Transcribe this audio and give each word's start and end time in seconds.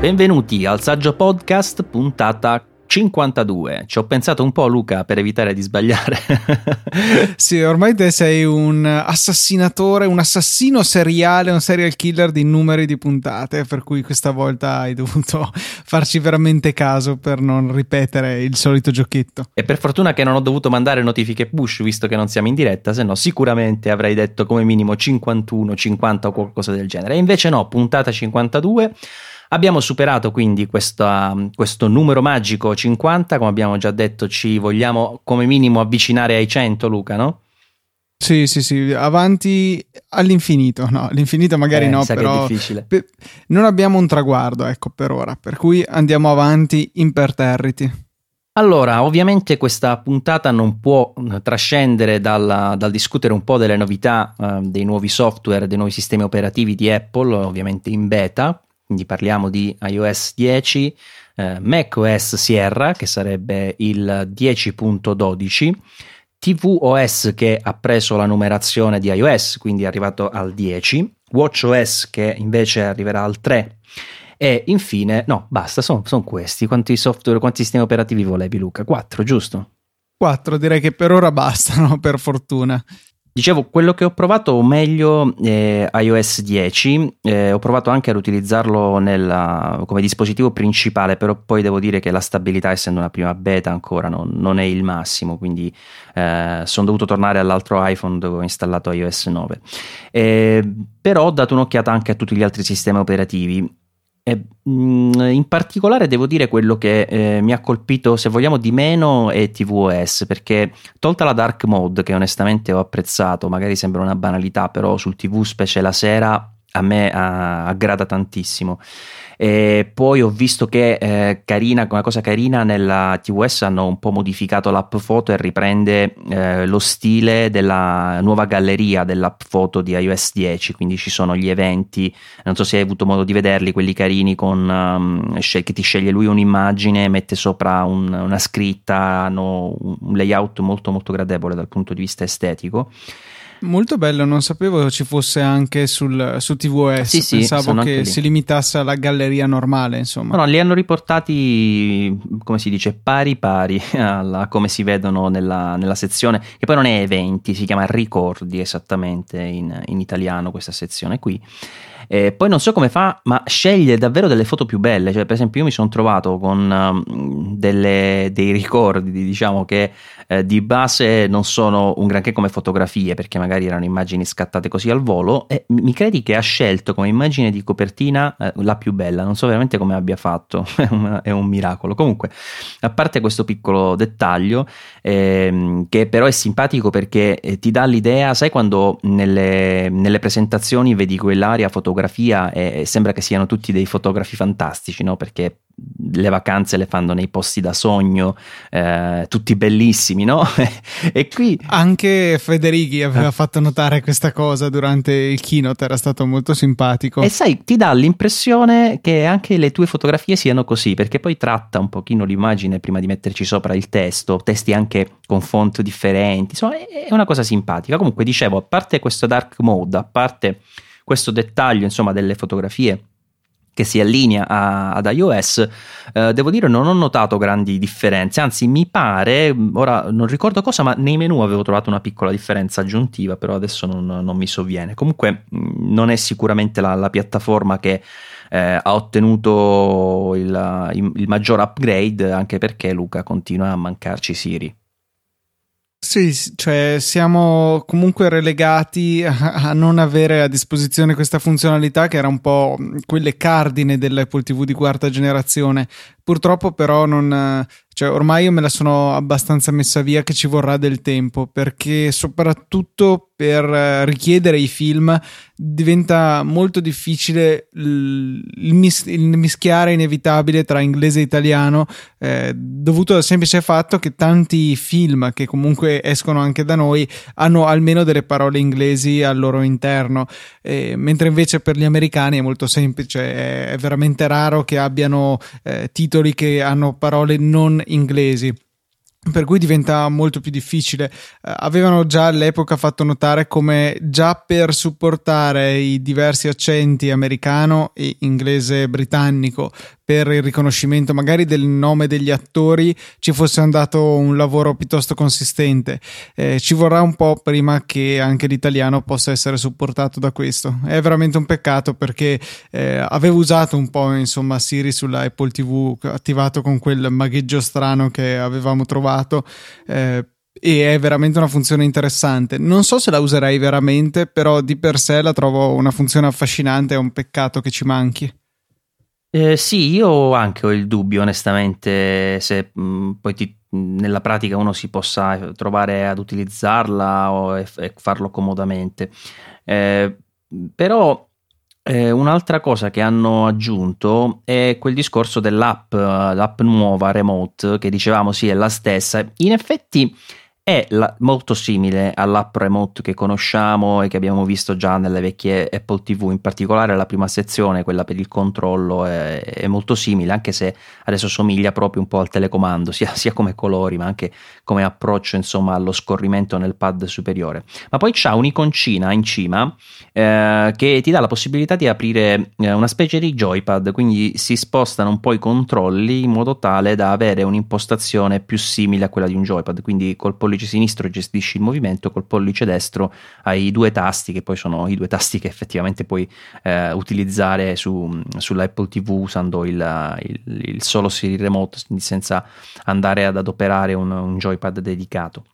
Benvenuti 0.00 0.64
al 0.64 0.80
Saggio 0.80 1.12
Podcast, 1.12 1.82
puntata 1.82 2.64
52. 2.86 3.84
Ci 3.86 3.98
ho 3.98 4.04
pensato 4.04 4.42
un 4.42 4.50
po', 4.50 4.66
Luca, 4.66 5.04
per 5.04 5.18
evitare 5.18 5.52
di 5.52 5.60
sbagliare. 5.60 6.16
sì, 7.36 7.60
ormai 7.60 7.94
te 7.94 8.10
sei 8.10 8.42
un 8.44 8.86
assassinatore, 8.86 10.06
un 10.06 10.18
assassino 10.18 10.82
seriale, 10.82 11.50
un 11.50 11.60
serial 11.60 11.94
killer 11.96 12.32
di 12.32 12.44
numeri 12.44 12.86
di 12.86 12.96
puntate, 12.96 13.64
per 13.64 13.84
cui 13.84 14.02
questa 14.02 14.30
volta 14.30 14.78
hai 14.78 14.94
dovuto 14.94 15.50
farci 15.52 16.18
veramente 16.18 16.72
caso 16.72 17.18
per 17.18 17.42
non 17.42 17.70
ripetere 17.70 18.42
il 18.42 18.56
solito 18.56 18.90
giochetto. 18.90 19.50
E 19.52 19.64
per 19.64 19.78
fortuna 19.78 20.14
che 20.14 20.24
non 20.24 20.34
ho 20.34 20.40
dovuto 20.40 20.70
mandare 20.70 21.02
notifiche 21.02 21.44
push, 21.44 21.82
visto 21.82 22.08
che 22.08 22.16
non 22.16 22.28
siamo 22.28 22.48
in 22.48 22.54
diretta, 22.54 22.94
se 22.94 23.02
no 23.02 23.14
sicuramente 23.14 23.90
avrei 23.90 24.14
detto 24.14 24.46
come 24.46 24.64
minimo 24.64 24.96
51, 24.96 25.74
50 25.74 26.28
o 26.28 26.32
qualcosa 26.32 26.72
del 26.72 26.88
genere. 26.88 27.16
E 27.16 27.18
invece 27.18 27.50
no, 27.50 27.68
puntata 27.68 28.10
52. 28.10 28.94
Abbiamo 29.52 29.80
superato 29.80 30.30
quindi 30.30 30.66
questa, 30.66 31.34
questo 31.54 31.88
numero 31.88 32.22
magico 32.22 32.72
50, 32.72 33.36
come 33.38 33.50
abbiamo 33.50 33.76
già 33.78 33.90
detto 33.90 34.28
ci 34.28 34.58
vogliamo 34.58 35.20
come 35.24 35.44
minimo 35.44 35.80
avvicinare 35.80 36.36
ai 36.36 36.46
100 36.46 36.86
Luca, 36.86 37.16
no? 37.16 37.40
Sì, 38.16 38.46
sì, 38.46 38.62
sì, 38.62 38.92
avanti 38.92 39.84
all'infinito, 40.10 40.86
no, 40.90 41.08
all'infinito 41.08 41.58
magari 41.58 41.86
eh, 41.86 41.88
no, 41.88 42.04
però 42.04 42.46
pe- 42.86 43.06
non 43.48 43.64
abbiamo 43.64 43.98
un 43.98 44.06
traguardo, 44.06 44.66
ecco, 44.66 44.90
per 44.90 45.10
ora, 45.10 45.36
per 45.40 45.56
cui 45.56 45.82
andiamo 45.88 46.30
avanti 46.30 46.90
imperterriti. 46.94 48.08
Allora, 48.52 49.02
ovviamente 49.02 49.56
questa 49.56 49.96
puntata 49.96 50.50
non 50.50 50.78
può 50.78 51.12
trascendere 51.42 52.20
dal, 52.20 52.74
dal 52.76 52.90
discutere 52.90 53.32
un 53.32 53.42
po' 53.42 53.56
delle 53.56 53.76
novità 53.76 54.34
eh, 54.38 54.58
dei 54.62 54.84
nuovi 54.84 55.08
software, 55.08 55.66
dei 55.66 55.76
nuovi 55.76 55.92
sistemi 55.92 56.22
operativi 56.22 56.74
di 56.74 56.90
Apple, 56.90 57.34
ovviamente 57.34 57.90
in 57.90 58.06
beta, 58.06 58.62
quindi 58.90 59.06
parliamo 59.06 59.50
di 59.50 59.76
iOS 59.82 60.32
10, 60.34 60.96
eh, 61.36 61.58
macOS 61.60 62.34
Sierra 62.34 62.90
che 62.90 63.06
sarebbe 63.06 63.76
il 63.78 64.28
10.12, 64.34 65.72
tvOS 66.40 67.32
che 67.36 67.56
ha 67.62 67.74
preso 67.74 68.16
la 68.16 68.26
numerazione 68.26 68.98
di 68.98 69.06
iOS, 69.06 69.58
quindi 69.58 69.84
è 69.84 69.86
arrivato 69.86 70.28
al 70.28 70.54
10, 70.54 71.08
watchOS 71.30 72.10
che 72.10 72.34
invece 72.36 72.82
arriverà 72.82 73.22
al 73.22 73.40
3 73.40 73.78
e 74.36 74.64
infine, 74.66 75.22
no, 75.28 75.46
basta, 75.50 75.82
sono 75.82 76.02
son 76.04 76.24
questi. 76.24 76.66
Quanti 76.66 76.96
software, 76.96 77.38
quanti 77.38 77.62
sistemi 77.62 77.84
operativi 77.84 78.24
volevi 78.24 78.58
Luca? 78.58 78.82
4, 78.82 79.22
giusto? 79.22 79.74
4, 80.16 80.56
direi 80.56 80.80
che 80.80 80.90
per 80.90 81.12
ora 81.12 81.30
bastano, 81.30 82.00
per 82.02 82.18
fortuna. 82.18 82.82
Dicevo, 83.32 83.64
quello 83.64 83.94
che 83.94 84.04
ho 84.04 84.10
provato, 84.10 84.60
meglio 84.60 85.34
eh, 85.40 85.88
iOS 85.92 86.42
10, 86.42 87.18
eh, 87.22 87.52
ho 87.52 87.58
provato 87.60 87.88
anche 87.90 88.10
ad 88.10 88.16
utilizzarlo 88.16 88.98
nella, 88.98 89.82
come 89.86 90.00
dispositivo 90.00 90.50
principale, 90.50 91.16
però 91.16 91.36
poi 91.36 91.62
devo 91.62 91.78
dire 91.78 92.00
che 92.00 92.10
la 92.10 92.18
stabilità, 92.18 92.70
essendo 92.70 92.98
una 92.98 93.08
prima 93.08 93.32
beta 93.34 93.70
ancora, 93.70 94.08
non, 94.08 94.30
non 94.34 94.58
è 94.58 94.64
il 94.64 94.82
massimo, 94.82 95.38
quindi 95.38 95.72
eh, 96.14 96.62
sono 96.64 96.86
dovuto 96.86 97.04
tornare 97.04 97.38
all'altro 97.38 97.86
iPhone 97.86 98.18
dove 98.18 98.38
ho 98.38 98.42
installato 98.42 98.90
iOS 98.90 99.26
9. 99.26 99.60
Eh, 100.10 100.72
però 101.00 101.26
ho 101.26 101.30
dato 101.30 101.54
un'occhiata 101.54 101.92
anche 101.92 102.10
a 102.10 102.14
tutti 102.16 102.34
gli 102.34 102.42
altri 102.42 102.64
sistemi 102.64 102.98
operativi 102.98 103.78
in 104.22 105.44
particolare 105.48 106.06
devo 106.06 106.26
dire 106.26 106.48
quello 106.48 106.78
che 106.78 107.02
eh, 107.02 107.40
mi 107.40 107.52
ha 107.52 107.60
colpito, 107.60 108.16
se 108.16 108.28
vogliamo, 108.28 108.56
di 108.56 108.70
meno 108.70 109.30
è 109.30 109.50
tvOS, 109.50 110.24
perché 110.26 110.72
tolta 110.98 111.24
la 111.24 111.32
dark 111.32 111.64
mode 111.64 112.02
che 112.02 112.14
onestamente 112.14 112.72
ho 112.72 112.78
apprezzato, 112.78 113.48
magari 113.48 113.76
sembra 113.76 114.02
una 114.02 114.14
banalità, 114.14 114.68
però 114.68 114.96
sul 114.96 115.16
TV 115.16 115.42
specie 115.42 115.80
la 115.80 115.92
sera 115.92 116.54
a 116.72 116.82
me 116.82 117.10
aggrada 117.10 118.06
tantissimo. 118.06 118.78
E 119.42 119.90
poi 119.94 120.20
ho 120.20 120.28
visto 120.28 120.66
che 120.66 120.98
eh, 121.00 121.40
carina, 121.46 121.86
una 121.88 122.02
cosa 122.02 122.20
carina 122.20 122.62
nella 122.62 123.18
TVS 123.22 123.62
hanno 123.62 123.86
un 123.86 123.98
po' 123.98 124.10
modificato 124.10 124.70
l'app 124.70 124.96
foto 124.96 125.32
e 125.32 125.38
riprende 125.38 126.12
eh, 126.28 126.66
lo 126.66 126.78
stile 126.78 127.48
della 127.48 128.20
nuova 128.20 128.44
galleria 128.44 129.04
dell'app 129.04 129.40
foto 129.48 129.80
di 129.80 129.92
iOS 129.92 130.32
10, 130.34 130.74
quindi 130.74 130.98
ci 130.98 131.08
sono 131.08 131.34
gli 131.34 131.48
eventi, 131.48 132.14
non 132.44 132.54
so 132.54 132.64
se 132.64 132.76
hai 132.76 132.82
avuto 132.82 133.06
modo 133.06 133.24
di 133.24 133.32
vederli, 133.32 133.72
quelli 133.72 133.94
carini 133.94 134.34
con 134.34 134.68
um, 134.68 135.38
che 135.38 135.72
ti 135.72 135.80
sceglie 135.80 136.10
lui 136.10 136.26
un'immagine, 136.26 137.08
mette 137.08 137.34
sopra 137.34 137.82
un, 137.84 138.12
una 138.12 138.38
scritta, 138.38 138.94
hanno 138.96 139.74
un 139.80 140.16
layout 140.18 140.58
molto 140.60 140.90
molto 140.92 141.14
gradevole 141.14 141.54
dal 141.54 141.68
punto 141.68 141.94
di 141.94 142.00
vista 142.00 142.24
estetico. 142.24 142.90
Molto 143.62 143.98
bello, 143.98 144.24
non 144.24 144.40
sapevo 144.40 144.88
ci 144.90 145.04
fosse 145.04 145.40
anche 145.40 145.86
sul, 145.86 146.36
su 146.38 146.56
TVS, 146.56 147.08
sì, 147.08 147.20
sì, 147.20 147.36
pensavo 147.38 147.74
che 147.82 148.06
si 148.06 148.22
limitasse 148.22 148.78
alla 148.78 148.94
galleria 148.94 149.46
normale, 149.46 149.98
insomma. 149.98 150.36
No, 150.36 150.44
no, 150.44 150.48
li 150.48 150.58
hanno 150.58 150.72
riportati, 150.72 152.18
come 152.42 152.58
si 152.58 152.70
dice, 152.70 152.94
pari 152.94 153.36
pari 153.36 153.80
a 153.92 154.46
come 154.48 154.68
si 154.68 154.82
vedono 154.82 155.28
nella, 155.28 155.76
nella, 155.76 155.94
sezione, 155.94 156.40
che 156.58 156.64
poi 156.64 156.76
non 156.76 156.86
è 156.86 157.00
eventi, 157.02 157.54
si 157.54 157.66
chiama 157.66 157.84
ricordi 157.84 158.60
esattamente 158.60 159.38
in, 159.42 159.78
in 159.86 160.00
italiano 160.00 160.50
questa 160.50 160.72
sezione 160.72 161.18
qui. 161.18 161.40
E 162.12 162.32
poi 162.32 162.48
non 162.48 162.58
so 162.58 162.72
come 162.72 162.88
fa, 162.88 163.20
ma 163.26 163.44
sceglie 163.46 163.96
davvero 163.96 164.26
delle 164.26 164.42
foto 164.42 164.66
più 164.66 164.80
belle. 164.80 165.12
Cioè, 165.12 165.26
per 165.26 165.34
esempio, 165.36 165.60
io 165.60 165.66
mi 165.66 165.70
sono 165.70 165.88
trovato 165.88 166.40
con 166.40 166.68
um, 166.68 167.54
delle, 167.56 168.30
dei 168.32 168.50
ricordi, 168.50 169.12
diciamo, 169.12 169.64
che 169.64 169.92
eh, 170.26 170.44
di 170.44 170.60
base 170.60 171.28
non 171.28 171.44
sono 171.44 171.94
un 171.98 172.08
granché 172.08 172.32
come 172.32 172.48
fotografie, 172.48 173.14
perché 173.14 173.38
magari 173.38 173.66
erano 173.66 173.84
immagini 173.84 174.24
scattate 174.24 174.68
così 174.68 174.90
al 174.90 175.02
volo. 175.02 175.46
E 175.46 175.66
mi 175.68 175.92
credi 175.92 176.24
che 176.24 176.34
ha 176.34 176.40
scelto 176.40 176.94
come 176.94 177.06
immagine 177.06 177.52
di 177.52 177.62
copertina 177.62 178.34
eh, 178.36 178.52
la 178.56 178.74
più 178.74 178.92
bella? 178.92 179.22
Non 179.22 179.36
so 179.36 179.46
veramente 179.46 179.78
come 179.78 179.94
abbia 179.94 180.16
fatto, 180.16 180.66
è, 180.74 180.88
un, 180.90 181.20
è 181.22 181.30
un 181.30 181.46
miracolo. 181.46 181.94
Comunque, 181.94 182.28
a 182.80 182.90
parte 182.90 183.20
questo 183.20 183.44
piccolo 183.44 183.94
dettaglio, 183.94 184.66
ehm, 185.00 185.86
che 185.88 186.08
però 186.08 186.26
è 186.26 186.32
simpatico 186.32 186.90
perché 186.90 187.38
eh, 187.38 187.60
ti 187.60 187.70
dà 187.70 187.84
l'idea, 187.84 188.34
sai, 188.34 188.50
quando 188.50 188.98
nelle, 189.02 189.88
nelle 189.90 190.18
presentazioni 190.18 190.96
vedi 190.96 191.16
quell'area 191.16 191.68
fotografica 191.68 191.98
fotografia 192.00 192.50
e 192.52 192.84
sembra 192.86 193.12
che 193.12 193.20
siano 193.20 193.46
tutti 193.46 193.72
dei 193.72 193.86
fotografi 193.86 194.36
fantastici, 194.36 195.02
no? 195.02 195.16
Perché 195.16 195.58
le 196.12 196.28
vacanze 196.28 196.76
le 196.76 196.86
fanno 196.86 197.14
nei 197.14 197.28
posti 197.28 197.60
da 197.60 197.72
sogno, 197.72 198.36
eh, 198.70 199.26
tutti 199.28 199.56
bellissimi, 199.56 200.24
no? 200.24 200.46
e 201.12 201.28
qui 201.28 201.58
anche 201.66 202.38
Federighi 202.38 203.02
aveva 203.02 203.28
ah. 203.28 203.32
fatto 203.32 203.60
notare 203.60 204.00
questa 204.00 204.32
cosa 204.32 204.68
durante 204.68 205.12
il 205.12 205.40
keynote, 205.40 205.84
era 205.84 205.96
stato 205.96 206.26
molto 206.26 206.54
simpatico. 206.54 207.22
E 207.22 207.28
sai, 207.28 207.62
ti 207.64 207.76
dà 207.76 207.92
l'impressione 207.92 209.00
che 209.00 209.24
anche 209.24 209.56
le 209.56 209.70
tue 209.70 209.86
fotografie 209.86 210.36
siano 210.36 210.64
così, 210.64 210.94
perché 210.94 211.20
poi 211.20 211.36
tratta 211.36 211.78
un 211.78 211.88
pochino 211.88 212.24
l'immagine 212.24 212.80
prima 212.80 213.00
di 213.00 213.06
metterci 213.06 213.44
sopra 213.44 213.74
il 213.74 213.88
testo, 213.88 214.38
testi 214.38 214.72
anche 214.72 215.18
con 215.26 215.40
font 215.40 215.80
differenti, 215.82 216.50
insomma, 216.50 216.76
è 216.76 217.12
una 217.12 217.24
cosa 217.24 217.42
simpatica. 217.42 217.96
Comunque 217.96 218.24
dicevo, 218.24 218.58
a 218.58 218.62
parte 218.62 218.98
questo 218.98 219.26
dark 219.26 219.56
mode, 219.60 219.96
a 219.96 220.04
parte 220.04 220.60
questo 221.10 221.32
dettaglio 221.32 221.82
insomma 221.82 222.12
delle 222.12 222.36
fotografie 222.36 223.02
che 223.74 223.82
si 223.82 223.98
allinea 223.98 224.46
a, 224.46 224.92
ad 224.92 225.10
iOS, 225.12 225.68
eh, 226.12 226.32
devo 226.32 226.52
dire 226.52 226.68
non 226.68 226.86
ho 226.86 226.92
notato 226.92 227.36
grandi 227.36 227.80
differenze, 227.80 228.40
anzi 228.40 228.68
mi 228.68 228.86
pare, 228.86 229.52
ora 229.72 230.08
non 230.12 230.28
ricordo 230.28 230.62
cosa, 230.62 230.84
ma 230.84 230.94
nei 230.96 231.16
menu 231.16 231.40
avevo 231.40 231.62
trovato 231.62 231.90
una 231.90 231.98
piccola 231.98 232.30
differenza 232.30 232.82
aggiuntiva, 232.82 233.36
però 233.36 233.56
adesso 233.56 233.86
non, 233.86 234.06
non 234.06 234.36
mi 234.36 234.46
sovviene. 234.46 234.94
Comunque 234.94 235.46
non 235.50 236.10
è 236.10 236.16
sicuramente 236.16 236.80
la, 236.80 236.94
la 236.94 237.10
piattaforma 237.10 237.80
che 237.80 238.00
eh, 238.48 238.80
ha 238.80 238.94
ottenuto 238.94 240.36
il, 240.36 240.90
il, 240.92 241.12
il 241.16 241.26
maggior 241.26 241.58
upgrade, 241.58 242.30
anche 242.30 242.58
perché 242.58 242.92
Luca 242.92 243.24
continua 243.24 243.70
a 243.70 243.76
mancarci 243.76 244.32
Siri. 244.32 244.79
Sì, 246.10 246.36
cioè 246.56 246.96
siamo 246.98 247.84
comunque 247.86 248.28
relegati 248.28 249.24
a, 249.24 249.72
non 249.74 250.00
avere 250.00 250.42
a 250.42 250.48
disposizione 250.48 251.14
questa 251.14 251.38
funzionalità 251.38 252.08
che 252.08 252.16
era 252.16 252.26
un 252.26 252.40
po' 252.40 252.76
quelle 253.06 253.36
cardine 253.36 253.96
dell'Apple 253.96 254.42
TV 254.42 254.64
di 254.64 254.72
quarta 254.72 255.08
generazione. 255.08 255.86
Purtroppo 256.24 256.72
però 256.72 257.06
non, 257.06 257.64
cioè, 258.00 258.10
ormai 258.10 258.44
io 258.44 258.50
me 258.50 258.62
la 258.62 258.70
sono 258.70 259.14
abbastanza 259.14 259.70
messa 259.72 260.00
via 260.00 260.22
che 260.22 260.32
ci 260.32 260.46
vorrà 260.46 260.78
del 260.78 261.02
tempo 261.02 261.46
perché 261.46 262.10
soprattutto 262.12 263.28
per 263.36 263.64
eh, 263.64 264.04
richiedere 264.06 264.58
i 264.58 264.68
film 264.68 265.18
diventa 265.54 266.42
molto 266.42 266.80
difficile 266.80 267.68
il, 267.72 268.74
mis- 268.74 269.04
il 269.06 269.20
mischiare 269.20 269.92
inevitabile 269.92 270.64
tra 270.64 270.80
inglese 270.80 271.20
e 271.20 271.22
italiano 271.22 271.86
eh, 272.18 272.52
dovuto 272.54 273.16
al 273.16 273.22
semplice 273.22 273.60
fatto 273.60 273.98
che 273.98 274.14
tanti 274.14 274.76
film 274.76 275.32
che 275.34 275.46
comunque 275.46 276.02
escono 276.02 276.40
anche 276.40 276.64
da 276.64 276.76
noi 276.76 277.06
hanno 277.34 277.66
almeno 277.66 278.04
delle 278.04 278.22
parole 278.22 278.58
inglesi 278.58 279.22
al 279.22 279.38
loro 279.38 279.60
interno. 279.60 280.26
Eh, 280.62 280.94
mentre 280.96 281.28
invece 281.28 281.60
per 281.60 281.76
gli 281.76 281.84
americani 281.84 282.38
è 282.38 282.42
molto 282.42 282.66
semplice 282.66 283.72
è 283.72 283.76
veramente 283.78 284.26
raro 284.26 284.64
che 284.64 284.78
abbiano 284.78 285.38
eh, 285.62 285.90
titoli 285.92 286.34
che 286.34 286.62
hanno 286.62 286.94
parole 286.94 287.36
non 287.38 287.82
inglesi. 287.92 288.54
per 289.32 289.44
cui 289.44 289.58
diventa 289.58 290.08
molto 290.08 290.40
più 290.40 290.50
difficile. 290.50 291.12
Uh, 291.42 291.52
avevano 291.56 292.06
già 292.06 292.28
all'epoca 292.28 292.78
fatto 292.78 293.04
notare 293.04 293.46
come 293.48 293.98
già 294.00 294.34
per 294.34 294.72
supportare 294.72 295.76
i 295.76 296.00
diversi 296.00 296.48
accenti 296.48 297.10
americano 297.10 297.92
e 297.94 298.16
inglese 298.20 298.88
britannico 298.88 299.70
per 300.10 300.26
il 300.32 300.42
riconoscimento 300.42 301.14
magari 301.14 301.44
del 301.44 301.62
nome 301.62 302.08
degli 302.08 302.32
attori 302.32 302.92
ci 303.20 303.30
fosse 303.30 303.60
andato 303.60 304.16
un 304.16 304.36
lavoro 304.36 304.74
piuttosto 304.74 305.14
consistente. 305.14 306.00
Eh, 306.34 306.58
ci 306.58 306.74
vorrà 306.74 307.00
un 307.00 307.14
po' 307.14 307.36
prima 307.40 307.84
che 307.86 308.18
anche 308.18 308.48
l'italiano 308.48 309.02
possa 309.02 309.30
essere 309.30 309.56
supportato 309.56 310.18
da 310.18 310.32
questo. 310.32 310.80
È 310.84 311.00
veramente 311.00 311.38
un 311.38 311.46
peccato 311.46 311.94
perché 311.94 312.40
eh, 312.72 312.96
avevo 312.96 313.36
usato 313.36 313.76
un 313.76 313.88
po' 313.88 314.12
insomma 314.14 314.58
Siri 314.58 314.90
sulla 314.90 315.20
Apple 315.20 315.50
TV 315.52 315.96
attivato 316.02 316.60
con 316.60 316.80
quel 316.80 317.06
magheggio 317.08 317.60
strano 317.60 318.10
che 318.10 318.36
avevamo 318.36 318.84
trovato. 318.86 319.44
Eh, 319.86 320.26
e 320.52 320.92
è 320.92 320.98
veramente 320.98 321.38
una 321.38 321.46
funzione 321.46 321.84
interessante. 321.84 322.58
Non 322.58 322.82
so 322.82 322.98
se 322.98 323.12
la 323.12 323.20
userei 323.20 323.58
veramente, 323.58 324.26
però 324.26 324.60
di 324.60 324.76
per 324.76 324.98
sé 324.98 325.22
la 325.22 325.32
trovo 325.32 325.72
una 325.74 325.92
funzione 325.92 326.26
affascinante, 326.26 326.94
è 326.94 326.98
un 326.98 327.12
peccato 327.12 327.60
che 327.60 327.70
ci 327.70 327.84
manchi. 327.84 328.39
Eh, 329.32 329.56
sì, 329.56 329.90
io 329.90 330.32
anche 330.34 330.66
ho 330.66 330.72
il 330.72 330.88
dubbio, 330.88 331.22
onestamente, 331.22 332.40
se 332.40 332.70
mh, 332.74 332.82
mm, 332.82 333.10
poi 333.20 333.34
ti, 333.34 333.56
nella 333.70 334.20
pratica 334.20 334.56
uno 334.56 334.72
si 334.72 334.88
possa 334.90 335.52
trovare 335.52 336.08
ad 336.08 336.18
utilizzarla 336.18 337.30
o, 337.30 337.56
e, 337.56 337.64
e 337.76 337.92
farlo 337.96 338.30
comodamente. 338.30 339.08
Eh, 339.64 340.16
però 340.74 341.28
eh, 341.82 342.10
un'altra 342.10 342.58
cosa 342.60 342.90
che 342.90 343.00
hanno 343.00 343.46
aggiunto 343.46 344.42
è 344.44 344.76
quel 344.80 344.94
discorso 344.94 345.38
dell'app, 345.38 345.92
l'app 345.94 346.60
nuova 346.62 347.12
remote, 347.12 347.78
che 347.78 347.88
dicevamo 347.88 348.32
sì 348.32 348.48
è 348.48 348.54
la 348.54 348.68
stessa. 348.68 349.24
In 349.38 349.52
effetti 349.52 350.12
è 350.62 350.86
la, 350.90 351.14
molto 351.20 351.54
simile 351.54 352.12
all'app 352.14 352.54
remote 352.56 353.02
che 353.02 353.14
conosciamo 353.14 354.02
e 354.02 354.08
che 354.08 354.16
abbiamo 354.16 354.44
visto 354.44 354.76
già 354.76 354.98
nelle 354.98 355.20
vecchie 355.20 355.68
Apple 355.68 356.02
TV, 356.02 356.30
in 356.30 356.40
particolare 356.40 356.94
la 356.96 357.06
prima 357.06 357.26
sezione, 357.28 357.82
quella 357.82 358.04
per 358.04 358.18
il 358.18 358.28
controllo, 358.28 359.04
è, 359.04 359.42
è 359.42 359.66
molto 359.66 359.94
simile, 359.94 360.32
anche 360.32 360.52
se 360.52 360.74
adesso 361.04 361.28
somiglia 361.28 361.72
proprio 361.72 362.02
un 362.02 362.08
po' 362.08 362.20
al 362.20 362.28
telecomando, 362.28 362.92
sia, 362.92 363.14
sia 363.14 363.32
come 363.32 363.54
colori 363.54 363.96
ma 363.96 364.04
anche 364.04 364.30
come 364.70 364.84
approccio 364.84 365.34
insomma, 365.34 365.74
allo 365.74 365.90
scorrimento 365.90 366.56
nel 366.56 366.76
pad 366.76 367.02
superiore. 367.06 367.64
Ma 367.90 367.98
poi 367.98 368.12
c'ha 368.14 368.36
un'iconcina 368.36 369.12
in 369.12 369.24
cima 369.24 369.74
eh, 370.12 370.72
che 370.76 371.00
ti 371.02 371.10
dà 371.10 371.18
la 371.18 371.26
possibilità 371.26 371.74
di 371.74 371.88
aprire 371.88 372.52
eh, 372.56 372.72
una 372.72 372.86
specie 372.86 373.18
di 373.18 373.34
joypad, 373.34 373.90
quindi 373.90 374.34
si 374.36 374.54
spostano 374.54 375.10
un 375.10 375.18
po' 375.18 375.32
i 375.32 375.40
controlli 375.40 376.22
in 376.22 376.30
modo 376.30 376.60
tale 376.60 376.94
da 376.94 377.10
avere 377.10 377.42
un'impostazione 377.42 378.38
più 378.38 378.58
simile 378.58 379.06
a 379.06 379.08
quella 379.08 379.26
di 379.26 379.34
un 379.34 379.42
joypad, 379.42 379.82
quindi 379.82 380.14
col 380.14 380.36
pollice 380.36 380.66
sinistro 380.66 381.10
gestisci 381.10 381.56
il 381.56 381.64
movimento, 381.64 382.12
col 382.12 382.24
pollice 382.24 382.64
destro 382.64 383.12
hai 383.42 383.72
due 383.72 383.90
tasti 383.90 384.32
che 384.32 384.42
poi 384.42 384.54
sono 384.54 384.86
i 384.86 384.94
due 384.94 385.08
tasti 385.08 385.40
che 385.40 385.48
effettivamente 385.48 386.04
puoi 386.04 386.30
eh, 386.62 386.92
utilizzare 386.92 387.74
su, 387.74 388.22
sull'Apple 388.36 388.86
TV 388.86 389.08
usando 389.10 389.64
il, 389.64 390.16
il, 390.22 390.40
il 390.74 390.82
solo 390.84 391.08
Siri 391.08 391.36
Remote 391.36 391.78
senza 391.96 392.46
andare 392.84 393.26
ad 393.26 393.36
adoperare 393.36 393.94
un, 393.94 394.12
un 394.12 394.38
joypad 394.38 394.58
dedicato. 394.68 395.44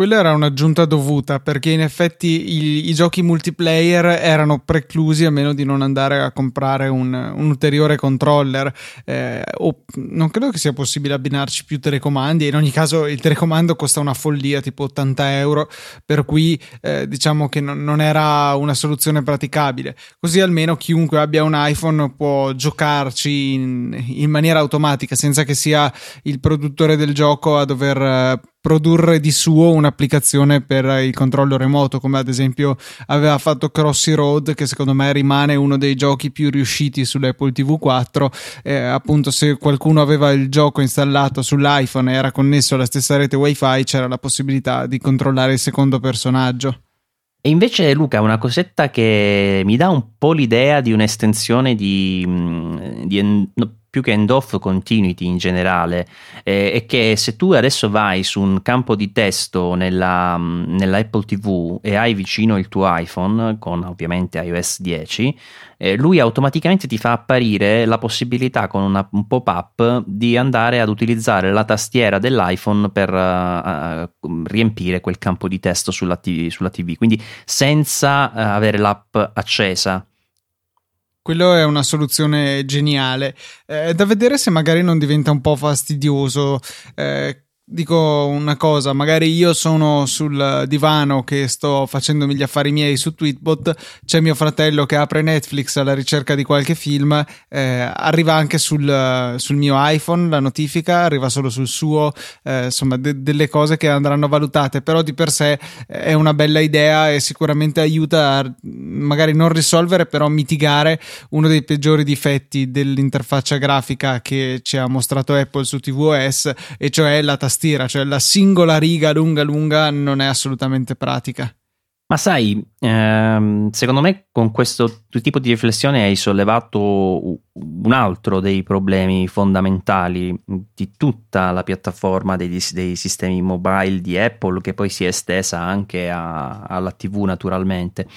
Quella 0.00 0.16
era 0.16 0.32
un'aggiunta 0.32 0.86
dovuta 0.86 1.40
perché 1.40 1.68
in 1.68 1.82
effetti 1.82 2.54
i, 2.54 2.88
i, 2.88 2.94
giochi 2.94 3.20
multiplayer 3.20 4.06
erano 4.06 4.58
preclusi 4.58 5.26
a 5.26 5.30
meno 5.30 5.52
di 5.52 5.62
non 5.62 5.82
andare 5.82 6.22
a 6.22 6.32
comprare 6.32 6.88
un, 6.88 7.12
un 7.12 7.44
ulteriore 7.44 7.96
controller. 7.96 8.72
Eh, 9.04 9.44
o 9.58 9.84
non 9.96 10.30
credo 10.30 10.52
che 10.52 10.56
sia 10.56 10.72
possibile 10.72 11.12
abbinarci 11.12 11.66
più 11.66 11.78
telecomandi. 11.78 12.46
In 12.46 12.56
ogni 12.56 12.70
caso, 12.70 13.06
il 13.06 13.20
telecomando 13.20 13.76
costa 13.76 14.00
una 14.00 14.14
follia, 14.14 14.62
tipo 14.62 14.84
80 14.84 15.36
euro, 15.36 15.68
per 16.06 16.24
cui 16.24 16.58
eh, 16.80 17.06
diciamo 17.06 17.50
che 17.50 17.60
non, 17.60 17.84
non, 17.84 18.00
era 18.00 18.54
una 18.54 18.72
soluzione 18.72 19.22
praticabile. 19.22 19.94
Così 20.18 20.40
almeno 20.40 20.78
chiunque 20.78 21.18
abbia 21.18 21.44
un 21.44 21.52
iPhone 21.54 22.14
può 22.16 22.52
giocarci 22.52 23.52
in, 23.52 24.02
in 24.06 24.30
maniera 24.30 24.60
automatica 24.60 25.14
senza 25.14 25.44
che 25.44 25.52
sia 25.52 25.92
il 26.22 26.40
produttore 26.40 26.96
del 26.96 27.12
gioco 27.12 27.58
a 27.58 27.66
dover 27.66 28.00
eh, 28.00 28.40
produrre 28.60 29.20
di 29.20 29.30
suo 29.30 29.72
un'applicazione 29.72 30.60
per 30.60 30.84
il 31.02 31.14
controllo 31.14 31.56
remoto, 31.56 31.98
come 31.98 32.18
ad 32.18 32.28
esempio 32.28 32.76
aveva 33.06 33.38
fatto 33.38 33.70
Crossy 33.70 34.12
Road, 34.12 34.54
che 34.54 34.66
secondo 34.66 34.92
me 34.92 35.12
rimane 35.12 35.54
uno 35.54 35.78
dei 35.78 35.94
giochi 35.94 36.30
più 36.30 36.50
riusciti 36.50 37.04
sull'Apple 37.04 37.52
TV 37.52 37.78
4. 37.78 38.30
Eh, 38.62 38.76
appunto, 38.76 39.30
se 39.30 39.56
qualcuno 39.56 40.02
aveva 40.02 40.30
il 40.32 40.48
gioco 40.48 40.80
installato 40.80 41.42
sull'iPhone 41.42 42.12
e 42.12 42.16
era 42.16 42.32
connesso 42.32 42.74
alla 42.74 42.86
stessa 42.86 43.16
rete 43.16 43.36
WiFi, 43.36 43.84
c'era 43.84 44.06
la 44.06 44.18
possibilità 44.18 44.86
di 44.86 44.98
controllare 44.98 45.52
il 45.52 45.58
secondo 45.58 45.98
personaggio. 45.98 46.82
E 47.42 47.48
invece 47.48 47.94
Luca, 47.94 48.20
una 48.20 48.36
cosetta 48.36 48.90
che 48.90 49.62
mi 49.64 49.78
dà 49.78 49.88
un 49.88 50.18
po' 50.18 50.32
l'idea 50.32 50.82
di 50.82 50.92
un'estensione 50.92 51.74
di, 51.74 52.22
di 53.06 53.22
no, 53.54 53.79
più 53.90 54.02
che 54.02 54.12
end-off 54.12 54.58
continuity 54.60 55.26
in 55.26 55.36
generale, 55.36 56.06
eh, 56.44 56.70
è 56.72 56.86
che 56.86 57.16
se 57.16 57.34
tu 57.34 57.50
adesso 57.52 57.90
vai 57.90 58.22
su 58.22 58.40
un 58.40 58.62
campo 58.62 58.94
di 58.94 59.10
testo 59.10 59.74
nella, 59.74 60.36
nella, 60.36 60.98
Apple 60.98 61.24
TV 61.24 61.78
e 61.82 61.96
hai 61.96 62.14
vicino 62.14 62.56
il 62.56 62.68
tuo 62.68 62.86
iPhone 62.96 63.58
con 63.58 63.82
ovviamente 63.82 64.38
iOS 64.38 64.80
10, 64.80 65.38
eh, 65.76 65.96
lui 65.96 66.20
automaticamente 66.20 66.86
ti 66.86 66.98
fa 66.98 67.12
apparire 67.12 67.84
la 67.84 67.98
possibilità 67.98 68.68
con 68.68 68.82
una, 68.82 69.06
un 69.10 69.26
pop-up 69.26 70.04
di 70.06 70.36
andare 70.36 70.80
ad 70.80 70.88
utilizzare 70.88 71.50
la 71.50 71.64
tastiera 71.64 72.18
dell'iPhone 72.18 72.90
per 72.90 73.12
uh, 73.12 74.28
uh, 74.28 74.42
riempire 74.44 75.00
quel 75.00 75.18
campo 75.18 75.48
di 75.48 75.58
testo 75.58 75.90
sulla 75.90 76.16
TV, 76.16 76.48
sulla 76.48 76.70
TV. 76.70 76.94
quindi 76.94 77.20
senza 77.44 78.30
uh, 78.32 78.38
avere 78.38 78.78
l'app 78.78 79.16
accesa 79.16 80.04
quello 81.22 81.54
è 81.54 81.64
una 81.64 81.82
soluzione 81.82 82.64
geniale. 82.64 83.36
Eh, 83.66 83.94
da 83.94 84.04
vedere 84.04 84.38
se 84.38 84.50
magari 84.50 84.82
non 84.82 84.98
diventa 84.98 85.30
un 85.30 85.40
po' 85.40 85.56
fastidioso. 85.56 86.60
Eh, 86.94 87.44
dico 87.72 88.26
una 88.26 88.56
cosa, 88.56 88.92
magari 88.92 89.32
io 89.32 89.54
sono 89.54 90.04
sul 90.04 90.64
divano 90.66 91.22
che 91.22 91.46
sto 91.46 91.86
facendomi 91.86 92.34
gli 92.34 92.42
affari 92.42 92.72
miei 92.72 92.96
su 92.96 93.14
Tweetbot, 93.14 93.76
c'è 94.04 94.20
mio 94.20 94.34
fratello 94.34 94.86
che 94.86 94.96
apre 94.96 95.22
Netflix 95.22 95.76
alla 95.76 95.94
ricerca 95.94 96.34
di 96.34 96.42
qualche 96.42 96.74
film, 96.74 97.24
eh, 97.48 97.92
arriva 97.94 98.34
anche 98.34 98.58
sul, 98.58 99.34
sul, 99.36 99.54
mio 99.54 99.76
iPhone 99.78 100.28
la 100.28 100.40
notifica, 100.40 101.02
arriva 101.02 101.28
solo 101.28 101.48
sul 101.48 101.68
suo, 101.68 102.12
eh, 102.42 102.64
insomma 102.64 102.96
de- 102.96 103.22
delle 103.22 103.48
cose 103.48 103.76
che 103.76 103.88
andranno 103.88 104.26
valutate, 104.26 104.82
però 104.82 105.02
di 105.02 105.14
per 105.14 105.30
sé 105.30 105.58
è 105.86 106.12
una 106.12 106.34
bella 106.34 106.58
idea 106.58 107.12
e 107.12 107.20
sicuramente 107.20 107.80
aiuta 107.80 108.38
a 108.38 108.54
magari 108.62 109.32
non 109.32 109.48
risolvere, 109.48 110.06
però 110.06 110.26
mitigare 110.26 111.00
uno 111.30 111.46
dei 111.46 111.62
peggiori 111.62 112.02
difetti 112.02 112.72
dell'interfaccia 112.72 113.58
grafica 113.58 114.20
che 114.22 114.58
ci 114.62 114.76
ha 114.76 114.88
mostrato 114.88 115.34
Apple 115.34 115.64
su 115.64 115.78
tvOS, 115.78 116.52
e 116.76 116.90
cioè 116.90 117.22
la 117.22 117.36
tastiera 117.36 117.58
tastiera, 117.60 117.86
cioè 117.86 118.04
la 118.04 118.18
singola 118.18 118.78
riga 118.78 119.12
lunga 119.12 119.42
lunga 119.42 119.90
non 119.90 120.20
è 120.20 120.26
assolutamente 120.26 120.96
pratica. 120.96 121.54
Ma 122.06 122.16
sai, 122.16 122.60
ehm, 122.80 123.70
secondo 123.70 124.00
me 124.00 124.26
con 124.32 124.50
questo 124.50 125.04
tipo 125.22 125.38
di 125.38 125.50
riflessione 125.50 126.02
hai 126.02 126.16
sollevato 126.16 127.38
un 127.52 127.92
altro 127.92 128.40
dei 128.40 128.64
problemi 128.64 129.28
fondamentali 129.28 130.34
di 130.44 130.90
tutta 130.96 131.52
la 131.52 131.62
piattaforma 131.62 132.34
dei, 132.34 132.60
dei 132.72 132.96
sistemi 132.96 133.40
mobile 133.42 134.00
di 134.00 134.18
Apple, 134.18 134.60
che 134.60 134.74
poi 134.74 134.88
si 134.88 135.04
è 135.04 135.08
estesa 135.08 135.60
anche 135.60 136.10
a, 136.10 136.62
alla 136.62 136.90
TV 136.90 137.22
naturalmente 137.24 138.08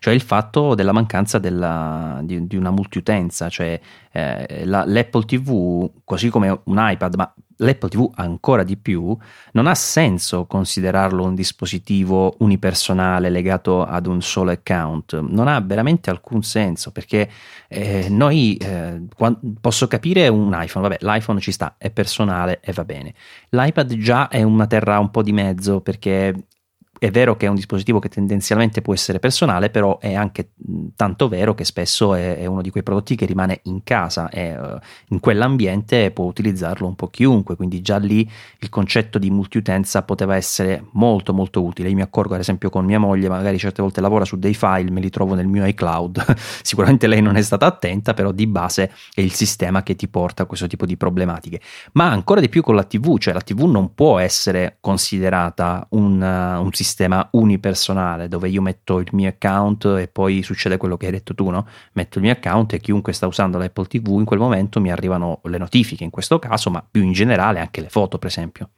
cioè 0.00 0.14
il 0.14 0.20
fatto 0.20 0.76
della 0.76 0.92
mancanza 0.92 1.40
della, 1.40 2.20
di, 2.22 2.46
di, 2.46 2.56
una 2.56 2.70
multiutenza, 2.70 3.48
cioè 3.48 3.80
eh, 4.12 4.64
la, 4.64 4.84
l'Apple 4.86 5.24
TV, 5.24 5.90
così 6.04 6.28
come 6.28 6.60
un 6.66 6.76
iPad, 6.78 7.14
ma 7.16 7.34
l'Apple 7.58 7.88
TV 7.88 8.10
ancora 8.14 8.62
di 8.62 8.76
più, 8.76 9.16
non 9.52 9.66
ha 9.66 9.74
senso 9.74 10.46
considerarlo 10.46 11.24
un 11.24 11.34
dispositivo 11.34 12.34
unipersonale 12.38 13.30
legato 13.30 13.84
ad 13.84 14.06
un 14.06 14.20
solo 14.20 14.50
account, 14.50 15.18
non 15.20 15.48
ha 15.48 15.60
veramente 15.60 16.10
alcun 16.10 16.42
senso 16.42 16.90
perché 16.90 17.28
eh, 17.68 18.08
noi 18.08 18.56
eh, 18.56 19.02
posso 19.60 19.86
capire 19.86 20.28
un 20.28 20.56
iPhone, 20.58 20.88
vabbè 20.88 21.04
l'iPhone 21.04 21.40
ci 21.40 21.52
sta, 21.52 21.74
è 21.78 21.90
personale 21.90 22.60
e 22.60 22.72
va 22.72 22.84
bene, 22.84 23.14
l'iPad 23.50 23.94
già 23.96 24.28
è 24.28 24.42
una 24.42 24.66
terra 24.66 24.98
un 24.98 25.10
po' 25.10 25.22
di 25.22 25.32
mezzo 25.32 25.80
perché 25.80 26.34
è 26.98 27.10
vero 27.10 27.36
che 27.36 27.46
è 27.46 27.48
un 27.48 27.54
dispositivo 27.54 27.98
che 28.00 28.08
tendenzialmente 28.08 28.82
può 28.82 28.92
essere 28.92 29.18
personale, 29.20 29.70
però 29.70 29.98
è 29.98 30.14
anche 30.14 30.50
tanto 30.96 31.28
vero 31.28 31.54
che 31.54 31.64
spesso 31.64 32.14
è, 32.14 32.38
è 32.38 32.46
uno 32.46 32.60
di 32.60 32.70
quei 32.70 32.82
prodotti 32.82 33.14
che 33.14 33.24
rimane 33.24 33.60
in 33.64 33.84
casa 33.84 34.28
e 34.28 34.56
uh, 34.56 34.78
in 35.08 35.20
quell'ambiente 35.20 36.10
può 36.10 36.24
utilizzarlo 36.24 36.86
un 36.86 36.96
po' 36.96 37.06
chiunque, 37.08 37.56
quindi 37.56 37.80
già 37.80 37.98
lì 37.98 38.28
il 38.58 38.68
concetto 38.68 39.18
di 39.18 39.30
multiutenza 39.30 40.02
poteva 40.02 40.34
essere 40.34 40.84
molto 40.92 41.32
molto 41.32 41.62
utile. 41.62 41.88
Io 41.88 41.94
mi 41.94 42.02
accorgo 42.02 42.34
ad 42.34 42.40
esempio 42.40 42.68
con 42.68 42.84
mia 42.84 42.98
moglie, 42.98 43.28
magari 43.28 43.58
certe 43.58 43.80
volte 43.80 44.00
lavora 44.00 44.24
su 44.24 44.36
dei 44.36 44.54
file, 44.54 44.90
me 44.90 45.00
li 45.00 45.10
trovo 45.10 45.34
nel 45.34 45.46
mio 45.46 45.64
iCloud, 45.66 46.34
sicuramente 46.62 47.06
lei 47.06 47.22
non 47.22 47.36
è 47.36 47.42
stata 47.42 47.66
attenta, 47.66 48.14
però 48.14 48.32
di 48.32 48.46
base 48.46 48.92
è 49.14 49.20
il 49.20 49.32
sistema 49.32 49.82
che 49.82 49.94
ti 49.94 50.08
porta 50.08 50.42
a 50.42 50.46
questo 50.46 50.66
tipo 50.66 50.84
di 50.84 50.96
problematiche. 50.96 51.60
Ma 51.92 52.10
ancora 52.10 52.40
di 52.40 52.48
più 52.48 52.62
con 52.62 52.74
la 52.74 52.84
TV, 52.84 53.18
cioè 53.18 53.32
la 53.32 53.40
TV 53.40 53.62
non 53.62 53.94
può 53.94 54.18
essere 54.18 54.78
considerata 54.80 55.86
un, 55.90 56.20
uh, 56.20 56.62
un 56.62 56.72
sistema 56.72 56.86
unipersonale 57.32 58.28
dove 58.28 58.48
io 58.48 58.62
metto 58.62 58.98
il 58.98 59.08
mio 59.12 59.28
account 59.28 59.84
e 59.98 60.08
poi 60.08 60.42
succede 60.42 60.76
quello 60.76 60.96
che 60.96 61.06
hai 61.06 61.12
detto 61.12 61.34
tu, 61.34 61.50
no? 61.50 61.66
Metto 61.92 62.18
il 62.18 62.24
mio 62.24 62.32
account 62.32 62.72
e 62.72 62.80
chiunque 62.80 63.12
sta 63.12 63.26
usando 63.26 63.58
l'Apple 63.58 63.86
TV 63.86 64.08
in 64.18 64.24
quel 64.24 64.38
momento 64.38 64.80
mi 64.80 64.90
arrivano 64.90 65.40
le 65.44 65.58
notifiche 65.58 66.04
in 66.04 66.10
questo 66.10 66.38
caso, 66.38 66.70
ma 66.70 66.84
più 66.88 67.02
in 67.02 67.12
generale 67.12 67.60
anche 67.60 67.80
le 67.80 67.88
foto, 67.88 68.18
per 68.18 68.28
esempio 68.28 68.70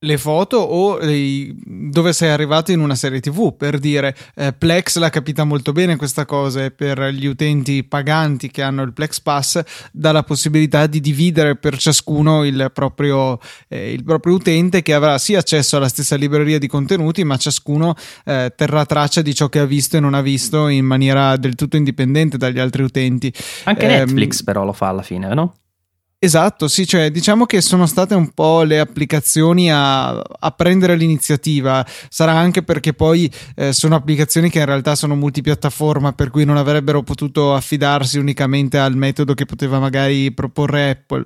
le 0.00 0.18
foto 0.18 0.58
o 0.58 1.00
eh, 1.00 1.54
dove 1.64 2.12
sei 2.12 2.28
arrivato 2.28 2.70
in 2.70 2.80
una 2.80 2.94
serie 2.94 3.20
tv 3.20 3.56
per 3.56 3.78
dire 3.78 4.14
eh, 4.34 4.52
Plex 4.52 4.98
l'ha 4.98 5.08
capita 5.08 5.44
molto 5.44 5.72
bene 5.72 5.96
questa 5.96 6.26
cosa 6.26 6.64
e 6.64 6.70
per 6.70 7.00
gli 7.08 7.24
utenti 7.24 7.82
paganti 7.82 8.50
che 8.50 8.60
hanno 8.60 8.82
il 8.82 8.92
Plex 8.92 9.20
Pass 9.22 9.62
dà 9.92 10.12
la 10.12 10.22
possibilità 10.22 10.86
di 10.86 11.00
dividere 11.00 11.56
per 11.56 11.78
ciascuno 11.78 12.44
il 12.44 12.70
proprio, 12.74 13.38
eh, 13.68 13.90
il 13.92 14.04
proprio 14.04 14.34
utente 14.34 14.82
che 14.82 14.92
avrà 14.92 15.16
sì 15.16 15.34
accesso 15.34 15.78
alla 15.78 15.88
stessa 15.88 16.16
libreria 16.16 16.58
di 16.58 16.66
contenuti 16.66 17.24
ma 17.24 17.38
ciascuno 17.38 17.94
eh, 18.26 18.52
terrà 18.54 18.84
traccia 18.84 19.22
di 19.22 19.34
ciò 19.34 19.48
che 19.48 19.60
ha 19.60 19.64
visto 19.64 19.96
e 19.96 20.00
non 20.00 20.12
ha 20.12 20.20
visto 20.20 20.68
in 20.68 20.84
maniera 20.84 21.38
del 21.38 21.54
tutto 21.54 21.78
indipendente 21.78 22.36
dagli 22.36 22.58
altri 22.58 22.82
utenti 22.82 23.32
anche 23.64 23.86
Netflix 23.86 24.40
ehm, 24.40 24.44
però 24.44 24.62
lo 24.62 24.74
fa 24.74 24.88
alla 24.88 25.02
fine 25.02 25.32
no? 25.32 25.54
Esatto, 26.18 26.66
sì, 26.66 26.86
cioè 26.86 27.10
diciamo 27.10 27.44
che 27.44 27.60
sono 27.60 27.84
state 27.84 28.14
un 28.14 28.30
po' 28.32 28.62
le 28.62 28.80
applicazioni 28.80 29.70
a, 29.70 30.08
a 30.16 30.50
prendere 30.50 30.96
l'iniziativa, 30.96 31.86
sarà 32.08 32.32
anche 32.32 32.62
perché 32.62 32.94
poi 32.94 33.30
eh, 33.54 33.74
sono 33.74 33.96
applicazioni 33.96 34.48
che 34.48 34.60
in 34.60 34.64
realtà 34.64 34.94
sono 34.94 35.14
multipiattaforma, 35.14 36.14
per 36.14 36.30
cui 36.30 36.46
non 36.46 36.56
avrebbero 36.56 37.02
potuto 37.02 37.54
affidarsi 37.54 38.16
unicamente 38.16 38.78
al 38.78 38.96
metodo 38.96 39.34
che 39.34 39.44
poteva 39.44 39.78
magari 39.78 40.32
proporre 40.32 40.88
Apple. 40.90 41.22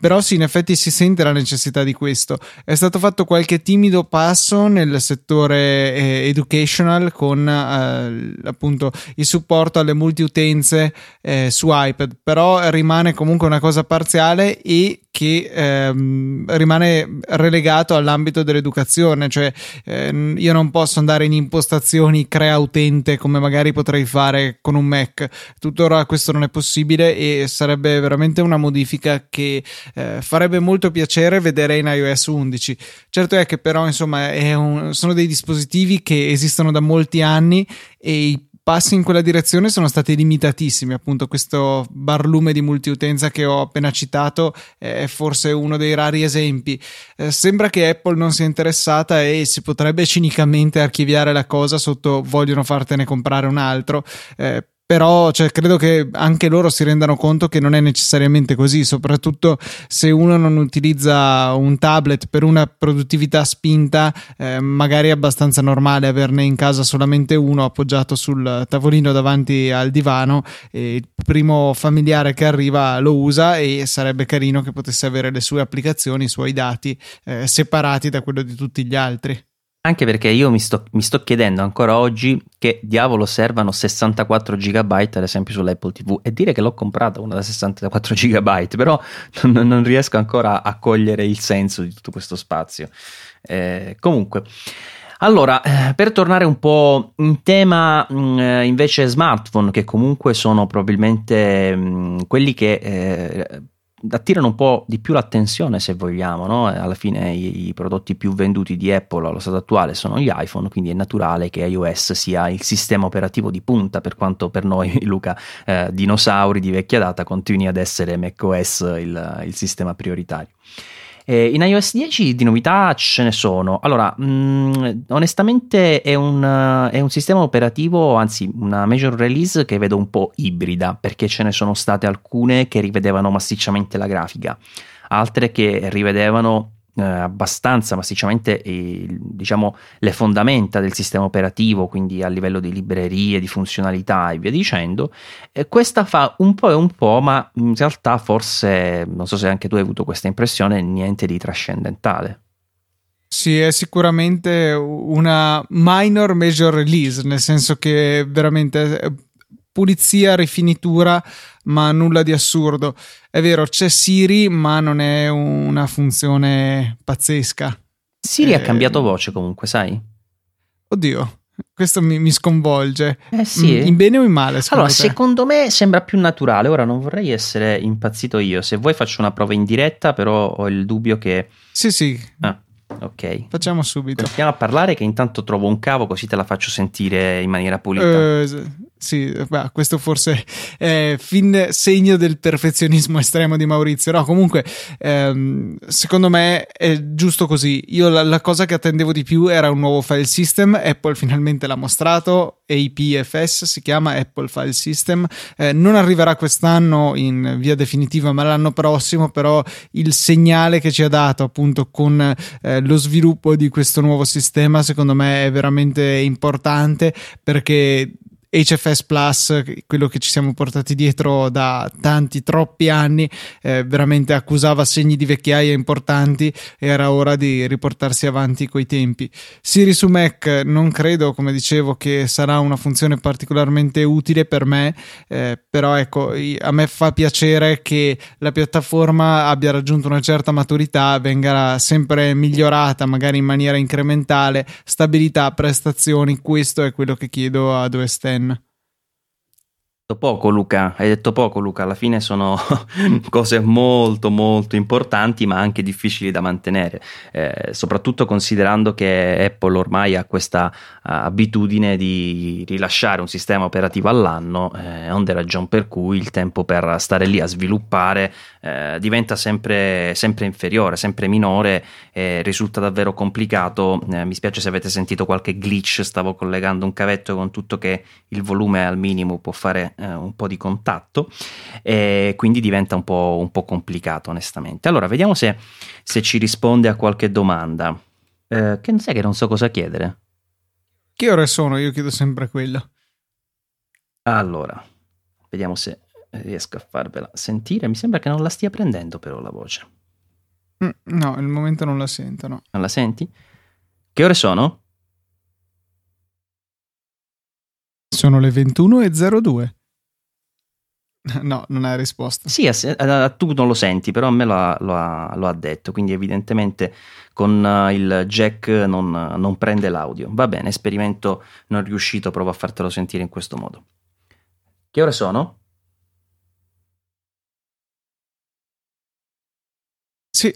Però 0.00 0.20
sì, 0.20 0.36
in 0.36 0.42
effetti 0.42 0.76
si 0.76 0.90
sente 0.90 1.22
la 1.22 1.32
necessità 1.32 1.84
di 1.84 1.92
questo. 1.92 2.38
È 2.64 2.74
stato 2.74 2.98
fatto 2.98 3.24
qualche 3.24 3.62
timido 3.62 4.04
passo 4.04 4.66
nel 4.66 5.00
settore 5.00 5.94
eh, 5.94 6.28
educational 6.28 7.12
con 7.12 7.46
eh, 7.46 8.48
appunto 8.48 8.90
il 9.16 9.26
supporto 9.26 9.78
alle 9.78 9.92
multiutenze 9.92 10.94
eh, 11.20 11.48
su 11.50 11.68
iPad, 11.70 12.16
però 12.22 12.70
rimane 12.70 13.12
comunque 13.12 13.46
una 13.46 13.60
cosa 13.60 13.84
parziale 13.84 14.60
e 14.62 15.00
che 15.10 15.50
ehm, 15.52 16.44
rimane 16.56 17.18
relegato 17.28 17.94
all'ambito 17.94 18.42
dell'educazione, 18.42 19.28
cioè 19.28 19.52
ehm, 19.84 20.36
io 20.38 20.52
non 20.52 20.70
posso 20.70 20.98
andare 20.98 21.24
in 21.24 21.32
impostazioni 21.32 22.28
crea 22.28 22.58
utente 22.58 23.18
come 23.18 23.38
magari 23.38 23.72
potrei 23.72 24.04
fare 24.04 24.58
con 24.60 24.74
un 24.74 24.84
Mac. 24.84 25.28
Tuttora 25.58 26.06
questo 26.06 26.32
non 26.32 26.42
è 26.42 26.48
possibile 26.48 27.16
e 27.16 27.46
sarebbe 27.48 27.98
veramente 28.00 28.40
una 28.40 28.56
modifica 28.56 29.26
che 29.28 29.62
eh, 29.94 30.18
farebbe 30.20 30.58
molto 30.58 30.90
piacere 30.90 31.40
vedere 31.40 31.78
in 31.78 31.86
iOS 31.86 32.26
11. 32.26 32.76
Certo 33.10 33.36
è 33.36 33.46
che 33.46 33.58
però 33.58 33.86
insomma 33.86 34.30
un, 34.56 34.94
sono 34.94 35.12
dei 35.12 35.26
dispositivi 35.26 36.02
che 36.02 36.30
esistono 36.30 36.70
da 36.70 36.80
molti 36.80 37.22
anni 37.22 37.66
e 37.98 38.12
i 38.12 38.48
passi 38.70 38.94
in 38.94 39.02
quella 39.02 39.20
direzione 39.20 39.68
sono 39.68 39.88
stati 39.88 40.14
limitatissimi. 40.14 40.92
Appunto, 40.92 41.26
questo 41.26 41.84
barlume 41.90 42.52
di 42.52 42.62
multiutenza 42.62 43.28
che 43.28 43.44
ho 43.44 43.62
appena 43.62 43.90
citato 43.90 44.54
è 44.78 45.06
forse 45.08 45.50
uno 45.50 45.76
dei 45.76 45.92
rari 45.94 46.22
esempi. 46.22 46.80
Eh, 47.16 47.32
sembra 47.32 47.68
che 47.68 47.88
Apple 47.88 48.14
non 48.14 48.30
sia 48.30 48.44
interessata 48.44 49.24
e 49.24 49.44
si 49.44 49.62
potrebbe 49.62 50.06
cinicamente 50.06 50.80
archiviare 50.80 51.32
la 51.32 51.46
cosa 51.46 51.78
sotto 51.78 52.22
vogliono 52.24 52.62
fartene 52.62 53.04
comprare 53.04 53.48
un 53.48 53.56
altro. 53.56 54.04
Eh, 54.36 54.64
però 54.90 55.30
cioè, 55.30 55.52
credo 55.52 55.76
che 55.76 56.08
anche 56.10 56.48
loro 56.48 56.68
si 56.68 56.82
rendano 56.82 57.14
conto 57.14 57.46
che 57.46 57.60
non 57.60 57.76
è 57.76 57.80
necessariamente 57.80 58.56
così, 58.56 58.84
soprattutto 58.84 59.56
se 59.86 60.10
uno 60.10 60.36
non 60.36 60.56
utilizza 60.56 61.54
un 61.54 61.78
tablet 61.78 62.26
per 62.26 62.42
una 62.42 62.66
produttività 62.66 63.44
spinta, 63.44 64.12
eh, 64.36 64.58
magari 64.58 65.06
è 65.06 65.12
abbastanza 65.12 65.62
normale 65.62 66.08
averne 66.08 66.42
in 66.42 66.56
casa 66.56 66.82
solamente 66.82 67.36
uno 67.36 67.64
appoggiato 67.64 68.16
sul 68.16 68.66
tavolino 68.68 69.12
davanti 69.12 69.70
al 69.70 69.92
divano 69.92 70.42
e 70.72 70.96
il 70.96 71.08
primo 71.24 71.72
familiare 71.72 72.34
che 72.34 72.46
arriva 72.46 72.98
lo 72.98 73.16
usa 73.16 73.58
e 73.58 73.86
sarebbe 73.86 74.26
carino 74.26 74.60
che 74.60 74.72
potesse 74.72 75.06
avere 75.06 75.30
le 75.30 75.40
sue 75.40 75.60
applicazioni, 75.60 76.24
i 76.24 76.28
suoi 76.28 76.52
dati 76.52 76.98
eh, 77.26 77.46
separati 77.46 78.08
da 78.08 78.22
quello 78.22 78.42
di 78.42 78.56
tutti 78.56 78.84
gli 78.84 78.96
altri. 78.96 79.40
Anche 79.82 80.04
perché 80.04 80.28
io 80.28 80.50
mi 80.50 80.58
sto, 80.58 80.84
mi 80.90 81.00
sto, 81.00 81.24
chiedendo 81.24 81.62
ancora 81.62 81.96
oggi 81.96 82.38
che 82.58 82.80
diavolo 82.82 83.24
servano 83.24 83.72
64 83.72 84.54
GB 84.56 84.92
ad 84.92 85.22
esempio 85.22 85.54
sull'Apple 85.54 85.92
TV 85.92 86.18
e 86.20 86.34
dire 86.34 86.52
che 86.52 86.60
l'ho 86.60 86.74
comprata 86.74 87.22
una 87.22 87.36
da 87.36 87.40
64 87.40 88.14
GB, 88.14 88.76
però 88.76 89.00
non, 89.44 89.66
non, 89.66 89.82
riesco 89.82 90.18
ancora 90.18 90.62
a 90.62 90.78
cogliere 90.78 91.24
il 91.24 91.38
senso 91.38 91.80
di 91.80 91.94
tutto 91.94 92.10
questo 92.10 92.36
spazio. 92.36 92.90
Eh, 93.40 93.96
comunque. 93.98 94.42
Allora, 95.20 95.62
eh, 95.62 95.94
per 95.94 96.12
tornare 96.12 96.44
un 96.44 96.58
po' 96.58 97.14
in 97.16 97.42
tema 97.42 98.06
mm, 98.12 98.38
eh, 98.38 98.66
invece 98.66 99.06
smartphone, 99.06 99.70
che 99.70 99.84
comunque 99.84 100.34
sono 100.34 100.66
probabilmente 100.66 101.74
mm, 101.74 102.18
quelli 102.26 102.52
che 102.52 102.74
eh, 102.74 103.62
attirano 104.08 104.48
un 104.48 104.54
po' 104.54 104.84
di 104.88 104.98
più 104.98 105.12
l'attenzione 105.12 105.80
se 105.80 105.94
vogliamo, 105.94 106.46
no? 106.46 106.66
alla 106.66 106.94
fine 106.94 107.32
i, 107.32 107.68
i, 107.68 107.74
prodotti 107.74 108.14
più 108.14 108.34
venduti 108.34 108.76
di 108.76 108.92
Apple 108.92 109.26
allo 109.26 109.38
stato 109.38 109.56
attuale 109.56 109.94
sono 109.94 110.18
gli 110.18 110.30
iPhone, 110.34 110.68
quindi 110.68 110.90
è 110.90 110.94
naturale 110.94 111.50
che 111.50 111.64
iOS 111.64 112.12
sia 112.12 112.48
il 112.48 112.62
sistema 112.62 113.06
operativo 113.06 113.50
di 113.50 113.60
punta, 113.60 114.00
per 114.00 114.16
quanto 114.16 114.48
per 114.50 114.64
noi 114.64 114.98
Luca 115.04 115.36
eh, 115.64 115.88
dinosauri 115.92 116.60
di 116.60 116.70
vecchia 116.70 116.98
data 116.98 117.24
continui 117.24 117.66
ad 117.66 117.76
essere 117.76 118.16
macOS 118.16 118.80
il, 118.98 119.42
il 119.44 119.54
sistema 119.54 119.94
prioritario. 119.94 120.48
Eh, 121.30 121.52
in 121.54 121.62
iOS 121.62 121.92
10 121.94 122.34
di 122.34 122.42
novità 122.42 122.92
ce 122.94 123.22
ne 123.22 123.30
sono. 123.30 123.78
Allora, 123.84 124.12
mh, 124.16 124.24
mm, 124.24 125.00
onestamente 125.10 126.02
è 126.02 126.16
un, 126.16 126.88
è 126.90 126.98
un, 126.98 127.08
sistema 127.08 127.40
operativo, 127.40 128.16
anzi 128.16 128.50
una 128.52 128.84
major 128.84 129.14
release 129.14 129.64
che 129.64 129.78
vedo 129.78 129.96
un 129.96 130.10
po' 130.10 130.32
ibrida, 130.34 130.98
perché 131.00 131.28
ce 131.28 131.44
ne 131.44 131.52
sono 131.52 131.74
state 131.74 132.08
alcune 132.08 132.66
che 132.66 132.80
rivedevano 132.80 133.30
massicciamente 133.30 133.96
la 133.96 134.08
grafica, 134.08 134.58
altre 135.06 135.52
che 135.52 135.88
rivedevano 135.90 136.79
eh, 137.00 137.04
abbastanza 137.04 137.96
massicciamente 137.96 138.62
eh, 138.62 139.06
diciamo, 139.08 139.76
le 139.98 140.12
fondamenta 140.12 140.80
del 140.80 140.92
sistema 140.92 141.24
operativo, 141.24 141.86
quindi 141.86 142.22
a 142.22 142.28
livello 142.28 142.60
di 142.60 142.72
librerie, 142.72 143.40
di 143.40 143.48
funzionalità 143.48 144.30
e 144.30 144.38
via 144.38 144.50
dicendo. 144.50 145.12
E 145.52 145.68
questa 145.68 146.04
fa 146.04 146.34
un 146.38 146.54
po' 146.54 146.70
e 146.70 146.74
un 146.74 146.90
po', 146.90 147.20
ma 147.20 147.50
in 147.54 147.74
realtà 147.74 148.18
forse, 148.18 149.06
non 149.08 149.26
so 149.26 149.36
se 149.36 149.48
anche 149.48 149.68
tu 149.68 149.76
hai 149.76 149.82
avuto 149.82 150.04
questa 150.04 150.28
impressione, 150.28 150.82
niente 150.82 151.26
di 151.26 151.38
trascendentale. 151.38 152.40
Sì, 153.32 153.60
è 153.60 153.70
sicuramente 153.70 154.72
una 154.72 155.64
minor 155.68 156.34
major 156.34 156.74
release, 156.74 157.22
nel 157.22 157.38
senso 157.38 157.76
che 157.76 158.26
veramente 158.28 159.29
pulizia, 159.72 160.36
rifinitura, 160.36 161.22
ma 161.64 161.92
nulla 161.92 162.22
di 162.22 162.32
assurdo. 162.32 162.94
È 163.30 163.40
vero, 163.40 163.64
c'è 163.64 163.88
Siri, 163.88 164.48
ma 164.48 164.80
non 164.80 165.00
è 165.00 165.28
una 165.28 165.86
funzione 165.86 166.96
pazzesca. 167.04 167.78
Siri 168.20 168.52
eh, 168.52 168.54
ha 168.54 168.60
cambiato 168.60 169.00
voce 169.00 169.32
comunque, 169.32 169.66
sai? 169.66 169.98
Oddio. 170.88 171.38
Questo 171.74 172.00
mi, 172.00 172.18
mi 172.18 172.30
sconvolge. 172.30 173.18
Eh 173.30 173.44
sì. 173.44 173.86
In 173.86 173.96
bene 173.96 174.18
o 174.18 174.22
in 174.22 174.32
male? 174.32 174.62
Allora, 174.68 174.88
te? 174.88 174.94
secondo 174.94 175.44
me 175.46 175.70
sembra 175.70 176.00
più 176.00 176.18
naturale. 176.18 176.68
Ora 176.68 176.84
non 176.84 177.00
vorrei 177.00 177.30
essere 177.30 177.78
impazzito 177.78 178.38
io. 178.38 178.62
Se 178.62 178.76
vuoi 178.76 178.94
faccio 178.94 179.20
una 179.20 179.30
prova 179.30 179.54
in 179.54 179.64
diretta, 179.64 180.12
però 180.12 180.48
ho 180.48 180.68
il 180.68 180.86
dubbio 180.86 181.18
che. 181.18 181.48
Sì, 181.72 181.90
sì. 181.90 182.18
Ah, 182.40 182.58
ok. 183.00 183.46
Facciamo 183.48 183.82
subito. 183.82 184.22
Continuiamo 184.22 184.52
a 184.52 184.56
parlare 184.56 184.94
che 184.94 185.04
intanto 185.04 185.44
trovo 185.44 185.66
un 185.66 185.78
cavo 185.78 186.06
così 186.06 186.26
te 186.26 186.36
la 186.36 186.44
faccio 186.44 186.70
sentire 186.70 187.40
in 187.40 187.50
maniera 187.50 187.78
pulita. 187.78 188.06
Uh, 188.06 188.88
sì, 189.02 189.32
beh, 189.48 189.70
questo 189.72 189.96
forse 189.96 190.44
è 190.76 191.16
fin 191.18 191.68
segno 191.70 192.18
del 192.18 192.38
perfezionismo 192.38 193.18
estremo 193.18 193.56
di 193.56 193.64
Maurizio. 193.64 194.12
No, 194.12 194.24
comunque, 194.24 194.62
ehm, 194.98 195.78
secondo 195.86 196.28
me 196.28 196.66
è 196.66 197.14
giusto 197.14 197.46
così. 197.46 197.82
Io 197.88 198.10
la, 198.10 198.22
la, 198.22 198.42
cosa 198.42 198.66
che 198.66 198.74
attendevo 198.74 199.12
di 199.12 199.22
più 199.24 199.46
era 199.46 199.70
un 199.70 199.78
nuovo 199.78 200.02
file 200.02 200.26
system. 200.26 200.78
Apple 200.84 201.14
finalmente 201.14 201.66
l'ha 201.66 201.76
mostrato. 201.76 202.60
APFS 202.66 203.64
si 203.64 203.80
chiama 203.80 204.16
Apple 204.16 204.48
File 204.48 204.74
System. 204.74 205.26
Eh, 205.56 205.72
non 205.72 205.94
arriverà 205.94 206.36
quest'anno 206.36 207.14
in 207.16 207.56
via 207.58 207.74
definitiva, 207.74 208.34
ma 208.34 208.42
l'anno 208.42 208.72
prossimo. 208.72 209.30
Però 209.30 209.64
il 209.92 210.12
segnale 210.12 210.78
che 210.78 210.92
ci 210.92 211.02
ha 211.02 211.08
dato 211.08 211.42
appunto 211.42 211.88
con 211.90 212.20
eh, 212.60 212.80
lo 212.80 212.96
sviluppo 212.98 213.56
di 213.56 213.70
questo 213.70 214.02
nuovo 214.02 214.24
sistema, 214.24 214.82
secondo 214.82 215.14
me, 215.14 215.46
è 215.46 215.50
veramente 215.50 216.04
importante 216.18 217.14
perché 217.42 218.12
HFS 218.50 219.04
Plus, 219.04 219.62
quello 219.86 220.08
che 220.08 220.18
ci 220.18 220.28
siamo 220.28 220.54
portati 220.54 220.96
dietro 220.96 221.48
da 221.50 221.90
tanti, 222.00 222.42
troppi 222.42 222.88
anni, 222.88 223.30
eh, 223.62 223.84
veramente 223.84 224.32
accusava 224.32 224.84
segni 224.84 225.16
di 225.16 225.24
vecchiaia 225.24 225.72
importanti 225.72 226.52
era 226.78 227.12
ora 227.12 227.36
di 227.36 227.66
riportarsi 227.68 228.26
avanti 228.26 228.68
coi 228.68 228.86
tempi. 228.86 229.30
Siri 229.60 229.92
su 229.92 230.08
Mac 230.08 230.62
non 230.64 230.90
credo, 230.90 231.32
come 231.32 231.52
dicevo, 231.52 231.94
che 231.94 232.26
sarà 232.26 232.58
una 232.58 232.74
funzione 232.74 233.18
particolarmente 233.18 234.02
utile 234.02 234.44
per 234.44 234.64
me, 234.64 234.96
eh, 235.28 235.56
però 235.70 235.94
ecco, 235.94 236.32
a 236.58 236.72
me 236.72 236.86
fa 236.88 237.12
piacere 237.12 237.82
che 237.82 238.18
la 238.38 238.50
piattaforma 238.50 239.46
abbia 239.46 239.70
raggiunto 239.70 240.08
una 240.08 240.20
certa 240.20 240.50
maturità, 240.50 241.18
venga 241.20 241.78
sempre 241.78 242.34
migliorata, 242.34 243.06
magari 243.06 243.38
in 243.38 243.44
maniera 243.44 243.76
incrementale, 243.76 244.66
stabilità, 244.84 245.52
prestazioni, 245.52 246.38
questo 246.40 246.82
è 246.82 246.92
quello 246.92 247.14
che 247.14 247.28
chiedo 247.28 247.76
ad 247.76 247.94
OS 247.94 248.18
in 248.40 248.69
poco 250.16 250.48
Luca, 250.48 250.94
hai 250.96 251.08
detto 251.08 251.32
poco 251.32 251.60
Luca, 251.60 251.82
alla 251.82 251.94
fine 251.94 252.20
sono 252.20 252.58
cose 253.28 253.60
molto 253.60 254.30
molto 254.30 254.76
importanti 254.76 255.46
ma 255.46 255.58
anche 255.58 255.82
difficili 255.82 256.30
da 256.30 256.40
mantenere, 256.40 257.00
eh, 257.32 257.70
soprattutto 257.72 258.24
considerando 258.24 258.94
che 258.94 259.50
Apple 259.52 259.78
ormai 259.78 260.16
ha 260.16 260.24
questa 260.24 260.72
uh, 260.72 260.98
abitudine 261.02 261.96
di 261.96 262.64
rilasciare 262.66 263.20
un 263.20 263.28
sistema 263.28 263.64
operativo 263.64 264.08
all'anno, 264.08 264.72
eh, 264.74 265.10
onde 265.10 265.32
ragion 265.32 265.68
per 265.68 265.88
cui 265.88 266.18
il 266.18 266.30
tempo 266.30 266.64
per 266.64 266.96
stare 266.98 267.26
lì 267.26 267.40
a 267.40 267.46
sviluppare 267.46 268.32
eh, 268.60 268.96
diventa 269.00 269.36
sempre, 269.36 270.14
sempre, 270.14 270.44
inferiore, 270.46 270.96
sempre 270.96 271.28
minore 271.28 271.84
e 272.12 272.42
risulta 272.42 272.80
davvero 272.80 273.14
complicato, 273.14 274.00
eh, 274.12 274.24
mi 274.24 274.34
spiace 274.34 274.60
se 274.60 274.68
avete 274.68 274.88
sentito 274.88 275.24
qualche 275.24 275.58
glitch, 275.58 276.02
stavo 276.02 276.34
collegando 276.34 276.84
un 276.84 276.92
cavetto 276.92 277.34
con 277.34 277.50
tutto 277.50 277.78
che 277.78 278.04
il 278.28 278.42
volume 278.42 278.86
al 278.86 278.98
minimo 278.98 279.38
può 279.38 279.52
fare 279.52 279.94
eh, 280.00 280.14
un 280.14 280.34
po' 280.34 280.48
di 280.48 280.56
contatto 280.56 281.30
e 281.82 282.34
quindi 282.36 282.60
diventa 282.60 282.96
un 282.96 283.04
po', 283.04 283.36
un 283.38 283.50
po 283.50 283.64
complicato 283.64 284.30
onestamente. 284.30 284.88
Allora, 284.88 285.06
vediamo 285.06 285.34
se, 285.34 285.56
se, 286.02 286.22
ci 286.22 286.38
risponde 286.38 286.88
a 286.88 286.96
qualche 286.96 287.30
domanda. 287.30 287.98
Eh, 288.48 288.78
che 288.80 288.98
sai 288.98 289.14
che 289.14 289.22
non 289.22 289.34
so 289.34 289.46
cosa 289.46 289.70
chiedere. 289.70 290.18
Che 291.12 291.30
ore 291.30 291.46
sono? 291.46 291.76
Io 291.76 291.92
chiedo 291.92 292.10
sempre 292.10 292.48
quello. 292.48 292.90
Allora, 294.22 294.82
vediamo 295.50 295.74
se 295.74 296.00
riesco 296.30 296.78
a 296.78 296.80
farvela 296.80 297.30
sentire. 297.34 297.88
Mi 297.88 297.94
sembra 297.94 298.18
che 298.20 298.28
non 298.28 298.42
la 298.42 298.48
stia 298.48 298.70
prendendo 298.70 299.18
però 299.18 299.40
la 299.40 299.50
voce. 299.50 299.86
Mm, 300.82 300.90
no, 301.18 301.34
al 301.34 301.46
momento 301.46 301.84
non 301.84 301.98
la 301.98 302.06
sento, 302.06 302.48
no. 302.48 302.62
Non 302.70 302.82
la 302.82 302.88
senti? 302.88 303.30
Che 304.12 304.24
ore 304.24 304.34
sono? 304.34 304.82
Sono 308.08 308.40
le 308.40 308.48
21.02. 308.48 309.79
No, 311.42 311.64
non 311.68 311.84
hai 311.84 311.96
risposto. 311.96 312.48
Sì, 312.48 312.66
a, 312.66 312.72
a, 312.96 313.24
a, 313.24 313.30
tu 313.30 313.52
non 313.52 313.66
lo 313.66 313.74
senti, 313.74 314.10
però 314.10 314.28
a 314.28 314.30
me 314.30 314.44
lo 314.44 314.54
ha, 314.54 314.76
lo 314.80 314.94
ha, 314.94 315.34
lo 315.36 315.46
ha 315.46 315.52
detto, 315.52 315.92
quindi 315.92 316.12
evidentemente 316.12 316.94
con 317.32 317.62
uh, 317.62 317.90
il 317.90 318.24
jack 318.26 318.68
non, 318.68 319.10
non, 319.10 319.56
prende 319.56 319.88
l'audio. 319.88 320.28
Va 320.30 320.48
bene, 320.48 320.68
esperimento 320.68 321.44
non 321.68 321.84
riuscito, 321.84 322.30
provo 322.30 322.50
a 322.50 322.54
fartelo 322.54 322.88
sentire 322.88 323.22
in 323.22 323.28
questo 323.28 323.56
modo. 323.56 323.84
Che 324.90 325.02
ore 325.02 325.12
sono? 325.12 325.58
Sì, 330.30 330.52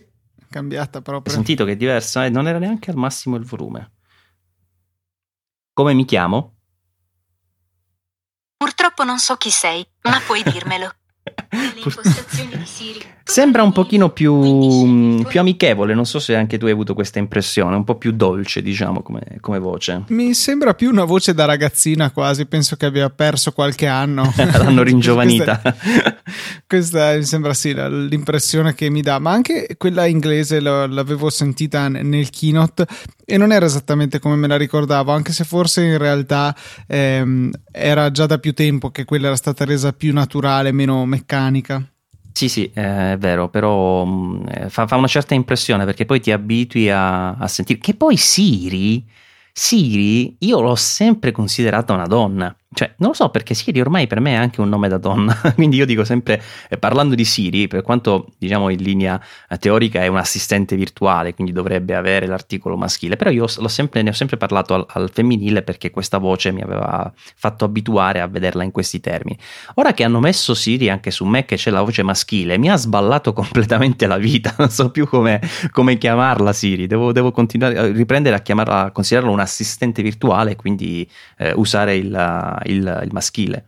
cambiata 0.48 1.02
proprio. 1.02 1.32
Hai 1.32 1.38
sentito 1.38 1.64
che 1.64 1.72
è 1.72 1.76
diversa? 1.76 2.24
Eh, 2.24 2.30
non 2.30 2.48
era 2.48 2.58
neanche 2.58 2.90
al 2.90 2.96
massimo 2.96 3.36
il 3.36 3.44
volume. 3.44 3.92
Come 5.72 5.92
mi 5.94 6.04
chiamo? 6.04 6.54
Purtroppo 8.56 8.93
non 9.04 9.18
so 9.18 9.36
chi 9.36 9.50
sei, 9.50 9.86
ma 10.02 10.20
puoi 10.20 10.42
dirmelo. 10.42 10.92
Sembra 13.26 13.62
un 13.62 13.72
pochino 13.72 14.10
più, 14.10 15.24
più, 15.24 15.40
amichevole, 15.40 15.94
non 15.94 16.04
so 16.04 16.18
se 16.18 16.36
anche 16.36 16.58
tu 16.58 16.66
hai 16.66 16.72
avuto 16.72 16.92
questa 16.92 17.18
impressione, 17.18 17.74
un 17.74 17.82
po' 17.82 17.96
più 17.96 18.12
dolce, 18.12 18.60
diciamo, 18.60 19.00
come, 19.00 19.22
come, 19.40 19.58
voce. 19.58 20.04
Mi 20.08 20.34
sembra 20.34 20.74
più 20.74 20.90
una 20.90 21.04
voce 21.04 21.32
da 21.32 21.46
ragazzina 21.46 22.10
quasi, 22.10 22.44
penso 22.44 22.76
che 22.76 22.84
abbia 22.84 23.08
perso 23.08 23.52
qualche 23.52 23.86
anno. 23.86 24.30
L'hanno 24.36 24.82
ringiovanita. 24.84 25.58
questa, 25.58 26.18
questa, 26.66 27.14
mi 27.14 27.24
sembra 27.24 27.54
sì 27.54 27.72
l'impressione 27.74 28.74
che 28.74 28.90
mi 28.90 29.00
dà, 29.00 29.18
ma 29.18 29.32
anche 29.32 29.74
quella 29.78 30.04
inglese 30.04 30.60
l'avevo 30.60 31.30
sentita 31.30 31.88
nel 31.88 32.28
keynote 32.28 32.86
e 33.24 33.38
non 33.38 33.52
era 33.52 33.64
esattamente 33.64 34.18
come 34.18 34.36
me 34.36 34.46
la 34.46 34.56
ricordavo, 34.56 35.10
anche 35.10 35.32
se 35.32 35.44
forse 35.44 35.82
in 35.82 35.96
realtà 35.96 36.54
ehm, 36.86 37.50
era 37.72 38.10
già 38.10 38.26
da 38.26 38.38
più 38.38 38.52
tempo 38.52 38.90
che 38.90 39.04
quella 39.04 39.28
era 39.28 39.36
stata 39.36 39.64
resa 39.64 39.92
più 39.92 40.12
naturale, 40.12 40.72
meno 40.72 41.06
meccanica. 41.06 41.42
Sì, 42.32 42.48
sì, 42.48 42.70
eh, 42.74 43.12
è 43.12 43.16
vero, 43.16 43.48
però 43.48 44.04
mm, 44.04 44.66
fa, 44.66 44.88
fa, 44.88 44.96
una 44.96 45.06
certa 45.06 45.34
impressione 45.34 45.84
perché 45.84 46.04
poi 46.04 46.20
ti 46.20 46.32
abitui 46.32 46.90
a, 46.90 47.34
a 47.34 47.46
sentire 47.46 47.78
che 47.78 47.94
poi 47.94 48.16
Siri, 48.16 49.06
Siri, 49.52 50.36
io 50.40 50.60
l'ho 50.60 50.74
sempre 50.74 51.30
considerata 51.30 51.92
una 51.92 52.06
donna. 52.06 52.54
Cioè, 52.74 52.94
non 52.98 53.10
lo 53.10 53.14
so 53.14 53.28
perché 53.28 53.54
Siri 53.54 53.80
ormai 53.80 54.08
per 54.08 54.18
me 54.20 54.32
è 54.32 54.36
anche 54.36 54.60
un 54.60 54.68
nome 54.68 54.88
da 54.88 54.98
donna, 54.98 55.38
quindi 55.54 55.76
io 55.76 55.86
dico 55.86 56.04
sempre, 56.04 56.42
eh, 56.68 56.76
parlando 56.76 57.14
di 57.14 57.24
Siri, 57.24 57.68
per 57.68 57.82
quanto 57.82 58.32
diciamo 58.36 58.68
in 58.68 58.82
linea 58.82 59.20
eh, 59.48 59.56
teorica 59.58 60.02
è 60.02 60.08
un 60.08 60.16
assistente 60.16 60.74
virtuale, 60.74 61.34
quindi 61.34 61.52
dovrebbe 61.52 61.94
avere 61.94 62.26
l'articolo 62.26 62.76
maschile, 62.76 63.16
però 63.16 63.30
io 63.30 63.46
sempre, 63.46 64.02
ne 64.02 64.10
ho 64.10 64.12
sempre 64.12 64.36
parlato 64.36 64.74
al, 64.74 64.86
al, 64.88 65.10
femminile 65.12 65.62
perché 65.62 65.90
questa 65.90 66.18
voce 66.18 66.50
mi 66.50 66.62
aveva 66.62 67.12
fatto 67.14 67.64
abituare 67.64 68.20
a 68.20 68.26
vederla 68.26 68.64
in 68.64 68.72
questi 68.72 68.98
termini. 69.00 69.38
Ora 69.74 69.92
che 69.92 70.02
hanno 70.02 70.18
messo 70.18 70.54
Siri 70.54 70.90
anche 70.90 71.12
su 71.12 71.24
me 71.24 71.44
che 71.44 71.56
c'è 71.56 71.70
la 71.70 71.82
voce 71.82 72.02
maschile, 72.02 72.58
mi 72.58 72.70
ha 72.70 72.76
sballato 72.76 73.32
completamente 73.34 74.06
la 74.06 74.18
vita, 74.18 74.52
non 74.58 74.70
so 74.70 74.90
più 74.90 75.06
come, 75.06 75.40
come 75.70 75.96
chiamarla 75.96 76.52
Siri, 76.52 76.88
devo, 76.88 77.12
devo, 77.12 77.30
continuare 77.30 77.78
a 77.78 77.86
riprendere 77.86 78.34
a 78.34 78.40
chiamarla, 78.40 78.84
a 78.86 78.90
considerarla 78.90 79.32
un 79.32 79.40
assistente 79.40 80.02
virtuale 80.02 80.56
quindi 80.56 81.08
eh, 81.36 81.52
usare 81.54 81.96
il 81.96 82.62
il, 82.66 83.00
il 83.04 83.12
maschile. 83.12 83.66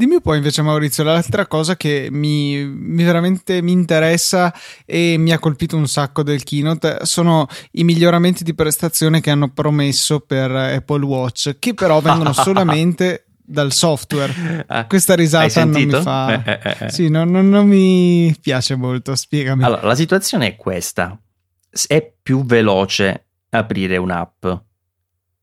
Dimmi 0.00 0.14
un 0.14 0.20
po' 0.20 0.34
invece 0.34 0.62
Maurizio, 0.62 1.02
l'altra 1.02 1.48
cosa 1.48 1.76
che 1.76 2.06
mi, 2.08 2.64
mi, 2.64 3.02
veramente 3.02 3.60
mi 3.62 3.72
interessa 3.72 4.54
e 4.86 5.16
mi 5.18 5.32
ha 5.32 5.40
colpito 5.40 5.76
un 5.76 5.88
sacco 5.88 6.22
del 6.22 6.44
keynote 6.44 6.98
sono 7.02 7.48
i 7.72 7.82
miglioramenti 7.82 8.44
di 8.44 8.54
prestazione 8.54 9.20
che 9.20 9.30
hanno 9.30 9.48
promesso 9.48 10.20
per 10.20 10.52
Apple 10.52 11.04
Watch, 11.04 11.56
che 11.58 11.74
però 11.74 12.00
vengono 12.00 12.30
solamente 12.32 13.24
dal 13.44 13.72
software. 13.72 14.64
Ah, 14.68 14.86
Questa 14.86 15.16
risata 15.16 15.64
non 15.64 15.82
mi 15.82 15.90
fa... 15.90 16.44
Eh, 16.44 16.60
eh, 16.62 16.76
eh. 16.78 16.90
Sì, 16.90 17.08
non, 17.08 17.28
non, 17.30 17.48
non 17.48 17.66
mi 17.66 18.32
piace 18.40 18.76
molto, 18.76 19.16
spiegami. 19.16 19.64
Allora, 19.64 19.84
la 19.84 19.96
situazione 19.96 20.46
è 20.46 20.54
questa. 20.54 21.18
È 21.88 22.12
più 22.22 22.44
veloce 22.44 23.26
aprire 23.50 23.96
un'app 23.96 24.46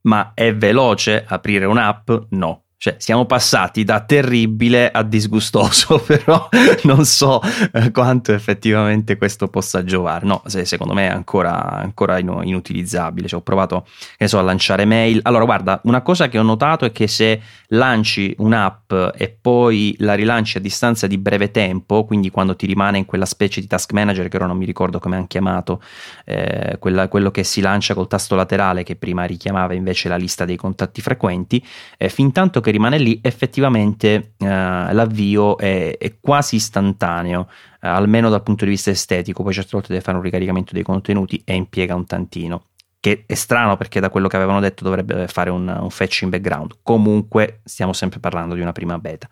ma 0.06 0.32
è 0.34 0.56
veloce 0.56 1.24
aprire 1.28 1.65
un'app? 1.65 2.12
No. 2.30 2.64
Cioè, 2.78 2.96
siamo 3.00 3.26
passati 3.26 3.84
da 3.84 4.02
terribile 4.02 4.92
a 4.92 5.02
disgustoso, 5.02 5.98
però 6.06 6.50
non 6.84 7.06
so 7.06 7.42
eh, 7.72 7.92
quanto 7.92 8.34
effettivamente 8.34 9.18
questo 9.18 9.48
possa 9.48 9.84
giovare. 9.84 10.26
No, 10.26 10.42
se, 10.46 10.66
secondo 10.66 10.94
me 10.94 11.08
è 11.08 11.12
ancora, 11.12 11.72
ancora 11.72 12.20
inutilizzabile. 12.20 13.28
Cioè, 13.28 13.40
ho 13.40 13.44
provato 13.44 13.88
so, 14.26 14.38
a 14.38 14.42
lanciare 14.42 14.86
mail. 14.86 15.20
Allora, 15.24 15.46
guarda, 15.46 15.82
una 15.86 16.02
cosa 16.02 16.28
che 16.28 16.38
ho 16.38 16.44
notato 16.44 16.86
è 16.86 16.92
che 16.92 17.08
se 17.08 17.42
lanci 17.70 18.34
un'app 18.38 18.94
e 19.16 19.36
poi 19.40 19.96
la 20.00 20.14
rilanci 20.14 20.58
a 20.58 20.62
distanza 20.62 21.08
di 21.08 21.18
breve 21.18 21.52
tempo, 21.52 22.06
quindi 22.06 22.30
quando 22.30 22.56
ti 22.56 22.66
rimane 22.66 22.98
in 22.98 23.06
quella 23.06 23.26
specie 23.26 23.62
di 23.62 23.68
task 23.68 23.94
manager 23.94 24.28
che 24.28 24.38
ora 24.38 24.46
non 24.46 24.58
mi 24.58 24.66
ricordo 24.66 25.00
come 25.00 25.16
hanno 25.16 25.28
chiamato, 25.28 25.82
eh, 26.26 26.76
quella, 26.80 27.08
quello 27.08 27.32
che 27.32 27.44
si 27.44 27.62
lancia 27.62 27.94
col 27.94 28.08
tasto 28.08 28.36
laterale 28.36 28.84
che 28.84 28.96
prima 28.96 29.24
richiamava 29.26 29.74
invece 29.74 30.10
la 30.10 30.18
lista 30.18 30.46
dei 30.46 30.56
contatti 30.56 31.02
frequenti, 31.02 31.66
eh, 31.98 32.10
fin 32.10 32.32
tanto 32.32 32.62
che 32.62 32.64
rimane 32.71 32.97
lì 32.97 33.19
effettivamente 33.21 34.34
eh, 34.38 34.47
l'avvio 34.47 35.58
è, 35.58 35.97
è, 35.97 36.17
quasi 36.19 36.56
istantaneo, 36.56 37.47
almeno 37.80 38.30
dal 38.30 38.43
punto 38.43 38.65
di 38.65 38.71
vista 38.71 38.89
estetico, 38.89 39.43
poi 39.43 39.54
certe 39.54 39.71
volte 39.73 39.89
deve 39.89 40.01
fare 40.01 40.17
un 40.17 40.23
ricaricamento 40.23 40.73
dei 40.73 40.84
contenuti 40.84 41.41
e 41.45 41.54
impiega 41.54 41.93
un 41.93 42.06
tantino 42.06 42.65
che 43.06 43.25
è 43.28 43.36
strano 43.36 43.78
perché 43.78 43.99
da 43.99 44.10
quello 44.10 44.28
che 44.28 44.36
avevano 44.36 44.60
detto 44.60 44.84
dovrebbe 44.84 45.28
fare 45.28 45.51
un, 45.51 45.67
un 45.67 45.89
fetch 45.91 46.23
in 46.23 46.30
background. 46.30 46.78
Comunque 46.82 47.60
stiamo 47.63 47.93
sempre 47.93 48.19
parlando 48.19 48.56
di 48.56 48.62
una 48.62 48.71
prima 48.71 48.97
beta. 48.97 49.30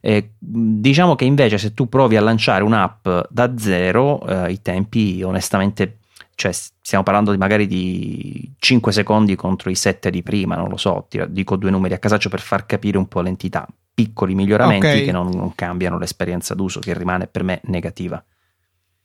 Eh, 0.00 0.34
diciamo 0.38 1.16
che 1.16 1.24
invece 1.24 1.58
se 1.58 1.74
tu 1.74 1.88
provi 1.88 2.16
a 2.16 2.20
lanciare 2.20 2.62
un'app 2.62 3.08
da 3.28 3.58
zero, 3.58 4.24
eh, 4.26 4.52
i 4.52 4.62
tempi 4.62 5.22
onestamente, 5.24 5.98
cioè 6.40 6.52
stiamo 6.52 7.04
parlando 7.04 7.32
di 7.32 7.36
magari 7.36 7.66
di 7.66 8.50
5 8.58 8.92
secondi 8.92 9.36
contro 9.36 9.68
i 9.68 9.74
7 9.74 10.08
di 10.08 10.22
prima, 10.22 10.56
non 10.56 10.70
lo 10.70 10.78
so, 10.78 11.06
dico 11.28 11.56
due 11.56 11.70
numeri 11.70 11.92
a 11.92 11.98
casaccio 11.98 12.30
per 12.30 12.40
far 12.40 12.64
capire 12.64 12.96
un 12.96 13.08
po' 13.08 13.20
l'entità. 13.20 13.68
Piccoli 13.92 14.34
miglioramenti 14.34 14.86
okay. 14.86 15.04
che 15.04 15.12
non, 15.12 15.28
non 15.28 15.54
cambiano 15.54 15.98
l'esperienza 15.98 16.54
d'uso, 16.54 16.80
che 16.80 16.96
rimane 16.96 17.26
per 17.26 17.42
me 17.42 17.60
negativa. 17.64 18.24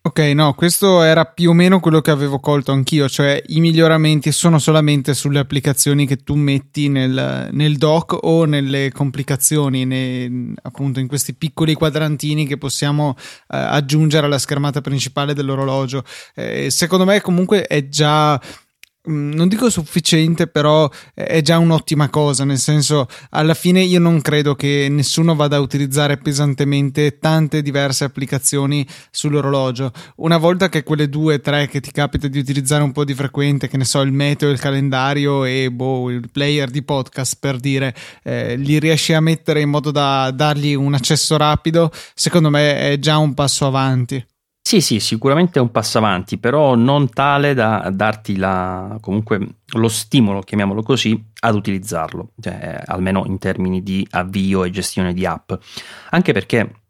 Ok, 0.08 0.20
no, 0.20 0.54
questo 0.54 1.02
era 1.02 1.26
più 1.26 1.50
o 1.50 1.54
meno 1.54 1.80
quello 1.80 2.00
che 2.00 2.12
avevo 2.12 2.40
colto 2.40 2.72
anch'io, 2.72 3.10
cioè 3.10 3.42
i 3.48 3.60
miglioramenti 3.60 4.32
sono 4.32 4.60
solamente 4.60 5.16
sulle 5.16 5.40
applicazioni 5.40 6.06
che 6.06 6.18
tu 6.18 6.36
metti 6.36 6.90
nel, 6.90 7.50
nel 7.52 7.78
dock 7.78 8.16
o 8.22 8.46
nelle 8.46 8.92
complicazioni, 8.92 9.84
nei, 9.84 10.54
appunto 10.62 11.00
in 11.00 11.08
questi 11.08 11.34
piccoli 11.34 11.74
quadrantini 11.74 12.46
che 12.46 12.60
possiamo 12.60 13.16
eh, 13.18 13.58
aggiungere 13.58 14.28
alla 14.28 14.38
schermata 14.38 14.80
principale 14.80 15.34
dell'orologio. 15.34 16.04
Eh, 16.36 16.70
secondo 16.70 17.06
me 17.06 17.20
comunque 17.20 17.66
è 17.66 17.88
già 17.88 18.40
non 19.08 19.48
dico 19.48 19.70
sufficiente, 19.70 20.48
però 20.48 20.90
è 21.14 21.42
già 21.42 21.58
un'ottima 21.58 22.10
cosa, 22.10 22.44
nel 22.44 22.58
senso 22.58 23.08
alla 23.30 23.54
fine 23.54 23.82
io 23.82 24.00
non 24.00 24.22
credo 24.22 24.56
che 24.56 24.88
nessuno 24.90 25.36
vada 25.36 25.58
a 25.58 25.60
utilizzare 25.60 26.18
pesantemente 26.18 27.20
tante 27.20 27.62
diverse 27.62 28.04
applicazioni 28.04 28.86
sull'orologio. 29.12 29.92
Una 30.18 30.38
volta 30.38 30.70
che 30.70 30.84
quelle 30.84 31.10
due 31.10 31.40
tre 31.40 31.68
che 31.68 31.82
ti 31.82 31.92
capita 31.92 32.28
di 32.28 32.40
utilizzare 32.40 32.84
un 32.84 32.92
po' 32.92 33.04
di 33.04 33.14
frequente, 33.14 33.68
che 33.68 33.78
ne 33.78 33.86
so, 33.86 34.02
il 34.02 34.12
meteo, 34.12 34.50
il 34.50 34.60
calendario 34.60 35.46
e 35.46 35.72
boh, 35.72 36.10
il 36.10 36.30
player 36.32 36.70
di 36.70 36.84
podcast 36.84 37.38
per 37.40 37.58
dire, 37.58 37.96
eh, 38.24 38.56
li 38.56 38.80
riesci 38.80 39.14
a 39.14 39.22
mettere 39.22 39.62
in 39.62 39.70
modo 39.70 39.92
da 39.92 40.32
dargli 40.32 40.74
un 40.74 40.94
accesso 40.94 41.38
rapido, 41.38 41.92
secondo 42.14 42.50
me 42.50 42.92
è 42.92 43.00
già 43.00 43.18
un 43.18 43.34
passo 43.34 43.66
avanti. 43.66 44.24
Sì, 44.68 44.82
sì, 44.82 45.00
sicuramente 45.00 45.60
è 45.60 45.62
un 45.62 45.70
passo 45.70 46.00
avanti, 46.00 46.40
però 46.40 46.74
non 46.74 47.08
tale 47.10 47.54
da 47.54 47.88
darti 47.94 48.36
la, 48.36 48.98
comunque 49.00 49.58
lo 49.74 49.88
stimolo, 49.88 50.42
chiamiamolo 50.42 50.82
così, 50.82 51.24
ad 51.42 51.54
utilizzarlo, 51.54 52.32
cioè, 52.42 52.82
almeno 52.84 53.26
in 53.28 53.38
termini 53.38 53.84
di 53.84 54.08
avvio 54.10 54.64
e 54.64 54.72
gestione 54.72 55.14
di 55.14 55.24
app. 55.24 55.54
Anche 56.10 56.34
perché 56.34 56.85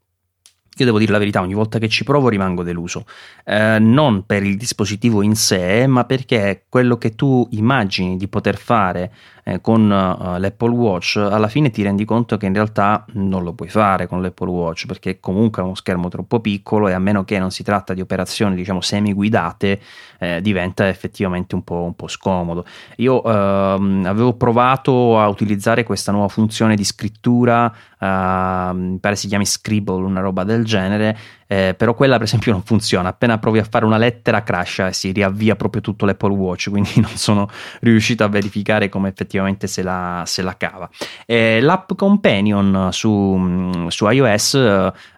io 0.77 0.85
devo 0.85 0.99
dire 0.99 1.11
la 1.11 1.19
verità, 1.19 1.41
ogni 1.41 1.53
volta 1.53 1.79
che 1.79 1.87
ci 1.87 2.03
provo 2.03 2.27
rimango 2.27 2.63
deluso, 2.63 3.05
eh, 3.45 3.79
non 3.79 4.25
per 4.25 4.43
il 4.43 4.57
dispositivo 4.57 5.21
in 5.21 5.35
sé, 5.35 5.87
ma 5.87 6.03
perché 6.03 6.65
quello 6.67 6.97
che 6.97 7.15
tu 7.15 7.47
immagini 7.51 8.17
di 8.17 8.27
poter 8.27 8.57
fare 8.57 9.11
eh, 9.45 9.61
con 9.61 9.83
uh, 9.83 10.39
l'Apple 10.39 10.71
Watch, 10.71 11.17
alla 11.17 11.47
fine 11.47 11.69
ti 11.69 11.83
rendi 11.83 12.03
conto 12.03 12.35
che 12.35 12.47
in 12.47 12.53
realtà 12.53 13.05
non 13.13 13.43
lo 13.43 13.53
puoi 13.53 13.69
fare 13.69 14.07
con 14.07 14.21
l'Apple 14.21 14.49
Watch 14.49 14.87
perché 14.87 15.19
comunque 15.19 15.61
è 15.61 15.65
uno 15.65 15.75
schermo 15.75 16.09
troppo 16.09 16.39
piccolo 16.39 16.87
e 16.87 16.93
a 16.93 16.99
meno 16.99 17.23
che 17.23 17.37
non 17.37 17.51
si 17.51 17.63
tratta 17.63 17.93
di 17.93 18.01
operazioni 18.01 18.55
diciamo 18.55 18.81
semi 18.81 19.13
guidate 19.13 19.79
eh, 20.19 20.41
diventa 20.41 20.87
effettivamente 20.87 21.55
un 21.55 21.63
po', 21.63 21.83
un 21.83 21.95
po 21.95 22.07
scomodo. 22.07 22.65
Io 22.97 23.23
ehm, 23.23 24.03
avevo 24.05 24.33
provato 24.33 25.19
a 25.19 25.27
utilizzare 25.27 25.83
questa 25.83 26.11
nuova 26.11 26.27
funzione 26.27 26.75
di 26.75 26.83
scrittura, 26.83 27.73
eh, 27.99 28.73
mi 28.73 28.97
pare 28.99 29.15
si 29.15 29.27
chiami 29.27 29.45
Scribble, 29.45 30.03
una 30.03 30.21
roba 30.21 30.43
del 30.43 30.65
genere, 30.65 31.17
eh, 31.47 31.75
però 31.77 31.93
quella 31.93 32.15
per 32.15 32.25
esempio 32.25 32.51
non 32.51 32.63
funziona, 32.63 33.09
appena 33.09 33.37
provi 33.37 33.59
a 33.59 33.67
fare 33.69 33.85
una 33.85 33.97
lettera 33.97 34.43
crasha 34.43 34.87
e 34.87 34.93
si 34.93 35.11
riavvia 35.11 35.55
proprio 35.55 35.81
tutto 35.81 36.05
l'Apple 36.05 36.33
Watch, 36.33 36.69
quindi 36.69 36.93
non 37.01 37.15
sono 37.15 37.49
riuscito 37.81 38.23
a 38.23 38.27
verificare 38.27 38.89
come 38.89 39.09
effettivamente 39.09 39.67
se 39.67 39.83
la, 39.83 40.23
se 40.25 40.41
la 40.41 40.57
cava. 40.57 40.89
Eh, 41.25 41.61
l'app 41.61 41.93
Companion 41.95 42.89
su, 42.91 43.87
su 43.89 44.09
iOS 44.09 44.53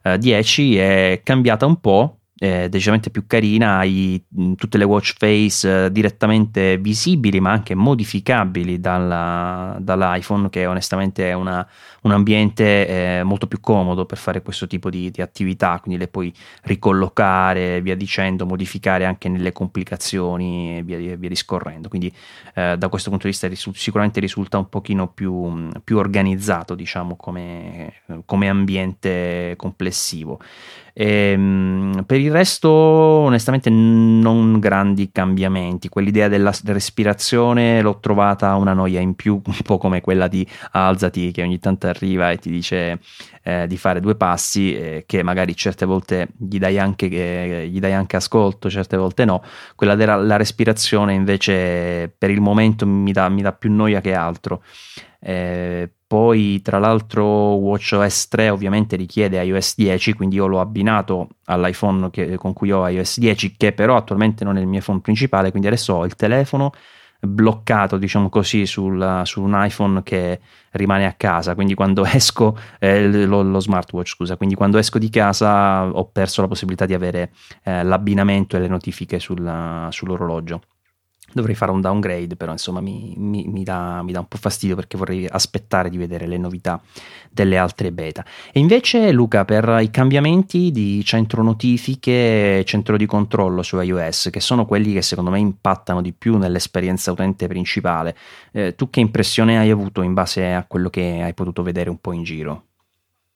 eh, 0.04 0.18
10 0.18 0.78
è 0.78 1.22
cambiata 1.24 1.66
un 1.66 1.80
po', 1.80 2.17
eh, 2.39 2.69
decisamente 2.69 3.10
più 3.10 3.26
carina, 3.26 3.78
hai 3.78 4.23
tutte 4.56 4.78
le 4.78 4.84
watch 4.84 5.15
face 5.17 5.86
eh, 5.86 5.91
direttamente 5.91 6.78
visibili 6.78 7.39
ma 7.39 7.52
anche 7.52 7.73
modificabili 7.73 8.80
dalla, 8.80 9.76
dall'iPhone 9.80 10.50
che 10.50 10.65
onestamente 10.67 11.30
è 11.30 11.34
una, 11.34 11.67
un 12.02 12.12
ambiente 12.12 12.88
eh, 13.19 13.23
molto 13.23 13.47
più 13.47 13.60
comodo 13.60 14.06
per 14.06 14.19
fare 14.19 14.43
questo 14.43 14.67
tipo 14.67 14.89
di, 14.89 15.10
di, 15.10 15.21
attività, 15.21 15.80
quindi 15.82 16.00
le 16.00 16.08
puoi 16.08 16.32
ricollocare 16.63 17.82
via 17.82 17.95
dicendo, 17.95 18.45
modificare 18.45 19.06
anche 19.06 19.30
nelle 19.30 19.52
complicazioni 19.52 20.78
e 20.78 20.84
via, 20.84 21.15
via 21.15 21.30
discorrendo, 21.30 21.89
quindi 21.89 22.13
eh, 22.54 22.76
da 22.78 22.89
questo 22.89 23.10
punto 23.10 23.26
di 23.26 23.32
vista 23.32 23.47
risu- 23.47 23.76
sicuramente 23.76 24.19
risulta 24.19 24.60
un 24.60 24.69
pochino 24.69 25.08
più, 25.08 25.69
più 25.84 25.97
organizzato 25.97 26.76
diciamo 26.76 27.15
come, 27.15 27.93
come 28.26 28.47
ambiente 28.47 29.54
complessivo. 29.58 30.39
Ehm, 31.00 32.06
per 32.08 32.20
il 32.20 32.32
resto, 32.32 32.72
onestamente, 32.72 33.70
non 33.70 34.60
grandi 34.60 35.12
cambiamenti. 35.12 35.90
Quell'idea 35.90 36.28
della 36.28 36.52
respirazione 36.66 37.84
l'ho 37.84 38.00
trovata 38.00 38.56
una 38.56 38.74
noia 38.74 39.00
in 39.00 39.14
più, 39.14 39.40
un 39.46 39.62
po' 39.64 39.78
come 39.78 40.02
quella 40.02 40.28
di 40.28 40.46
alzati 40.72 41.30
che 41.30 41.44
ogni 41.44 41.60
tanto 41.60 41.86
arriva 41.86 42.32
e 42.32 42.38
ti 42.38 42.50
dice 42.50 43.00
eh, 43.44 43.68
di 43.68 43.78
fare 43.78 44.00
due 44.00 44.16
passi, 44.16 44.76
eh, 44.76 45.04
che 45.06 45.22
magari 45.22 45.56
certe 45.56 45.86
volte 45.86 46.30
gli 46.36 46.58
dai, 46.58 46.80
anche, 46.80 47.08
eh, 47.10 47.68
gli 47.68 47.80
dai 47.80 47.94
anche 47.94 48.16
ascolto, 48.16 48.68
certe 48.68 48.98
volte 48.98 49.24
no. 49.24 49.44
Quella 49.76 49.94
della 49.94 50.36
respirazione 50.36 51.14
invece 51.14 52.12
per 52.18 52.32
il 52.32 52.42
momento 52.42 52.88
mi 52.88 53.12
dà, 53.12 53.30
mi 53.30 53.44
dà 53.44 53.54
più 53.54 53.72
noia 53.72 54.02
che 54.02 54.16
altro. 54.16 54.64
Eh, 55.20 55.92
poi, 56.08 56.62
tra 56.62 56.80
l'altro, 56.80 57.26
WatchOS 57.56 58.30
3 58.30 58.50
ovviamente 58.50 58.96
richiede 58.96 59.43
iOS 59.43 59.76
10, 59.76 60.13
quindi 60.13 60.38
io 60.38 60.48
l'ho 60.48 60.62
abbinato 60.62 61.28
all'iPhone 61.46 62.10
che, 62.10 62.38
con 62.38 62.54
cui 62.54 62.72
ho 62.72 62.88
iOS 62.88 63.20
10, 63.20 63.58
che 63.58 63.74
però 63.74 63.98
attualmente 63.98 64.46
non 64.46 64.56
è 64.56 64.62
il 64.62 64.67
mio 64.67 64.80
iPhone 64.80 65.02
principale, 65.02 65.50
quindi 65.50 65.67
adesso 65.67 65.96
ho 65.96 66.06
il 66.06 66.15
telefono 66.15 66.72
bloccato, 67.20 67.98
diciamo 67.98 68.30
così, 68.30 68.65
sul, 68.65 69.22
su 69.26 69.41
un 69.41 69.54
iPhone 69.58 70.02
che 70.04 70.39
rimane 70.72 71.06
a 71.06 71.13
casa. 71.13 71.56
Quindi 71.56 71.74
quando 71.74 72.06
esco, 72.08 72.58
eh, 72.80 73.26
lo, 73.26 73.41
lo, 73.41 73.60
smartwatch, 73.60 74.08
scusa, 74.08 74.38
quindi 74.38 74.56
quando 74.56 74.78
esco 74.78 75.00
di 75.00 75.10
casa 75.10 75.88
ho 75.88 76.06
perso 76.10 76.41
la 76.41 76.48
possibilità 76.48 76.86
di 76.86 76.93
avere 76.93 77.34
eh, 77.63 77.84
l'abbinamento 77.84 78.56
e 78.56 78.60
le 78.62 78.67
notifiche 78.67 79.20
sul, 79.20 79.88
sull'orologio 79.89 80.62
dovrei 81.34 81.56
fare 81.56 81.72
un 81.72 81.82
downgrade, 81.82 82.36
però 82.36 82.52
insomma 82.52 82.80
mi, 82.82 83.13
mi, 83.18 83.46
mi, 83.48 83.63
dà, 83.63 84.02
mi, 84.04 84.12
dà, 84.12 84.20
un 84.20 84.28
po' 84.28 84.38
fastidio 84.38 84.76
perché 84.76 84.98
vorrei 84.98 85.28
aspettare 85.28 85.90
di 85.90 85.98
vedere 85.98 86.26
le 86.28 86.38
novità 86.38 86.82
delle 87.30 87.58
altre 87.58 87.92
beta. 87.92 88.26
E 88.52 88.60
invece 88.60 89.12
Luca, 89.12 89.46
per 89.46 89.80
i 89.82 89.92
cambiamenti 89.92 90.72
di 90.72 91.04
centro 91.04 91.44
notifiche 91.44 92.60
e 92.60 92.63
centro 92.66 92.98
di 92.98 93.06
controllo 93.06 93.62
su 93.62 93.80
iOS, 93.80 94.30
che 94.32 94.40
sono 94.40 94.66
quelli 94.66 94.94
che 94.94 95.02
secondo 95.02 95.30
me 95.30 95.40
impattano 95.40 96.02
di 96.02 96.13
più 96.13 96.38
nell'esperienza 96.38 97.12
utente 97.12 97.48
principale, 97.48 98.16
eh, 98.52 98.76
tu 98.76 98.90
che 98.90 99.00
impressione 99.00 99.58
hai 99.58 99.70
avuto 99.70 100.02
in 100.02 100.13
base 100.13 100.54
a 100.54 100.66
quello 100.68 100.90
che 100.90 101.22
hai 101.22 101.34
potuto 101.34 101.63
vedere 101.63 101.90
un 101.90 102.00
po' 102.00 102.13
in 102.13 102.24
giro? 102.24 102.67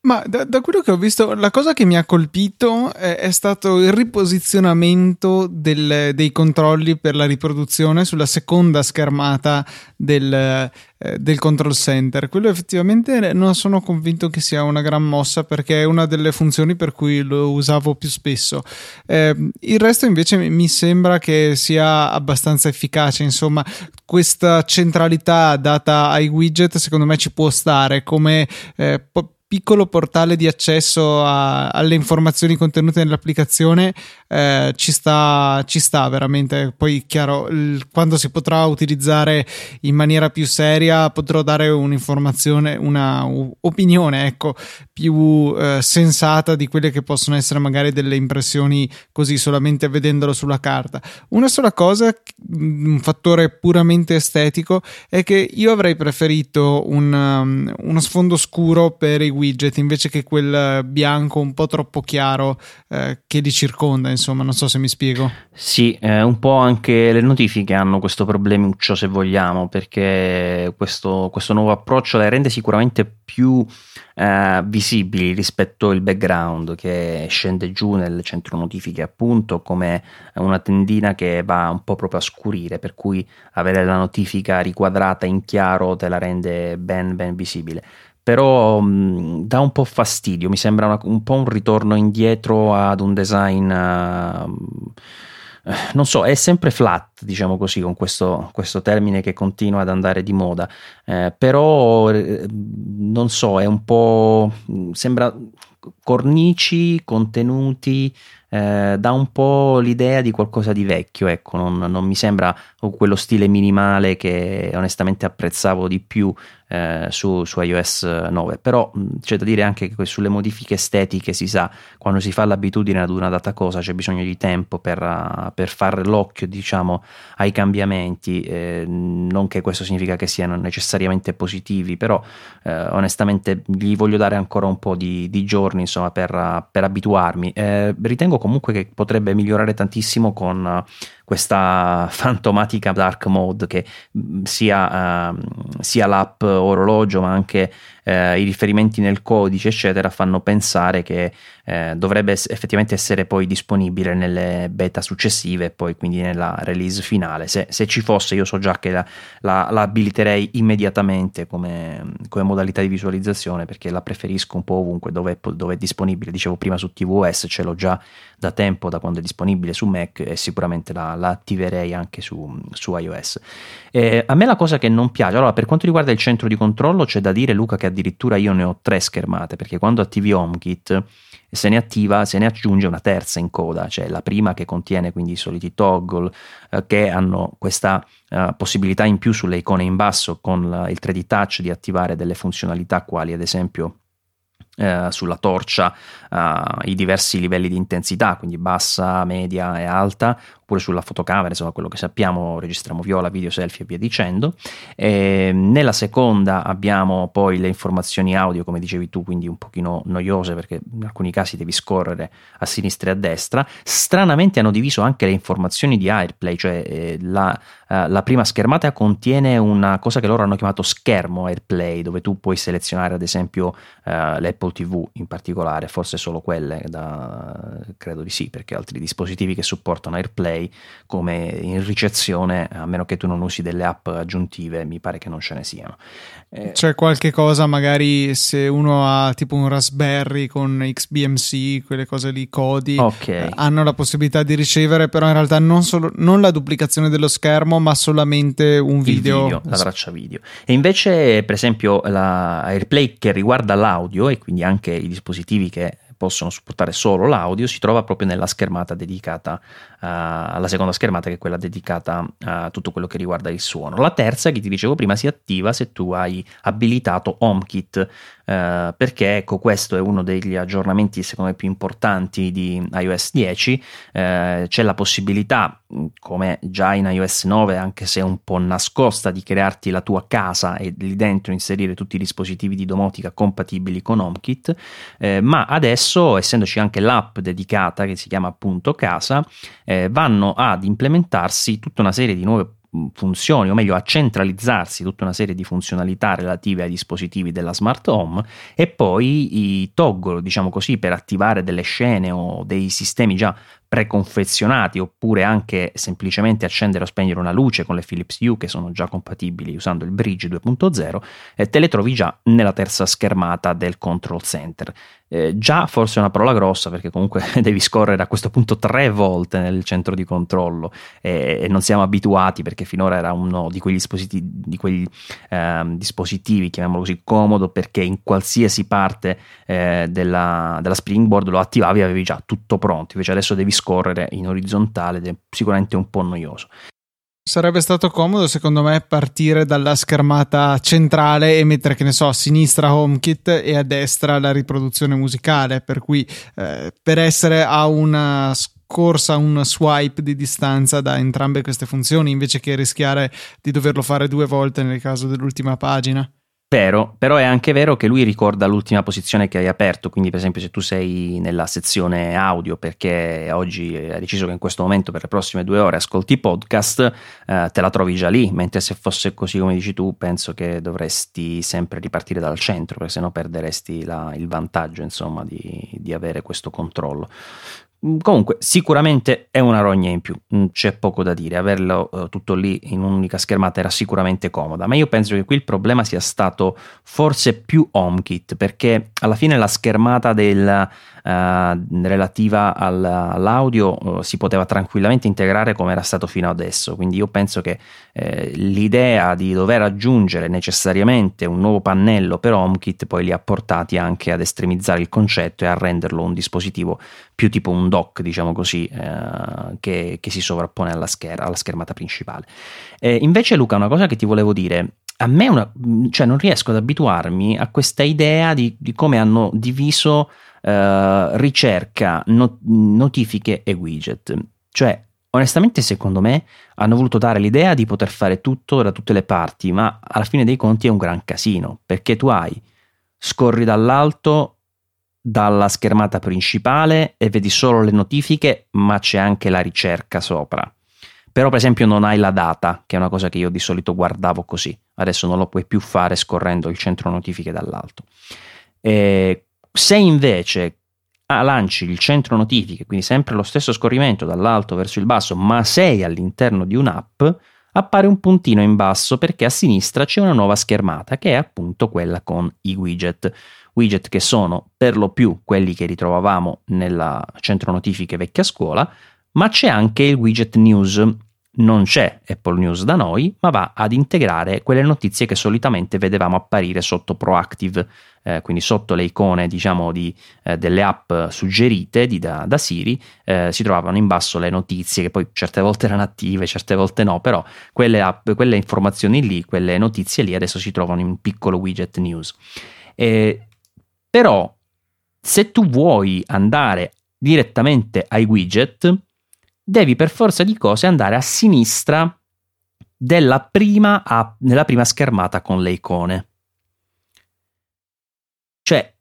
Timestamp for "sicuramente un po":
335.49-336.23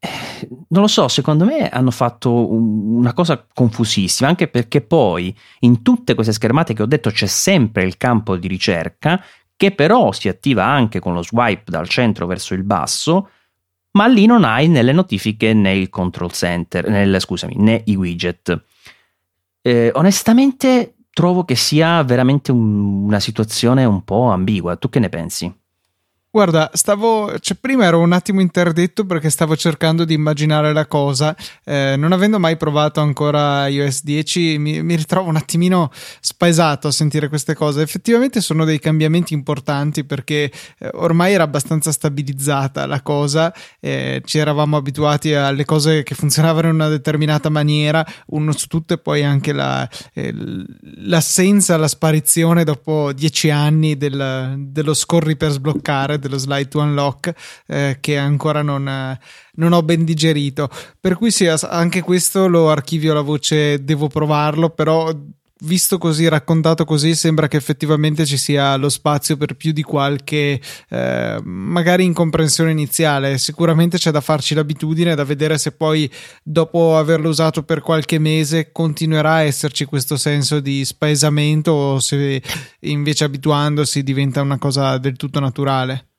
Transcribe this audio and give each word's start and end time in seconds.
non 0.69 0.81
lo 0.81 0.87
so, 0.87 1.07
secondo 1.09 1.45
me 1.45 1.69
hanno 1.69 1.91
fatto 1.91 2.51
una 2.51 3.13
cosa 3.13 3.47
confusissima, 3.53 4.29
anche 4.29 4.49
perché 4.49 4.81
poi 4.81 5.37
in 5.61 5.83
tutte 5.83 6.15
queste 6.15 6.33
schermate 6.33 6.73
che 6.73 6.83
ho 6.83 6.87
detto 6.87 7.11
c'è 7.11 7.27
sempre 7.27 7.85
il 7.85 7.97
campo 7.99 8.37
di 8.37 8.49
ricerca, 8.49 9.23
che 9.55 9.73
però 9.73 10.13
si 10.13 10.29
attiva 10.29 10.65
anche 10.65 10.99
con 10.99 11.13
lo 11.13 11.23
swipe 11.23 11.71
dal 11.71 11.89
centro 11.89 12.27
verso 12.27 12.55
il 12.55 12.63
basso, 12.63 13.29
ma 13.93 14.07
lì 14.07 14.25
non 14.25 14.45
hai 14.45 14.69
né 14.69 14.83
le 14.83 14.93
notifiche 14.93 15.53
né 15.53 15.77
il 15.77 15.91
control 15.91 16.33
center, 16.33 16.89
nel, 16.89 17.21
scusami, 17.21 17.57
né 17.57 17.83
i 17.85 17.95
widget. 17.97 18.65
Eh, 19.63 19.91
onestamente 19.95 20.95
trovo 21.13 21.45
che 21.45 21.55
sia 21.55 22.03
veramente 22.03 22.51
un, 22.53 23.05
una 23.05 23.21
situazione 23.21 23.85
un 23.85 24.03
po' 24.05 24.31
ambigua. 24.31 24.77
Tu 24.77 24.89
che 24.89 24.99
ne 24.99 25.09
pensi? 25.09 25.53
Guarda, 26.33 26.71
stavo, 26.75 27.37
cioè 27.41 27.57
prima 27.61 27.87
ero 27.87 27.99
un 27.99 28.13
attimo 28.13 28.41
interdetto 28.41 29.05
perché 29.05 29.31
stavo 29.31 29.57
cercando 29.57 30.05
di 30.05 30.15
immaginare 30.15 30.73
la 30.73 30.87
cosa, 30.87 31.35
eh, 31.65 31.97
non 31.99 32.13
avendo 32.13 32.39
mai 32.39 32.57
provato 32.57 33.01
ancora 33.01 33.67
iOS 33.67 34.05
10 34.05 34.59
mi, 34.59 34.81
mi, 34.81 34.95
ritrovo 34.95 35.29
un 35.29 35.35
attimino 35.35 35.91
spaesato 36.21 36.87
a 36.87 36.93
sentire 36.93 37.29
queste 37.29 37.57
cose, 37.57 37.83
effettivamente 37.83 38.41
sono 38.41 38.65
dei 38.65 38.79
cambiamenti 38.79 39.35
importanti 39.35 40.05
perché 40.05 40.53
eh, 40.79 40.91
ormai 40.93 41.33
era 41.33 41.43
abbastanza 41.43 41.91
stabilizzata 41.91 42.87
la 42.87 43.03
cosa, 43.03 43.53
eh, 43.81 44.23
ci 44.25 44.39
eravamo 44.39 44.77
abituati 44.77 45.35
alle 45.35 45.65
cose 45.65 46.05
che 46.05 46.15
funzionavano 46.15 46.69
in 46.69 46.75
una 46.75 46.89
determinata 46.89 47.49
maniera, 47.49 48.07
uno 48.27 48.53
su 48.53 48.69
tutte 48.69 48.99
poi 48.99 49.25
anche 49.25 49.53
la, 49.53 49.89
eh, 50.15 50.33
l'assenza, 50.99 51.77
la 51.77 51.89
sparizione 51.89 52.63
dopo 52.63 53.13
dieci 53.13 53.51
anni 53.51 53.97
del, 53.97 54.55
dello 54.69 54.95
scorri 54.95 55.37
per 55.37 55.51
sbloccare 55.51 56.19
dello 56.21 56.39
slide 56.39 56.69
to 56.69 56.79
unlock 56.79 57.35
eh, 57.67 57.99
che 58.01 58.17
ancora 58.17 58.63
non, 58.63 58.87
eh, 58.87 59.19
non, 59.55 59.73
ho 59.73 59.83
ben 59.83 60.05
digerito. 60.05 60.69
Per 61.01 61.17
cui 61.17 61.33
sì, 61.33 61.49
anche 61.49 62.03
questo 62.03 62.47
lo 62.47 62.71
archivio 62.71 63.13
la 63.13 63.23
voce, 63.23 63.83
devo 63.83 64.07
provarlo, 64.07 64.71
però 64.71 65.13
visto 65.61 65.99
così, 65.99 66.29
raccontato 66.29 66.85
così, 66.85 67.15
sembra 67.15 67.49
che 67.49 67.57
effettivamente 67.57 68.25
ci 68.25 68.37
sia 68.37 68.77
lo 68.77 68.89
spazio 68.89 69.37
per 69.37 69.57
più 69.57 69.73
di 69.73 69.83
qualche 69.83 70.61
eh, 70.89 71.41
magari 71.43 72.05
incomprensione 72.05 72.71
iniziale. 72.71 73.39
Sicuramente 73.39 73.99
c'è 73.99 74.11
da 74.11 74.21
farci 74.21 74.55
l'abitudine, 74.55 75.15
da 75.15 75.25
vedere 75.25 75.59
se 75.59 75.73
poi 75.73 76.11
dopo 76.43 76.97
averlo 76.97 77.29
usato 77.29 77.63
per 77.63 77.81
qualche 77.81 78.19
mese 78.19 78.73
continuerà 78.73 79.35
a 79.35 79.43
esserci 79.43 79.85
questo 79.85 80.17
senso 80.17 80.61
di 80.61 80.85
spaesamento 80.85 81.73
o 81.73 81.99
se 81.99 82.43
invece 82.81 83.25
abituandosi 83.25 84.03
diventa 84.03 84.41
una 84.43 84.59
cosa 84.59 84.99
del 84.99 85.17
tutto 85.17 85.41
naturale. 85.41 86.10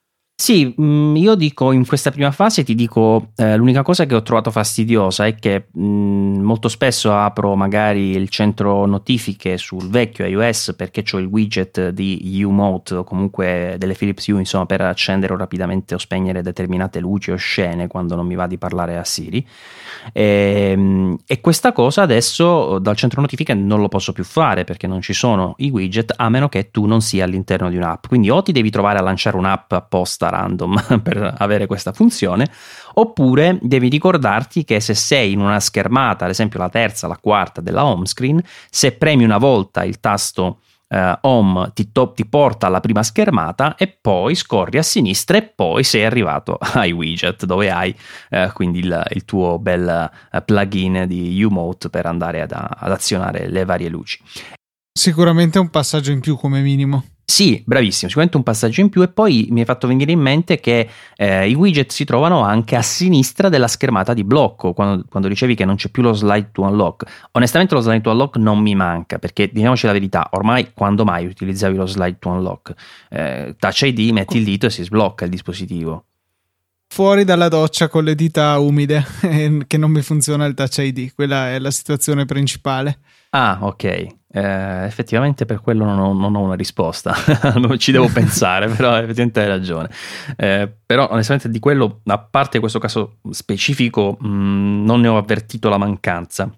Sì, 0.41 0.73
mm, 0.81 1.15
io 1.17 1.35
dico 1.35 1.71
in 1.71 1.85
questa 1.85 2.09
prima 2.09 2.31
fase 2.31 2.63
ti 2.63 2.73
dico 2.73 3.27
eh, 3.35 3.55
l'unica 3.57 3.83
cosa 3.83 4.07
che 4.07 4.15
ho 4.15 4.23
trovato 4.23 4.49
fastidiosa 4.49 5.27
è 5.27 5.35
che 5.35 5.67
mh, 5.71 5.83
mm, 5.83 6.41
molto 6.41 6.67
spesso 6.67 7.13
apro 7.15 7.55
magari 7.55 8.15
il 8.15 8.27
centro 8.29 8.87
notifiche 8.87 9.59
sul 9.59 9.87
vecchio 9.87 10.25
iOS 10.25 10.73
perché 10.75 11.03
ho 11.11 11.19
il 11.19 11.27
widget 11.27 11.89
di 11.89 12.41
U-Mode 12.43 12.95
o 12.95 13.03
comunque 13.03 13.75
delle 13.77 13.93
Philips 13.93 14.25
U 14.29 14.39
insomma 14.39 14.65
per 14.65 14.81
accendere 14.81 15.37
rapidamente 15.37 15.93
o 15.93 15.99
spegnere 15.99 16.41
determinate 16.41 16.99
luci 16.99 17.29
o 17.29 17.35
scene 17.35 17.85
quando 17.85 18.15
non 18.15 18.25
mi 18.25 18.33
va 18.33 18.47
di 18.47 18.57
parlare 18.57 18.97
a 18.97 19.03
Siri. 19.03 19.47
E, 20.11 20.71
ehm, 20.71 21.17
e 21.27 21.39
questa 21.39 21.71
cosa 21.71 22.01
adesso 22.01 22.79
dal 22.79 22.95
centro 22.95 23.21
notifiche 23.21 23.53
non 23.53 23.79
lo 23.79 23.89
posso 23.89 24.11
più 24.11 24.23
fare 24.23 24.63
perché 24.63 24.87
non 24.87 25.01
ci 25.01 25.13
sono 25.13 25.53
i 25.57 25.69
widget 25.69 26.13
a 26.15 26.29
meno 26.29 26.49
che 26.49 26.71
tu 26.71 26.87
non 26.87 27.01
sia 27.01 27.25
all'interno 27.25 27.69
di 27.69 27.77
un'app. 27.77 28.07
Quindi 28.07 28.31
o 28.31 28.41
ti 28.41 28.51
devi 28.51 28.71
trovare 28.71 28.97
a 28.97 29.03
lanciare 29.03 29.37
un'app 29.37 29.71
apposta 29.73 30.29
random 30.31 31.01
per 31.03 31.35
avere 31.37 31.67
questa 31.67 31.91
funzione, 31.91 32.49
oppure 32.93 33.59
devi 33.61 33.89
ricordarti 33.89 34.63
che 34.63 34.79
se 34.79 34.93
sei 34.93 35.33
in 35.33 35.39
una 35.39 35.59
schermata, 35.59 36.25
ad 36.25 36.31
esempio 36.31 36.59
la 36.59 36.69
terza, 36.69 37.07
la 37.07 37.19
quarta 37.21 37.61
della 37.61 37.85
home 37.85 38.05
screen, 38.05 38.41
se 38.69 38.93
premi 38.93 39.23
una 39.23 39.37
volta 39.37 39.83
il 39.83 39.99
tasto 39.99 40.59
Uh, 40.91 41.17
home 41.21 41.71
ti, 41.73 41.89
to- 41.93 42.11
ti, 42.11 42.25
porta 42.25 42.67
alla 42.67 42.81
prima 42.81 43.01
schermata 43.01 43.75
e 43.77 43.87
poi 43.87 44.35
scorri 44.35 44.77
a 44.77 44.83
sinistra 44.83 45.37
e 45.37 45.43
poi 45.43 45.85
sei 45.85 46.03
arrivato 46.03 46.57
ai 46.75 46.91
widget 46.91 47.45
dove 47.45 47.71
hai 47.71 47.95
uh, 48.31 48.51
quindi 48.51 48.79
il, 48.79 49.07
il, 49.11 49.23
tuo 49.23 49.57
bel 49.57 50.11
uh, 50.33 50.43
plugin 50.43 51.05
di 51.07 51.41
U-Mode 51.41 51.89
per 51.89 52.07
andare 52.07 52.41
ad, 52.41 52.51
ad 52.51 52.91
azionare 52.91 53.47
le 53.47 53.63
varie 53.63 53.87
luci. 53.87 54.21
Sicuramente 54.91 55.59
un 55.59 55.69
passaggio 55.69 56.11
in 56.11 56.19
più 56.19 56.35
come 56.35 56.59
minimo. 56.59 57.05
Sì, 57.31 57.63
bravissimo, 57.65 58.09
sicuramente 58.09 58.35
un 58.35 58.43
passaggio 58.43 58.81
in 58.81 58.89
più 58.89 59.01
e 59.03 59.07
poi 59.07 59.47
mi 59.51 59.61
hai 59.61 59.65
fatto 59.65 59.87
venire 59.87 60.11
in 60.11 60.19
mente 60.19 60.59
che 60.59 60.89
eh, 61.15 61.49
i 61.49 61.53
widget 61.53 61.89
si 61.89 62.03
trovano 62.03 62.41
anche 62.41 62.75
a 62.75 62.81
sinistra 62.81 63.47
della 63.47 63.69
schermata 63.69 64.13
di 64.13 64.25
blocco, 64.25 64.73
quando, 64.73 65.05
quando, 65.09 65.29
dicevi 65.29 65.55
che 65.55 65.63
non 65.63 65.75
c'è 65.77 65.87
più 65.87 66.03
lo 66.03 66.11
slide 66.11 66.49
to 66.51 66.63
unlock. 66.63 67.29
Onestamente 67.31 67.73
lo 67.73 67.79
slide 67.79 68.01
to 68.01 68.11
unlock 68.11 68.35
non 68.35 68.59
mi 68.59 68.75
manca, 68.75 69.17
perché 69.17 69.49
diciamoci 69.49 69.85
la 69.85 69.93
verità, 69.93 70.27
ormai 70.31 70.73
quando 70.73 71.05
mai 71.05 71.25
utilizzavi 71.25 71.77
lo 71.77 71.85
slide 71.85 72.17
to 72.19 72.27
unlock? 72.27 72.73
Eh, 73.09 73.55
touch 73.57 73.83
ID, 73.83 74.11
metti 74.11 74.35
il 74.35 74.43
dito 74.43 74.65
e 74.65 74.69
si 74.69 74.83
sblocca 74.83 75.23
il 75.23 75.31
dispositivo. 75.31 76.03
Fuori 76.89 77.23
dalla 77.23 77.47
doccia 77.47 77.87
con 77.87 78.03
le 78.03 78.13
dita 78.13 78.59
umide, 78.59 79.05
che 79.67 79.77
non 79.77 79.89
mi 79.89 80.01
funziona 80.01 80.43
il 80.43 80.53
touch 80.53 80.79
ID, 80.79 81.13
quella 81.15 81.51
è 81.51 81.59
la 81.59 81.71
situazione 81.71 82.25
principale. 82.25 82.99
Ah, 83.29 83.59
ok. 83.61 84.19
Eh, 84.33 84.85
effettivamente 84.85 85.45
per 85.45 85.59
quello 85.59 85.83
non 85.83 85.99
ho, 85.99 86.13
non 86.13 86.33
ho 86.35 86.39
una 86.39 86.55
risposta, 86.55 87.13
ci 87.77 87.91
devo 87.91 88.07
pensare, 88.07 88.69
però 88.69 88.95
effettivamente 88.95 89.41
hai 89.41 89.47
ragione. 89.47 89.89
Eh, 90.37 90.71
però 90.85 91.09
onestamente 91.11 91.49
di 91.49 91.59
quello, 91.59 91.99
a 92.05 92.17
parte 92.17 92.59
questo 92.59 92.79
caso 92.79 93.17
specifico, 93.31 94.17
mh, 94.17 94.27
mm, 94.27 94.85
non 94.85 95.01
ne 95.01 95.09
ho 95.09 95.17
avvertito 95.17 95.67
la 95.67 95.77
mancanza. 95.77 96.49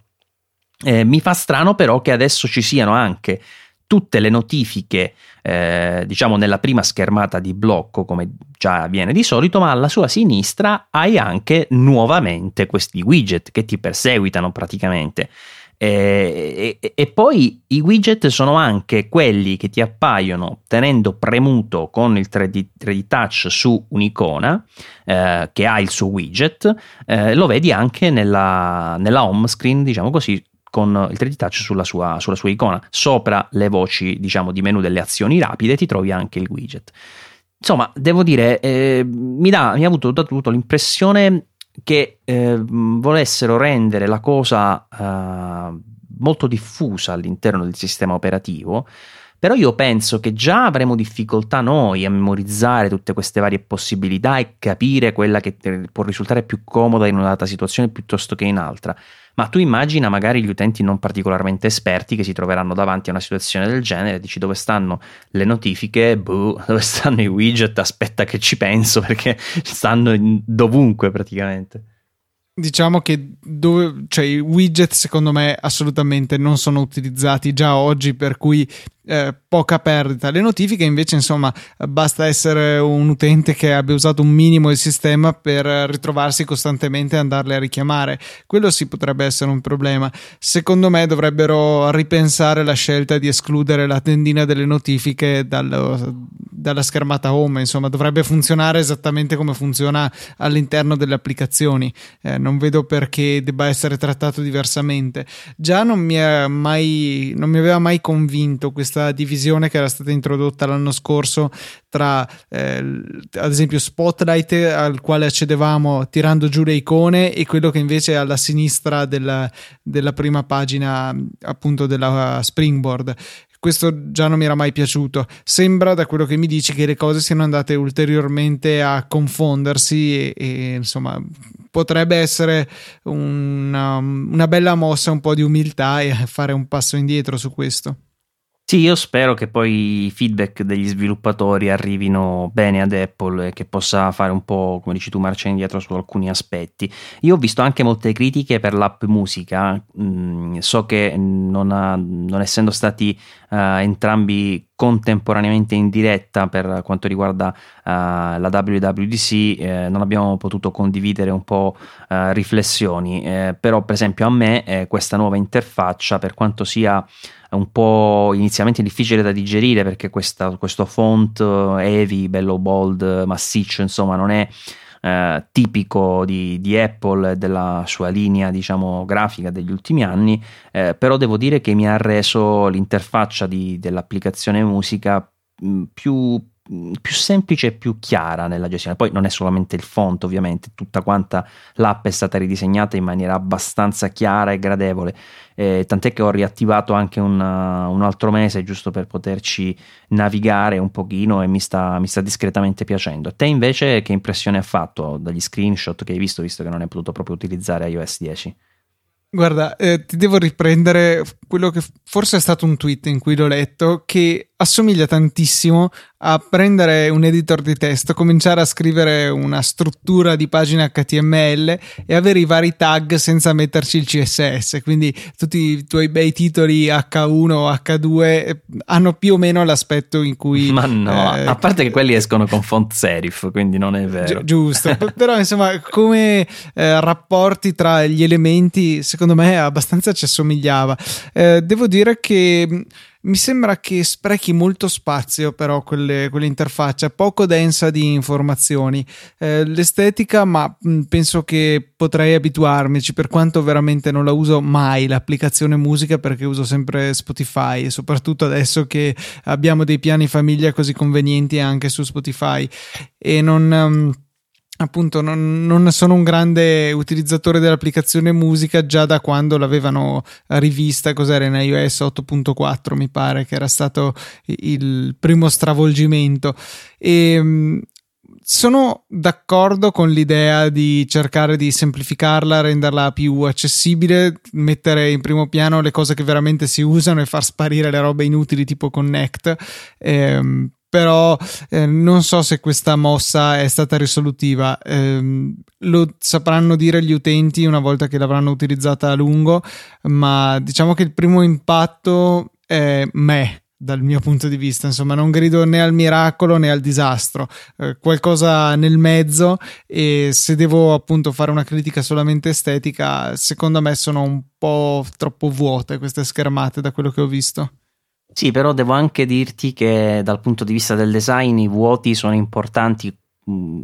Eh, 0.85 1.03
mi 1.03 1.19
fa 1.19 1.33
strano 1.33 1.73
però 1.73 2.01
che 2.01 2.11
adesso 2.11 2.47
ci 2.47 2.61
siano 2.61 2.91
anche 2.91 3.41
tutte 3.87 4.19
le 4.19 4.29
notifiche, 4.29 5.13
eh, 5.41 6.03
diciamo 6.05 6.37
nella 6.37 6.59
prima 6.59 6.83
schermata 6.83 7.39
di 7.39 7.53
blocco, 7.53 8.05
come 8.05 8.35
già 8.57 8.83
avviene 8.83 9.13
di 9.13 9.23
solito, 9.23 9.59
ma 9.59 9.71
alla 9.71 9.89
sua 9.89 10.07
sinistra 10.07 10.87
hai 10.89 11.17
anche 11.17 11.67
nuovamente 11.71 12.65
questi 12.65 13.01
widget 13.01 13.51
che 13.51 13.65
ti 13.65 13.77
perseguitano 13.77 14.51
praticamente. 14.51 15.29
E, 15.77 16.77
e, 16.79 16.91
e, 16.95 17.07
poi 17.07 17.61
i 17.67 17.81
widget 17.81 18.27
sono 18.27 18.55
anche 18.55 19.09
quelli 19.09 19.57
che 19.57 19.69
ti 19.69 19.81
appaiono 19.81 20.61
tenendo 20.67 21.17
premuto 21.17 21.89
con 21.89 22.17
il 22.17 22.27
3D, 22.31 22.67
3D 22.79 23.07
Touch 23.07 23.47
su 23.49 23.85
un'icona 23.89 24.65
eh, 25.05 25.49
che 25.51 25.65
ha 25.65 25.79
il 25.79 25.89
suo 25.89 26.07
widget, 26.07 26.73
eh, 27.05 27.35
lo 27.35 27.47
vedi 27.47 27.71
anche 27.71 28.09
nella, 28.09 28.95
nella 28.97 29.25
home 29.25 29.47
screen, 29.47 29.83
diciamo 29.83 30.09
così, 30.09 30.41
con 30.73 31.07
il 31.11 31.17
3D 31.19 31.35
Touch 31.35 31.55
sulla 31.55 31.83
sua, 31.83 32.17
sulla 32.19 32.35
sua 32.35 32.49
icona. 32.49 32.81
Sopra 32.89 33.47
le 33.51 33.69
voci, 33.69 34.17
diciamo, 34.19 34.51
di 34.51 34.61
menu 34.61 34.81
delle 34.81 34.99
azioni 34.99 35.39
rapide 35.39 35.75
ti 35.75 35.85
trovi 35.85 36.11
anche 36.11 36.39
il 36.39 36.47
widget. 36.49 36.91
Insomma, 37.59 37.89
devo 37.95 38.23
dire, 38.23 38.59
eh, 38.59 39.05
mi, 39.05 39.49
dà, 39.49 39.73
mi 39.75 39.85
ha 39.85 39.87
avuto, 39.87 40.11
dato 40.11 40.49
l'impressione 40.49 41.45
che 41.83 42.19
eh, 42.23 42.61
volessero 42.65 43.57
rendere 43.57 44.07
la 44.07 44.19
cosa 44.19 44.87
eh, 44.87 45.77
molto 46.19 46.47
diffusa 46.47 47.13
all'interno 47.13 47.63
del 47.63 47.75
sistema 47.75 48.13
operativo, 48.13 48.85
però 49.43 49.55
io 49.55 49.75
penso 49.75 50.21
che 50.21 50.31
già 50.31 50.65
avremo 50.65 50.95
difficoltà 50.95 51.59
noi 51.59 52.05
a 52.05 52.09
memorizzare 52.09 52.87
tutte 52.87 53.11
queste 53.11 53.41
varie 53.41 53.59
possibilità 53.59 54.37
e 54.37 54.55
capire 54.57 55.11
quella 55.11 55.41
che 55.41 55.57
può 55.91 56.03
risultare 56.03 56.43
più 56.43 56.61
comoda 56.63 57.07
in 57.07 57.15
una 57.15 57.25
data 57.27 57.45
situazione 57.45 57.89
piuttosto 57.89 58.35
che 58.35 58.45
in 58.45 58.57
altra. 58.57 58.95
Ma 59.35 59.47
tu 59.47 59.57
immagina 59.57 60.09
magari 60.09 60.43
gli 60.43 60.49
utenti 60.49 60.83
non 60.83 60.99
particolarmente 60.99 61.65
esperti 61.67 62.15
che 62.15 62.23
si 62.23 62.33
troveranno 62.33 62.75
davanti 62.75 63.09
a 63.09 63.13
una 63.13 63.21
situazione 63.21 63.67
del 63.67 63.81
genere, 63.81 64.19
dici 64.19 64.37
dove 64.37 64.53
stanno 64.53 64.99
le 65.29 65.43
notifiche, 65.43 66.17
boh, 66.17 66.61
dove 66.67 66.81
stanno 66.81 67.21
i 67.21 67.27
widget, 67.27 67.79
aspetta 67.79 68.25
che 68.25 68.37
ci 68.37 68.57
penso 68.57 69.01
perché 69.01 69.37
stanno 69.37 70.13
dovunque 70.45 71.09
praticamente. 71.09 71.83
Diciamo 72.55 73.01
che 73.01 73.31
dove, 73.41 74.05
cioè, 74.07 74.25
i 74.25 74.37
widget 74.37 74.91
secondo 74.91 75.31
me 75.31 75.57
assolutamente 75.59 76.37
non 76.37 76.59
sono 76.59 76.81
utilizzati 76.81 77.51
già 77.51 77.75
oggi, 77.75 78.13
per 78.13 78.37
cui 78.37 78.69
eh, 79.05 79.35
poca 79.47 79.79
perdita. 79.79 80.31
Le 80.31 80.41
notifiche 80.41 80.83
invece, 80.83 81.15
insomma, 81.15 81.53
basta 81.87 82.25
essere 82.25 82.77
un 82.77 83.09
utente 83.09 83.53
che 83.53 83.73
abbia 83.73 83.93
usato 83.93 84.21
un 84.21 84.29
minimo 84.29 84.71
il 84.71 84.77
sistema 84.77 85.33
per 85.33 85.65
ritrovarsi 85.65 86.45
costantemente 86.45 87.15
e 87.15 87.19
andarle 87.19 87.55
a 87.55 87.59
richiamare. 87.59 88.19
Quello 88.45 88.71
sì 88.71 88.87
potrebbe 88.87 89.25
essere 89.25 89.51
un 89.51 89.61
problema. 89.61 90.11
Secondo 90.39 90.89
me 90.89 91.05
dovrebbero 91.05 91.91
ripensare 91.91 92.63
la 92.63 92.73
scelta 92.73 93.17
di 93.17 93.27
escludere 93.27 93.87
la 93.87 93.99
tendina 93.99 94.45
delle 94.45 94.65
notifiche 94.65 95.47
dal, 95.47 96.15
dalla 96.49 96.81
schermata 96.81 97.33
home, 97.33 97.59
insomma, 97.59 97.89
dovrebbe 97.89 98.23
funzionare 98.23 98.79
esattamente 98.79 99.35
come 99.35 99.53
funziona 99.53 100.11
all'interno 100.37 100.95
delle 100.95 101.13
applicazioni. 101.13 101.93
Eh, 102.21 102.37
non 102.37 102.57
vedo 102.57 102.85
perché 102.85 103.43
debba 103.43 103.67
essere 103.67 103.97
trattato 103.97 104.41
diversamente. 104.41 105.25
Già 105.57 105.83
non 105.83 105.99
mi, 105.99 106.15
mai, 106.47 107.33
non 107.35 107.49
mi 107.49 107.57
aveva 107.57 107.79
mai 107.79 107.99
convinto 107.99 108.71
questo 108.71 108.92
questa 108.93 109.11
divisione 109.11 109.69
che 109.69 109.77
era 109.77 109.89
stata 109.89 110.11
introdotta 110.11 110.67
l'anno 110.67 110.91
scorso 110.91 111.49
tra 111.89 112.27
eh, 112.49 112.77
ad 113.33 113.51
esempio 113.51 113.79
Spotlight 113.79 114.53
al 114.53 115.01
quale 115.01 115.25
accedevamo 115.25 116.07
tirando 116.09 116.47
giù 116.47 116.63
le 116.63 116.73
icone 116.73 117.33
e 117.33 117.45
quello 117.45 117.71
che 117.71 117.79
invece 117.79 118.13
è 118.13 118.15
alla 118.15 118.37
sinistra 118.37 119.05
della, 119.05 119.51
della 119.81 120.13
prima 120.13 120.43
pagina 120.43 121.15
appunto 121.41 121.87
della 121.87 122.39
Springboard 122.43 123.15
questo 123.59 124.11
già 124.11 124.27
non 124.27 124.39
mi 124.39 124.43
era 124.43 124.55
mai 124.55 124.73
piaciuto. 124.73 125.25
Sembra 125.41 125.93
da 125.93 126.05
quello 126.05 126.25
che 126.25 126.35
mi 126.35 126.47
dici 126.47 126.73
che 126.73 126.85
le 126.85 126.97
cose 126.97 127.21
siano 127.21 127.43
andate 127.43 127.75
ulteriormente 127.75 128.81
a 128.81 129.05
confondersi 129.07 130.17
e, 130.17 130.33
e 130.35 130.73
insomma 130.75 131.17
potrebbe 131.71 132.17
essere 132.17 132.69
una, 133.03 133.95
una 133.99 134.49
bella 134.49 134.75
mossa, 134.75 135.11
un 135.11 135.21
po' 135.21 135.33
di 135.33 135.43
umiltà 135.43 136.01
e 136.01 136.13
fare 136.25 136.51
un 136.51 136.67
passo 136.67 136.97
indietro 136.97 137.37
su 137.37 137.53
questo. 137.53 137.95
Sì, 138.73 138.79
io 138.79 138.95
spero 138.95 139.35
che 139.35 139.47
poi 139.47 140.05
i 140.05 140.09
feedback 140.09 140.63
degli 140.63 140.87
sviluppatori 140.87 141.69
arrivino 141.69 142.49
bene 142.51 142.81
ad 142.81 142.91
Apple 142.91 143.49
e 143.49 143.53
che 143.53 143.65
possa 143.65 144.11
fare 144.11 144.31
un 144.31 144.43
po', 144.43 144.79
come 144.81 144.95
dici 144.95 145.11
tu, 145.11 145.19
marcia 145.19 145.47
indietro 145.47 145.79
su 145.79 145.93
alcuni 145.93 146.27
aspetti. 146.27 146.91
Io 147.19 147.35
ho 147.35 147.37
visto 147.37 147.61
anche 147.61 147.83
molte 147.83 148.13
critiche 148.13 148.59
per 148.59 148.73
l'app 148.73 149.03
musica, 149.03 149.79
mm, 150.01 150.57
so 150.57 150.87
che 150.87 151.13
non, 151.15 151.71
ha, 151.71 151.95
non 151.95 152.41
essendo 152.41 152.71
stati 152.71 153.15
uh, 153.51 153.55
entrambi 153.55 154.67
contemporaneamente 154.75 155.75
in 155.75 155.89
diretta 155.89 156.47
per 156.47 156.81
quanto 156.83 157.07
riguarda 157.07 157.49
uh, 157.55 157.89
la 158.39 158.49
WWDC 158.51 159.31
eh, 159.31 159.87
non 159.87 160.01
abbiamo 160.01 160.35
potuto 160.35 160.71
condividere 160.71 161.29
un 161.29 161.43
po' 161.43 161.77
uh, 162.09 162.31
riflessioni 162.31 163.23
eh, 163.23 163.55
però 163.57 163.83
per 163.85 163.93
esempio 163.93 164.25
a 164.25 164.29
me 164.31 164.63
eh, 164.65 164.87
questa 164.87 165.15
nuova 165.15 165.37
interfaccia 165.37 166.17
per 166.17 166.33
quanto 166.33 166.63
sia 166.63 167.05
un 167.55 167.71
po' 167.71 168.31
inizialmente 168.33 168.83
difficile 168.83 169.21
da 169.21 169.31
digerire 169.31 169.83
perché 169.83 170.09
questa, 170.09 170.57
questo 170.57 170.85
font 170.85 171.39
heavy, 171.39 172.27
bello 172.27 172.57
bold, 172.59 173.23
massiccio 173.25 173.81
insomma 173.81 174.15
non 174.15 174.31
è 174.31 174.47
eh, 175.01 175.45
tipico 175.51 176.23
di, 176.25 176.59
di, 176.61 176.77
Apple 176.77 177.31
e 177.31 177.35
della 177.35 177.83
sua 177.85 178.09
linea 178.09 178.51
diciamo 178.51 179.03
grafica 179.05 179.49
degli 179.49 179.71
ultimi 179.71 180.03
anni 180.03 180.41
eh, 180.71 180.95
però 180.95 181.17
devo 181.17 181.37
dire 181.37 181.59
che 181.59 181.73
mi 181.73 181.87
ha 181.87 181.97
reso 181.97 182.67
l'interfaccia 182.67 183.45
di, 183.45 183.79
dell'applicazione 183.79 184.63
musica 184.63 185.27
più 185.93 186.41
più 186.65 187.13
semplice 187.13 187.67
e 187.67 187.71
più 187.73 187.99
chiara 187.99 188.47
nella 188.47 188.69
gestione. 188.69 188.95
Poi 188.95 189.11
non 189.11 189.25
è 189.25 189.29
solamente 189.29 189.75
il 189.75 189.81
font, 189.81 190.23
ovviamente, 190.23 190.69
tutta 190.73 191.01
quanta 191.01 191.45
l'app 191.75 192.05
è 192.05 192.09
stata 192.09 192.37
ridisegnata 192.37 192.95
in 192.95 193.03
maniera 193.03 193.33
abbastanza 193.33 194.07
chiara 194.07 194.53
e 194.53 194.59
gradevole. 194.59 195.13
Eh, 195.55 195.83
tant'è 195.85 196.13
che 196.13 196.21
ho 196.21 196.31
riattivato 196.31 196.93
anche 196.93 197.19
un, 197.19 197.39
un, 197.39 198.01
altro 198.01 198.31
mese 198.31 198.63
giusto 198.63 198.91
per 198.91 199.05
poterci 199.05 199.77
navigare 200.09 200.77
un 200.77 200.89
pochino 200.89 201.43
e 201.43 201.47
mi 201.47 201.59
sta, 201.59 201.99
mi 201.99 202.07
sta 202.07 202.21
discretamente 202.21 202.85
piacendo. 202.85 203.29
A 203.29 203.33
te 203.33 203.45
invece 203.45 204.01
che 204.01 204.13
impressione 204.13 204.57
ha 204.57 204.63
fatto 204.63 205.17
dagli 205.17 205.41
screenshot 205.41 206.03
che 206.03 206.13
hai 206.13 206.17
visto, 206.17 206.41
visto 206.41 206.63
che 206.63 206.69
non 206.69 206.81
hai 206.81 206.87
potuto 206.87 207.11
proprio 207.11 207.35
utilizzare 207.35 207.89
iOS 207.89 208.21
10? 208.21 208.55
Guarda, 209.35 209.75
eh, 209.77 210.05
ti 210.05 210.15
devo 210.15 210.37
riprendere 210.37 211.23
quello 211.47 211.71
che 211.71 211.81
forse 212.03 212.37
è 212.37 212.39
stato 212.39 212.65
un 212.65 212.77
tweet 212.77 213.07
in 213.07 213.17
cui 213.17 213.35
l'ho 213.35 213.47
letto, 213.47 214.03
che 214.05 214.51
assomiglia 214.63 215.05
tantissimo 215.05 215.89
a 216.25 216.39
prendere 216.39 217.09
un 217.09 217.25
editor 217.25 217.61
di 217.61 217.75
testo, 217.75 218.13
cominciare 218.13 218.61
a 218.61 218.65
scrivere 218.65 219.27
una 219.27 219.61
struttura 219.61 220.37
di 220.37 220.47
pagina 220.47 220.89
HTML 220.89 221.77
e 222.05 222.15
avere 222.15 222.39
i 222.39 222.45
vari 222.45 222.75
tag 222.77 223.15
senza 223.15 223.51
metterci 223.51 223.97
il 223.97 224.05
CSS. 224.05 224.79
Quindi 224.83 225.13
tutti 225.37 225.57
i 225.57 225.85
tuoi 225.85 226.07
bei 226.07 226.31
titoli 226.31 226.87
H1 226.87 227.51
o 227.51 227.69
H2 227.69 228.21
eh, 228.21 228.61
hanno 228.85 229.13
più 229.13 229.33
o 229.33 229.37
meno 229.37 229.65
l'aspetto 229.65 230.21
in 230.21 230.37
cui. 230.37 230.71
Ma 230.73 230.85
no, 230.85 231.35
eh, 231.35 231.45
a 231.45 231.55
parte 231.55 231.83
che 231.83 231.91
quelli 231.91 232.13
escono 232.13 232.47
con 232.47 232.61
font 232.61 232.93
serif, 232.93 233.51
quindi 233.51 233.77
non 233.77 233.97
è 233.97 234.05
vero. 234.05 234.39
Gi- 234.39 234.45
giusto, 234.45 234.95
però 235.15 235.37
insomma, 235.37 235.77
come 235.81 236.47
eh, 236.73 237.01
rapporti 237.01 237.75
tra 237.75 238.05
gli 238.05 238.23
elementi, 238.23 239.03
secondo 239.03 239.35
me 239.35 239.59
abbastanza 239.59 240.13
ci 240.13 240.23
assomigliava. 240.23 240.97
Eh, 241.33 241.61
devo 241.61 241.87
dire 241.87 242.17
che 242.21 242.85
mi 243.23 243.35
sembra 243.35 243.79
che 243.79 244.03
sprechi 244.03 244.51
molto 244.53 244.87
spazio 244.87 245.53
però 245.53 245.81
quelle, 245.81 246.29
quell'interfaccia, 246.29 247.09
poco 247.09 247.45
densa 247.45 247.89
di 247.89 248.13
informazioni. 248.13 249.05
Eh, 249.37 249.65
l'estetica, 249.65 250.45
ma 250.45 250.75
mh, 250.77 251.01
penso 251.03 251.43
che 251.43 251.93
potrei 251.95 252.33
abituarmici, 252.33 253.13
per 253.13 253.27
quanto 253.27 253.63
veramente 253.63 254.11
non 254.11 254.25
la 254.25 254.31
uso 254.31 254.61
mai 254.61 255.07
l'applicazione 255.07 255.75
musica 255.77 256.17
perché 256.17 256.45
uso 256.45 256.63
sempre 256.63 257.13
Spotify 257.13 257.83
e 257.85 257.89
soprattutto 257.89 258.45
adesso 258.45 258.87
che 258.87 259.15
abbiamo 259.45 259.83
dei 259.83 259.99
piani 259.99 260.27
famiglia 260.27 260.73
così 260.73 260.93
convenienti 260.93 261.59
anche 261.59 261.89
su 261.89 262.03
Spotify 262.03 262.67
e 263.17 263.41
non... 263.41 263.71
Um, 263.71 264.13
appunto 264.83 265.21
non, 265.21 265.65
non, 265.65 265.91
sono 265.91 266.13
un 266.13 266.23
grande 266.23 266.91
utilizzatore 266.91 267.59
dell'applicazione 267.59 268.31
musica 268.31 268.85
già 268.85 269.05
da 269.05 269.19
quando 269.19 269.57
l'avevano 269.57 270.23
rivista, 270.47 271.13
cos'era 271.13 271.45
in 271.45 271.55
iOS 271.55 272.01
8.4 272.01 272.95
mi 272.95 273.09
pare 273.09 273.45
che 273.45 273.55
era 273.55 273.67
stato 273.67 274.13
il 274.45 275.15
primo 275.19 275.49
stravolgimento 275.49 276.55
e 276.97 277.39
mm, 277.41 277.79
sono 278.45 279.05
d'accordo 279.07 279.91
con 279.91 280.09
l'idea 280.09 280.67
di 280.69 281.07
cercare 281.07 281.55
di 281.55 281.71
semplificarla, 281.71 282.61
renderla 282.61 283.11
più 283.11 283.41
accessibile, 283.41 284.41
mettere 284.51 285.11
in 285.11 285.21
primo 285.21 285.47
piano 285.47 285.81
le 285.81 285.91
cose 285.91 286.13
che 286.13 286.23
veramente 286.23 286.67
si 286.67 286.81
usano 286.81 287.21
e 287.21 287.25
far 287.25 287.43
sparire 287.43 287.89
le 287.89 288.01
robe 288.01 288.25
inutili 288.25 288.65
tipo 288.65 288.89
Connect. 288.89 289.55
Ehm, 289.97 290.69
però 290.93 291.35
eh, 291.69 291.87
non 291.87 292.21
so 292.21 292.43
se 292.43 292.59
questa 292.59 292.95
mossa 292.95 293.59
è 293.59 293.67
stata 293.67 293.97
risolutiva. 293.97 294.77
Eh, 294.77 295.51
lo 295.79 296.13
sapranno 296.19 296.75
dire 296.75 297.03
gli 297.03 297.13
utenti 297.13 297.65
una 297.65 297.79
volta 297.79 298.05
che 298.05 298.19
l'avranno 298.19 298.51
utilizzata 298.51 299.09
a 299.09 299.15
lungo, 299.15 299.63
ma 300.03 300.59
diciamo 300.59 300.93
che 300.93 301.01
il 301.01 301.15
primo 301.15 301.41
impatto 301.41 302.51
è 302.67 303.07
me 303.13 303.63
dal 303.75 304.03
mio 304.03 304.19
punto 304.19 304.47
di 304.47 304.55
vista, 304.55 304.85
insomma, 304.85 305.15
non 305.15 305.31
grido 305.31 305.65
né 305.65 305.81
al 305.81 305.93
miracolo 305.93 306.57
né 306.57 306.69
al 306.69 306.79
disastro, 306.79 307.47
eh, 307.77 307.97
qualcosa 307.99 308.75
nel 308.75 308.99
mezzo 308.99 309.57
e 309.87 310.29
se 310.31 310.55
devo 310.55 310.93
appunto 310.93 311.31
fare 311.31 311.49
una 311.49 311.63
critica 311.63 312.03
solamente 312.03 312.49
estetica, 312.49 313.35
secondo 313.35 313.81
me 313.81 313.95
sono 313.95 314.21
un 314.21 314.43
po' 314.59 315.03
troppo 315.17 315.49
vuote 315.49 315.97
queste 315.97 316.23
schermate 316.23 316.81
da 316.81 316.91
quello 316.91 317.09
che 317.09 317.21
ho 317.21 317.27
visto. 317.27 317.71
Sì, 318.33 318.51
però 318.51 318.73
devo 318.73 318.93
anche 318.93 319.25
dirti 319.25 319.73
che 319.73 320.21
dal 320.23 320.39
punto 320.39 320.63
di 320.63 320.73
vista 320.73 320.95
del 320.95 321.11
design 321.11 321.57
i 321.59 321.67
vuoti 321.67 322.15
sono 322.15 322.33
importanti 322.33 323.15
mh, 323.45 323.81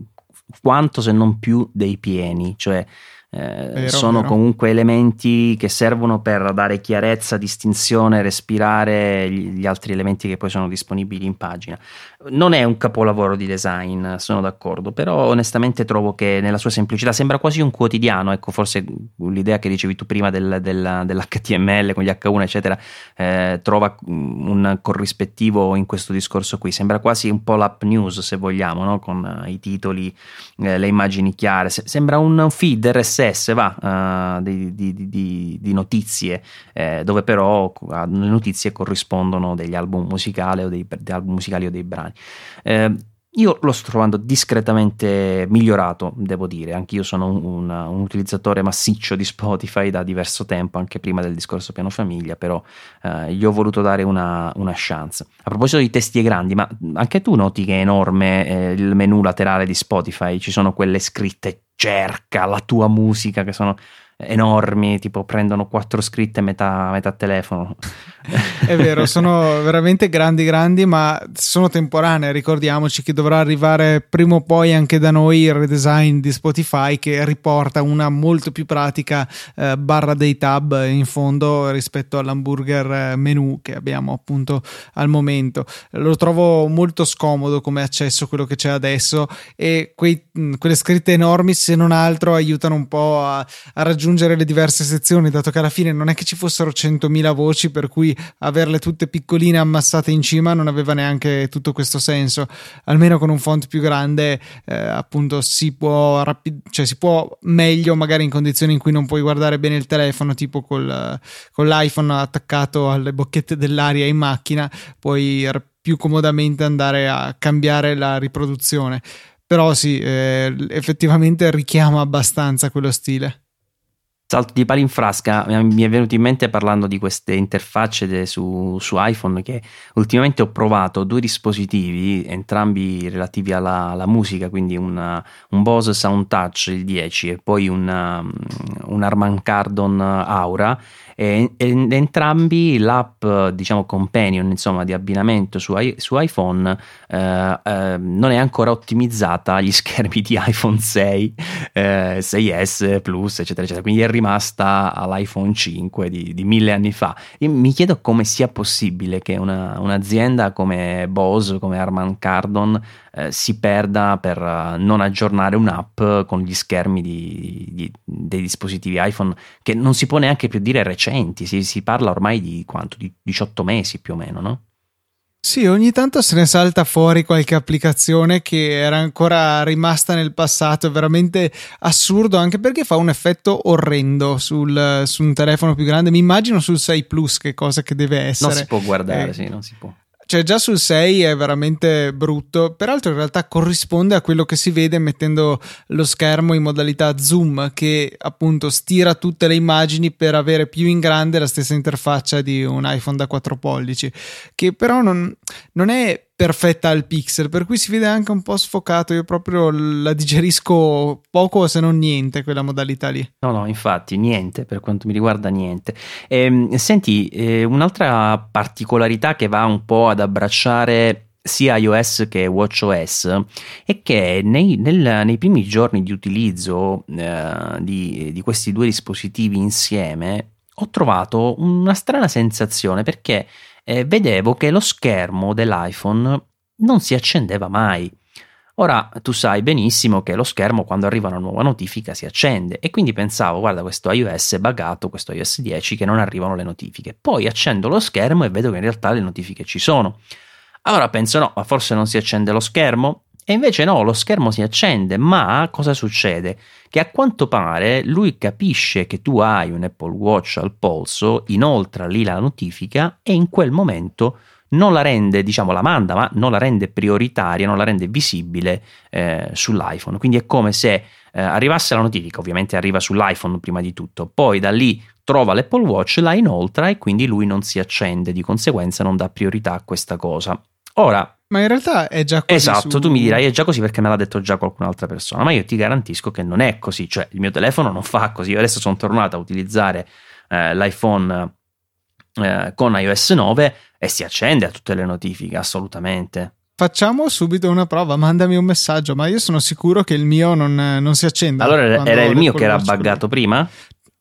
quanto 0.61 1.01
se 1.01 1.11
non 1.11 1.39
più 1.39 1.69
dei 1.71 1.97
pieni, 1.97 2.55
cioè 2.57 2.85
eh, 3.31 3.69
vero, 3.73 3.89
sono 3.89 4.21
vero. 4.21 4.27
comunque 4.27 4.71
elementi 4.71 5.55
che 5.55 5.69
servono 5.69 6.19
per 6.19 6.51
dare 6.51 6.81
chiarezza, 6.81 7.37
distinzione, 7.37 8.23
respirare 8.23 9.29
gli, 9.29 9.49
gli, 9.51 9.67
altri 9.67 9.93
elementi 9.93 10.27
che 10.27 10.37
poi 10.37 10.49
sono 10.49 10.67
disponibili 10.67 11.25
in 11.25 11.37
pagina. 11.37 11.77
Non 12.21 12.51
è 12.51 12.65
un 12.65 12.75
capolavoro 12.75 13.37
di 13.37 13.45
design, 13.45 14.15
sono 14.15 14.41
d'accordo, 14.41 14.91
però 14.91 15.27
onestamente 15.27 15.85
trovo 15.85 16.15
che 16.15 16.39
nella 16.41 16.57
sua 16.57 16.69
semplicità 16.69 17.13
sembra 17.13 17.39
quasi 17.39 17.61
un 17.61 17.71
quotidiano, 17.71 18.33
ecco 18.33 18.51
forse 18.51 18.83
l'idea 19.19 19.57
che 19.57 19.69
dicevi 19.69 19.95
tu 19.95 20.05
prima 20.05 20.29
del, 20.29 20.59
del, 20.61 21.03
dell'HTML 21.05 21.93
con 21.93 22.03
gli 22.03 22.09
H1 22.09 22.41
eccetera 22.41 22.77
eh, 23.15 23.61
trova 23.63 23.95
un 24.07 24.79
corrispettivo 24.81 25.77
in 25.77 25.85
questo 25.85 26.11
discorso 26.11 26.57
qui, 26.57 26.73
sembra 26.73 26.99
quasi 26.99 27.29
un 27.29 27.41
po' 27.41 27.55
l'app 27.55 27.83
news 27.83 28.19
se 28.19 28.35
vogliamo, 28.35 28.83
no? 28.83 28.99
con 28.99 29.45
i 29.47 29.61
titoli, 29.61 30.13
eh, 30.57 30.77
le 30.77 30.87
immagini 30.87 31.33
chiare, 31.33 31.69
Se, 31.69 31.83
sembra 31.85 32.17
un 32.17 32.49
feed 32.49 32.85
RSS 32.85 33.53
va, 33.53 34.37
uh, 34.37 34.43
di, 34.43 34.75
di, 34.75 34.93
di, 34.93 35.57
di, 35.61 35.73
notizie, 35.73 36.43
eh, 36.73 37.01
dove 37.05 37.23
però 37.23 37.71
alle 37.91 38.27
notizie 38.27 38.73
corrispondono 38.73 39.55
degli 39.55 39.75
album 39.75 40.05
musicali 40.09 40.63
o 40.63 40.67
dei, 40.67 40.85
dei 40.85 41.15
album 41.15 41.35
musicali 41.35 41.65
o 41.65 41.71
dei 41.71 41.83
brani. 41.83 42.07
Eh, 42.63 42.95
io 43.33 43.59
lo 43.61 43.71
sto 43.71 43.91
trovando 43.91 44.17
discretamente 44.17 45.45
migliorato, 45.49 46.13
devo 46.15 46.47
dire, 46.47 46.73
anche 46.73 46.95
io 46.95 47.03
sono 47.03 47.27
un, 47.27 47.69
un, 47.69 48.01
utilizzatore 48.01 48.63
massiccio 48.63 49.15
di 49.15 49.23
Spotify 49.23 49.91
da 49.91 50.01
diverso 50.01 50.45
tempo, 50.45 50.79
anche 50.79 50.99
prima 50.99 51.21
del 51.21 51.35
discorso 51.35 51.71
piano 51.71 51.91
famiglia, 51.91 52.35
però 52.35 52.61
eh, 53.03 53.33
gli 53.33 53.45
ho 53.45 53.51
voluto 53.51 53.81
dare 53.81 54.01
una, 54.01 54.51
una, 54.55 54.73
chance. 54.75 55.27
A 55.43 55.49
proposito 55.49 55.77
di 55.77 55.91
testi 55.91 56.23
grandi, 56.23 56.55
ma 56.55 56.67
anche 56.95 57.21
tu 57.21 57.35
noti 57.35 57.65
che 57.65 57.77
è 57.77 57.81
enorme 57.81 58.47
eh, 58.47 58.71
il 58.71 58.95
menu 58.95 59.21
laterale 59.21 59.67
di 59.67 59.75
Spotify, 59.75 60.39
ci 60.39 60.51
sono 60.51 60.73
quelle 60.73 60.97
scritte 60.97 61.65
cerca 61.75 62.45
la 62.45 62.59
tua 62.59 62.87
musica 62.87 63.43
che 63.43 63.53
sono 63.53 63.75
enormi, 64.21 64.99
tipo 64.99 65.23
prendono 65.23 65.67
quattro 65.67 66.01
scritte 66.01 66.41
metà, 66.41 66.89
metà 66.91 67.13
telefono. 67.13 67.77
È 68.67 68.75
vero, 68.75 69.05
sono 69.05 69.61
veramente 69.61 70.09
grandi, 70.09 70.43
grandi, 70.43 70.85
ma 70.85 71.19
sono 71.33 71.69
temporanee. 71.69 72.33
Ricordiamoci 72.33 73.01
che 73.01 73.13
dovrà 73.13 73.39
arrivare 73.39 74.01
prima 74.01 74.35
o 74.35 74.41
poi 74.41 74.73
anche 74.73 74.99
da 74.99 75.09
noi 75.09 75.43
il 75.43 75.53
redesign 75.53 76.19
di 76.19 76.31
Spotify 76.33 76.99
che 76.99 77.23
riporta 77.23 77.81
una 77.81 78.09
molto 78.09 78.51
più 78.51 78.65
pratica 78.65 79.27
eh, 79.55 79.77
barra 79.77 80.13
dei 80.13 80.37
tab 80.37 80.77
in 80.85 81.05
fondo 81.05 81.71
rispetto 81.71 82.17
all'hamburger 82.19 82.91
eh, 82.91 83.15
menu 83.15 83.59
che 83.61 83.73
abbiamo 83.73 84.11
appunto 84.11 84.61
al 84.95 85.07
momento. 85.07 85.65
Lo 85.91 86.15
trovo 86.17 86.67
molto 86.67 87.05
scomodo 87.05 87.61
come 87.61 87.81
accesso 87.81 88.27
quello 88.27 88.43
che 88.43 88.57
c'è 88.57 88.69
adesso 88.69 89.27
e 89.55 89.93
quei, 89.95 90.25
quelle 90.57 90.75
scritte 90.75 91.13
enormi, 91.13 91.53
se 91.53 91.75
non 91.75 91.91
altro, 91.91 92.33
aiutano 92.33 92.75
un 92.75 92.87
po' 92.87 93.23
a, 93.23 93.39
a 93.39 93.81
raggiungere 93.81 94.08
aggiungere 94.09 94.35
le 94.35 94.45
diverse 94.45 94.83
sezioni, 94.83 95.29
dato 95.29 95.51
che 95.51 95.59
alla 95.59 95.69
fine 95.69 95.91
non 95.91 96.09
è 96.09 96.15
che 96.15 96.23
ci 96.23 96.35
fossero 96.35 96.71
100.000 96.71 97.33
voci, 97.33 97.69
per 97.69 97.87
cui 97.87 98.15
averle 98.39 98.79
tutte 98.79 99.07
piccoline 99.07 99.59
ammassate 99.59 100.09
in 100.09 100.23
cima 100.23 100.53
non 100.53 100.67
aveva 100.67 100.93
neanche 100.93 101.47
tutto 101.49 101.73
questo 101.73 101.99
senso. 101.99 102.47
Almeno 102.85 103.19
con 103.19 103.29
un 103.29 103.37
font 103.37 103.67
più 103.67 103.81
grande, 103.81 104.39
eh, 104.65 104.75
appunto, 104.75 105.41
si 105.41 105.75
può, 105.75 106.23
rapid- 106.23 106.69
cioè, 106.71 106.85
si 106.85 106.97
può 106.97 107.29
meglio, 107.41 107.95
magari 107.95 108.23
in 108.23 108.31
condizioni 108.31 108.73
in 108.73 108.79
cui 108.79 108.91
non 108.91 109.05
puoi 109.05 109.21
guardare 109.21 109.59
bene 109.59 109.75
il 109.75 109.85
telefono, 109.85 110.33
tipo 110.33 110.63
col, 110.63 111.19
con 111.51 111.67
l'iPhone 111.67 112.13
attaccato 112.13 112.89
alle 112.89 113.13
bocchette 113.13 113.55
dell'aria 113.55 114.07
in 114.07 114.17
macchina, 114.17 114.69
puoi 114.97 115.47
più 115.81 115.97
comodamente 115.97 116.63
andare 116.63 117.07
a 117.07 117.35
cambiare 117.37 117.95
la 117.95 118.17
riproduzione. 118.17 119.01
Però 119.45 119.73
sì, 119.73 119.99
eh, 119.99 120.53
effettivamente 120.69 121.49
richiama 121.51 122.01
abbastanza 122.01 122.69
quello 122.69 122.91
stile. 122.91 123.43
Salto 124.31 124.53
di 124.53 124.63
pali 124.63 124.79
in 124.79 124.89
frasca, 124.89 125.43
mi 125.47 125.81
è 125.81 125.89
venuto 125.89 126.13
in 126.13 126.21
mente 126.21 126.49
parlando 126.49 126.85
di 126.85 126.99
queste 126.99 127.33
interfacce 127.33 128.27
su, 128.27 128.77
su, 128.79 128.95
iPhone 128.99 129.41
che 129.41 129.59
ultimamente 129.95 130.43
ho 130.43 130.51
provato 130.51 131.03
due 131.03 131.19
dispositivi, 131.19 132.23
entrambi 132.27 133.09
relativi 133.09 133.53
alla, 133.53 133.89
alla 133.89 134.05
musica, 134.05 134.51
quindi 134.51 134.77
una, 134.77 135.25
un 135.49 135.63
Bose 135.63 135.95
Sound 135.95 136.27
Touch 136.27 136.67
il 136.67 136.85
10 136.85 137.29
e 137.29 137.39
poi 137.43 137.69
una, 137.69 138.23
un 138.83 139.01
Harman 139.01 139.41
Kardon 139.41 139.99
Aura 139.99 140.79
e, 141.21 141.51
e 141.57 141.87
entrambi 141.89 142.77
l'app 142.77 143.25
diciamo 143.51 143.83
companion 143.83 144.49
insomma 144.49 144.85
di 144.85 144.93
abbinamento 144.93 145.59
su, 145.59 145.75
su 145.97 146.17
iPhone 146.17 146.77
eh, 147.09 147.59
eh, 147.61 147.97
non 147.97 148.31
è 148.31 148.37
ancora 148.37 148.71
ottimizzata 148.71 149.55
agli 149.55 149.69
schermi 149.73 150.21
di 150.21 150.39
iPhone 150.41 150.79
6 150.79 151.33
eh, 151.73 152.17
6S 152.19 153.01
Plus 153.01 153.39
eccetera 153.39 153.63
eccetera. 153.63 153.81
Quindi 153.81 153.99
è 153.99 154.07
rimasta 154.07 154.93
all'iPhone 154.95 155.53
5 155.53 156.09
di, 156.09 156.33
di 156.33 156.43
mille 156.45 156.71
anni 156.71 156.93
fa. 156.93 157.13
Io 157.39 157.49
mi 157.49 157.73
chiedo 157.73 157.99
come 157.99 158.23
sia 158.23 158.47
possibile 158.47 159.19
che 159.19 159.35
una, 159.35 159.77
un'azienda 159.77 160.53
come 160.53 161.05
Bose 161.09 161.59
come 161.59 161.79
Harman 161.79 162.17
Kardon 162.17 162.81
eh, 163.11 163.31
si 163.31 163.59
perda 163.59 164.17
per 164.17 164.37
uh, 164.41 164.81
non 164.81 165.01
aggiornare 165.01 165.55
un'app 165.55 166.01
con 166.27 166.41
gli 166.41 166.53
schermi 166.53 167.01
di, 167.01 167.67
di, 167.71 167.91
dei 168.03 168.41
dispositivi 168.41 168.99
iPhone 168.99 169.35
che 169.61 169.73
non 169.73 169.93
si 169.93 170.07
può 170.07 170.17
neanche 170.17 170.47
più 170.47 170.59
dire 170.59 170.83
recenti, 170.83 171.45
si, 171.45 171.63
si 171.63 171.81
parla 171.81 172.11
ormai 172.11 172.41
di 172.41 172.63
quanto? 172.65 172.97
Di 172.97 173.11
18 173.21 173.63
mesi 173.63 173.99
più 173.99 174.13
o 174.13 174.17
meno, 174.17 174.41
no? 174.41 174.61
Sì, 175.41 175.65
ogni 175.65 175.91
tanto 175.91 176.21
se 176.21 176.35
ne 176.35 176.45
salta 176.45 176.83
fuori 176.83 177.23
qualche 177.23 177.55
applicazione 177.55 178.41
che 178.41 178.71
era 178.77 178.97
ancora 178.97 179.63
rimasta 179.63 180.13
nel 180.13 180.33
passato, 180.33 180.87
è 180.87 180.91
veramente 180.91 181.51
assurdo 181.79 182.37
anche 182.37 182.59
perché 182.59 182.83
fa 182.83 182.97
un 182.97 183.07
effetto 183.07 183.69
orrendo 183.69 184.37
sul, 184.37 185.03
su 185.05 185.23
un 185.23 185.33
telefono 185.33 185.75
più 185.75 185.85
grande. 185.85 186.11
Mi 186.11 186.19
immagino 186.19 186.59
sul 186.59 186.77
6 186.77 187.05
Plus 187.05 187.37
che 187.37 187.53
cosa 187.53 187.81
che 187.83 187.95
deve 187.95 188.19
essere. 188.19 188.53
Non 188.53 188.59
si 188.59 188.67
può 188.67 188.79
guardare, 188.81 189.29
eh, 189.29 189.33
sì, 189.33 189.47
non 189.47 189.63
si 189.63 189.75
può 189.79 189.91
cioè 190.29 190.43
già 190.43 190.59
sul 190.59 190.77
6 190.77 191.23
è 191.23 191.35
veramente 191.35 192.13
brutto, 192.13 192.75
peraltro 192.75 193.09
in 193.09 193.17
realtà 193.17 193.47
corrisponde 193.47 194.13
a 194.13 194.21
quello 194.21 194.45
che 194.45 194.55
si 194.55 194.69
vede 194.69 194.99
mettendo 194.99 195.59
lo 195.87 196.03
schermo 196.03 196.53
in 196.53 196.61
modalità 196.61 197.17
zoom 197.17 197.71
che 197.73 198.13
appunto 198.15 198.69
stira 198.69 199.15
tutte 199.15 199.47
le 199.47 199.55
immagini 199.55 200.11
per 200.11 200.35
avere 200.35 200.67
più 200.67 200.85
in 200.85 200.99
grande 200.99 201.39
la 201.39 201.47
stessa 201.47 201.73
interfaccia 201.73 202.41
di 202.41 202.63
un 202.63 202.83
iPhone 202.85 203.17
da 203.17 203.25
4 203.25 203.57
pollici, 203.57 204.13
che 204.53 204.71
però 204.71 205.01
non, 205.01 205.35
non 205.71 205.89
è 205.89 206.28
perfetta 206.39 206.87
al 206.87 207.05
pixel, 207.05 207.49
per 207.49 207.65
cui 207.65 207.77
si 207.77 207.91
vede 207.91 208.05
anche 208.05 208.31
un 208.31 208.41
po' 208.41 208.55
sfocato. 208.55 209.13
Io 209.13 209.25
proprio 209.25 209.71
la 209.71 210.13
digerisco 210.13 211.21
poco 211.29 211.67
se 211.67 211.81
non 211.81 211.97
niente 211.97 212.45
quella 212.45 212.61
modalità 212.61 213.09
lì. 213.09 213.29
No, 213.39 213.51
no, 213.51 213.65
infatti 213.65 214.15
niente, 214.15 214.63
per 214.63 214.79
quanto 214.79 215.05
mi 215.05 215.11
riguarda 215.11 215.49
niente. 215.49 215.93
E, 216.29 216.69
senti, 216.75 217.27
eh, 217.27 217.65
un'altra 217.65 218.39
particolarità 218.39 219.35
che 219.35 219.49
va 219.49 219.65
un 219.65 219.83
po' 219.83 220.07
ad 220.07 220.21
abbracciare 220.21 221.31
sia 221.41 221.75
iOS 221.75 222.27
che 222.29 222.47
WatchOS 222.47 223.43
è 223.83 224.01
che 224.01 224.39
nei, 224.41 224.77
nel, 224.77 225.25
nei 225.25 225.37
primi 225.37 225.65
giorni 225.65 226.03
di 226.03 226.13
utilizzo 226.13 227.03
eh, 227.07 227.77
di, 227.79 228.31
di 228.31 228.41
questi 228.41 228.71
due 228.71 228.85
dispositivi 228.85 229.57
insieme 229.57 230.51
ho 230.81 230.89
trovato 230.89 231.55
una 231.61 231.93
strana 231.93 232.29
sensazione 232.29 233.03
perché 233.03 233.45
eh, 233.89 234.05
vedevo 234.05 234.53
che 234.53 234.69
lo 234.69 234.79
schermo 234.79 235.55
dell'iPhone 235.55 236.39
non 236.81 236.99
si 236.99 237.15
accendeva 237.15 237.67
mai. 237.69 238.11
Ora 238.75 239.09
tu 239.23 239.31
sai 239.31 239.63
benissimo 239.63 240.21
che 240.21 240.35
lo 240.35 240.43
schermo 240.43 240.83
quando 240.83 241.07
arriva 241.07 241.27
una 241.27 241.39
nuova 241.39 241.63
notifica 241.63 242.13
si 242.13 242.27
accende 242.27 242.79
e 242.79 242.91
quindi 242.91 243.13
pensavo 243.13 243.59
guarda 243.59 243.81
questo 243.81 244.11
iOS 244.11 244.53
è 244.53 244.59
buggato, 244.59 245.09
questo 245.09 245.33
iOS 245.33 245.61
10 245.61 245.95
che 245.97 246.05
non 246.05 246.19
arrivano 246.19 246.53
le 246.53 246.63
notifiche. 246.63 247.17
Poi 247.19 247.47
accendo 247.47 247.87
lo 247.87 247.99
schermo 247.99 248.43
e 248.43 248.49
vedo 248.51 248.69
che 248.69 248.75
in 248.75 248.83
realtà 248.83 249.11
le 249.11 249.21
notifiche 249.21 249.65
ci 249.65 249.79
sono. 249.79 250.19
Allora 250.83 251.09
penso 251.09 251.39
no, 251.39 251.51
ma 251.55 251.63
forse 251.63 251.95
non 251.95 252.05
si 252.05 252.17
accende 252.17 252.51
lo 252.51 252.59
schermo? 252.59 253.23
E 253.49 253.53
invece 253.53 253.83
no, 253.83 254.03
lo 254.03 254.13
schermo 254.13 254.51
si 254.51 254.61
accende, 254.61 255.17
ma 255.17 255.67
cosa 255.71 255.95
succede? 255.95 256.55
Che 256.87 256.99
a 256.99 257.09
quanto 257.09 257.47
pare 257.47 258.03
lui 258.03 258.37
capisce 258.37 259.07
che 259.07 259.23
tu 259.23 259.39
hai 259.39 259.71
un 259.71 259.81
Apple 259.81 260.11
Watch 260.11 260.57
al 260.57 260.71
polso, 260.77 261.45
inoltra 261.47 262.05
lì 262.05 262.23
la 262.23 262.37
notifica 262.37 263.21
e 263.23 263.33
in 263.33 263.49
quel 263.49 263.71
momento 263.71 264.37
non 264.69 264.93
la 264.93 265.01
rende, 265.01 265.41
diciamo, 265.41 265.71
la 265.71 265.81
manda, 265.81 266.13
ma 266.13 266.29
non 266.33 266.51
la 266.51 266.59
rende 266.59 266.89
prioritaria, 266.89 267.65
non 267.65 267.77
la 267.77 267.85
rende 267.85 268.05
visibile 268.05 268.83
eh, 269.09 269.49
sull'iPhone. 269.51 270.19
Quindi 270.19 270.37
è 270.37 270.45
come 270.45 270.71
se 270.71 271.03
eh, 271.31 271.41
arrivasse 271.41 271.95
la 271.95 272.01
notifica, 272.01 272.41
ovviamente 272.41 272.75
arriva 272.75 272.99
sull'iPhone 272.99 273.57
prima 273.57 273.81
di 273.81 273.93
tutto, 273.93 274.29
poi 274.31 274.59
da 274.59 274.69
lì 274.69 275.03
trova 275.23 275.55
l'Apple 275.55 275.87
Watch, 275.87 276.17
la 276.17 276.35
inoltra 276.35 276.87
e 276.87 276.99
quindi 276.99 277.25
lui 277.25 277.47
non 277.47 277.63
si 277.63 277.79
accende, 277.79 278.31
di 278.31 278.43
conseguenza 278.43 279.03
non 279.03 279.15
dà 279.15 279.27
priorità 279.27 279.73
a 279.73 279.81
questa 279.83 280.17
cosa. 280.17 280.61
Ora, 280.99 281.39
ma 281.47 281.61
in 281.61 281.67
realtà 281.67 282.07
è 282.09 282.23
già 282.23 282.41
così. 282.41 282.53
Esatto, 282.53 282.89
su... 282.89 282.99
tu 282.99 283.09
mi 283.09 283.21
dirai 283.21 283.45
è 283.45 283.51
già 283.51 283.63
così 283.63 283.79
perché 283.79 284.01
me 284.01 284.09
l'ha 284.09 284.17
detto 284.17 284.41
già 284.41 284.57
qualcun'altra 284.57 285.07
persona, 285.07 285.43
ma 285.43 285.51
io 285.51 285.63
ti 285.63 285.75
garantisco 285.75 286.29
che 286.29 286.43
non 286.43 286.59
è 286.59 286.77
così, 286.77 287.07
cioè 287.07 287.27
il 287.31 287.39
mio 287.39 287.51
telefono 287.51 287.91
non 287.91 288.03
fa 288.03 288.31
così. 288.31 288.51
Io 288.51 288.57
adesso 288.57 288.79
sono 288.79 288.97
tornato 288.97 289.35
a 289.35 289.39
utilizzare 289.39 290.07
eh, 290.49 290.75
l'iPhone 290.75 291.53
eh, 292.35 292.73
con 292.75 292.99
iOS 292.99 293.31
9 293.31 293.75
e 293.97 294.07
si 294.09 294.23
accende 294.23 294.65
a 294.65 294.69
tutte 294.69 294.93
le 294.93 295.05
notifiche, 295.05 295.57
assolutamente. 295.57 296.53
Facciamo 296.75 297.27
subito 297.27 297.69
una 297.69 297.85
prova, 297.85 298.15
mandami 298.15 298.55
un 298.55 298.63
messaggio, 298.63 299.15
ma 299.15 299.27
io 299.27 299.39
sono 299.39 299.59
sicuro 299.59 300.03
che 300.03 300.13
il 300.13 300.23
mio 300.23 300.53
non, 300.53 300.75
non 300.75 301.15
si 301.15 301.25
accende. 301.25 301.63
Allora 301.63 302.05
era 302.05 302.23
il 302.23 302.37
mio 302.37 302.53
che 302.53 302.63
era 302.63 302.77
buggato 302.77 303.27
prima? 303.27 303.67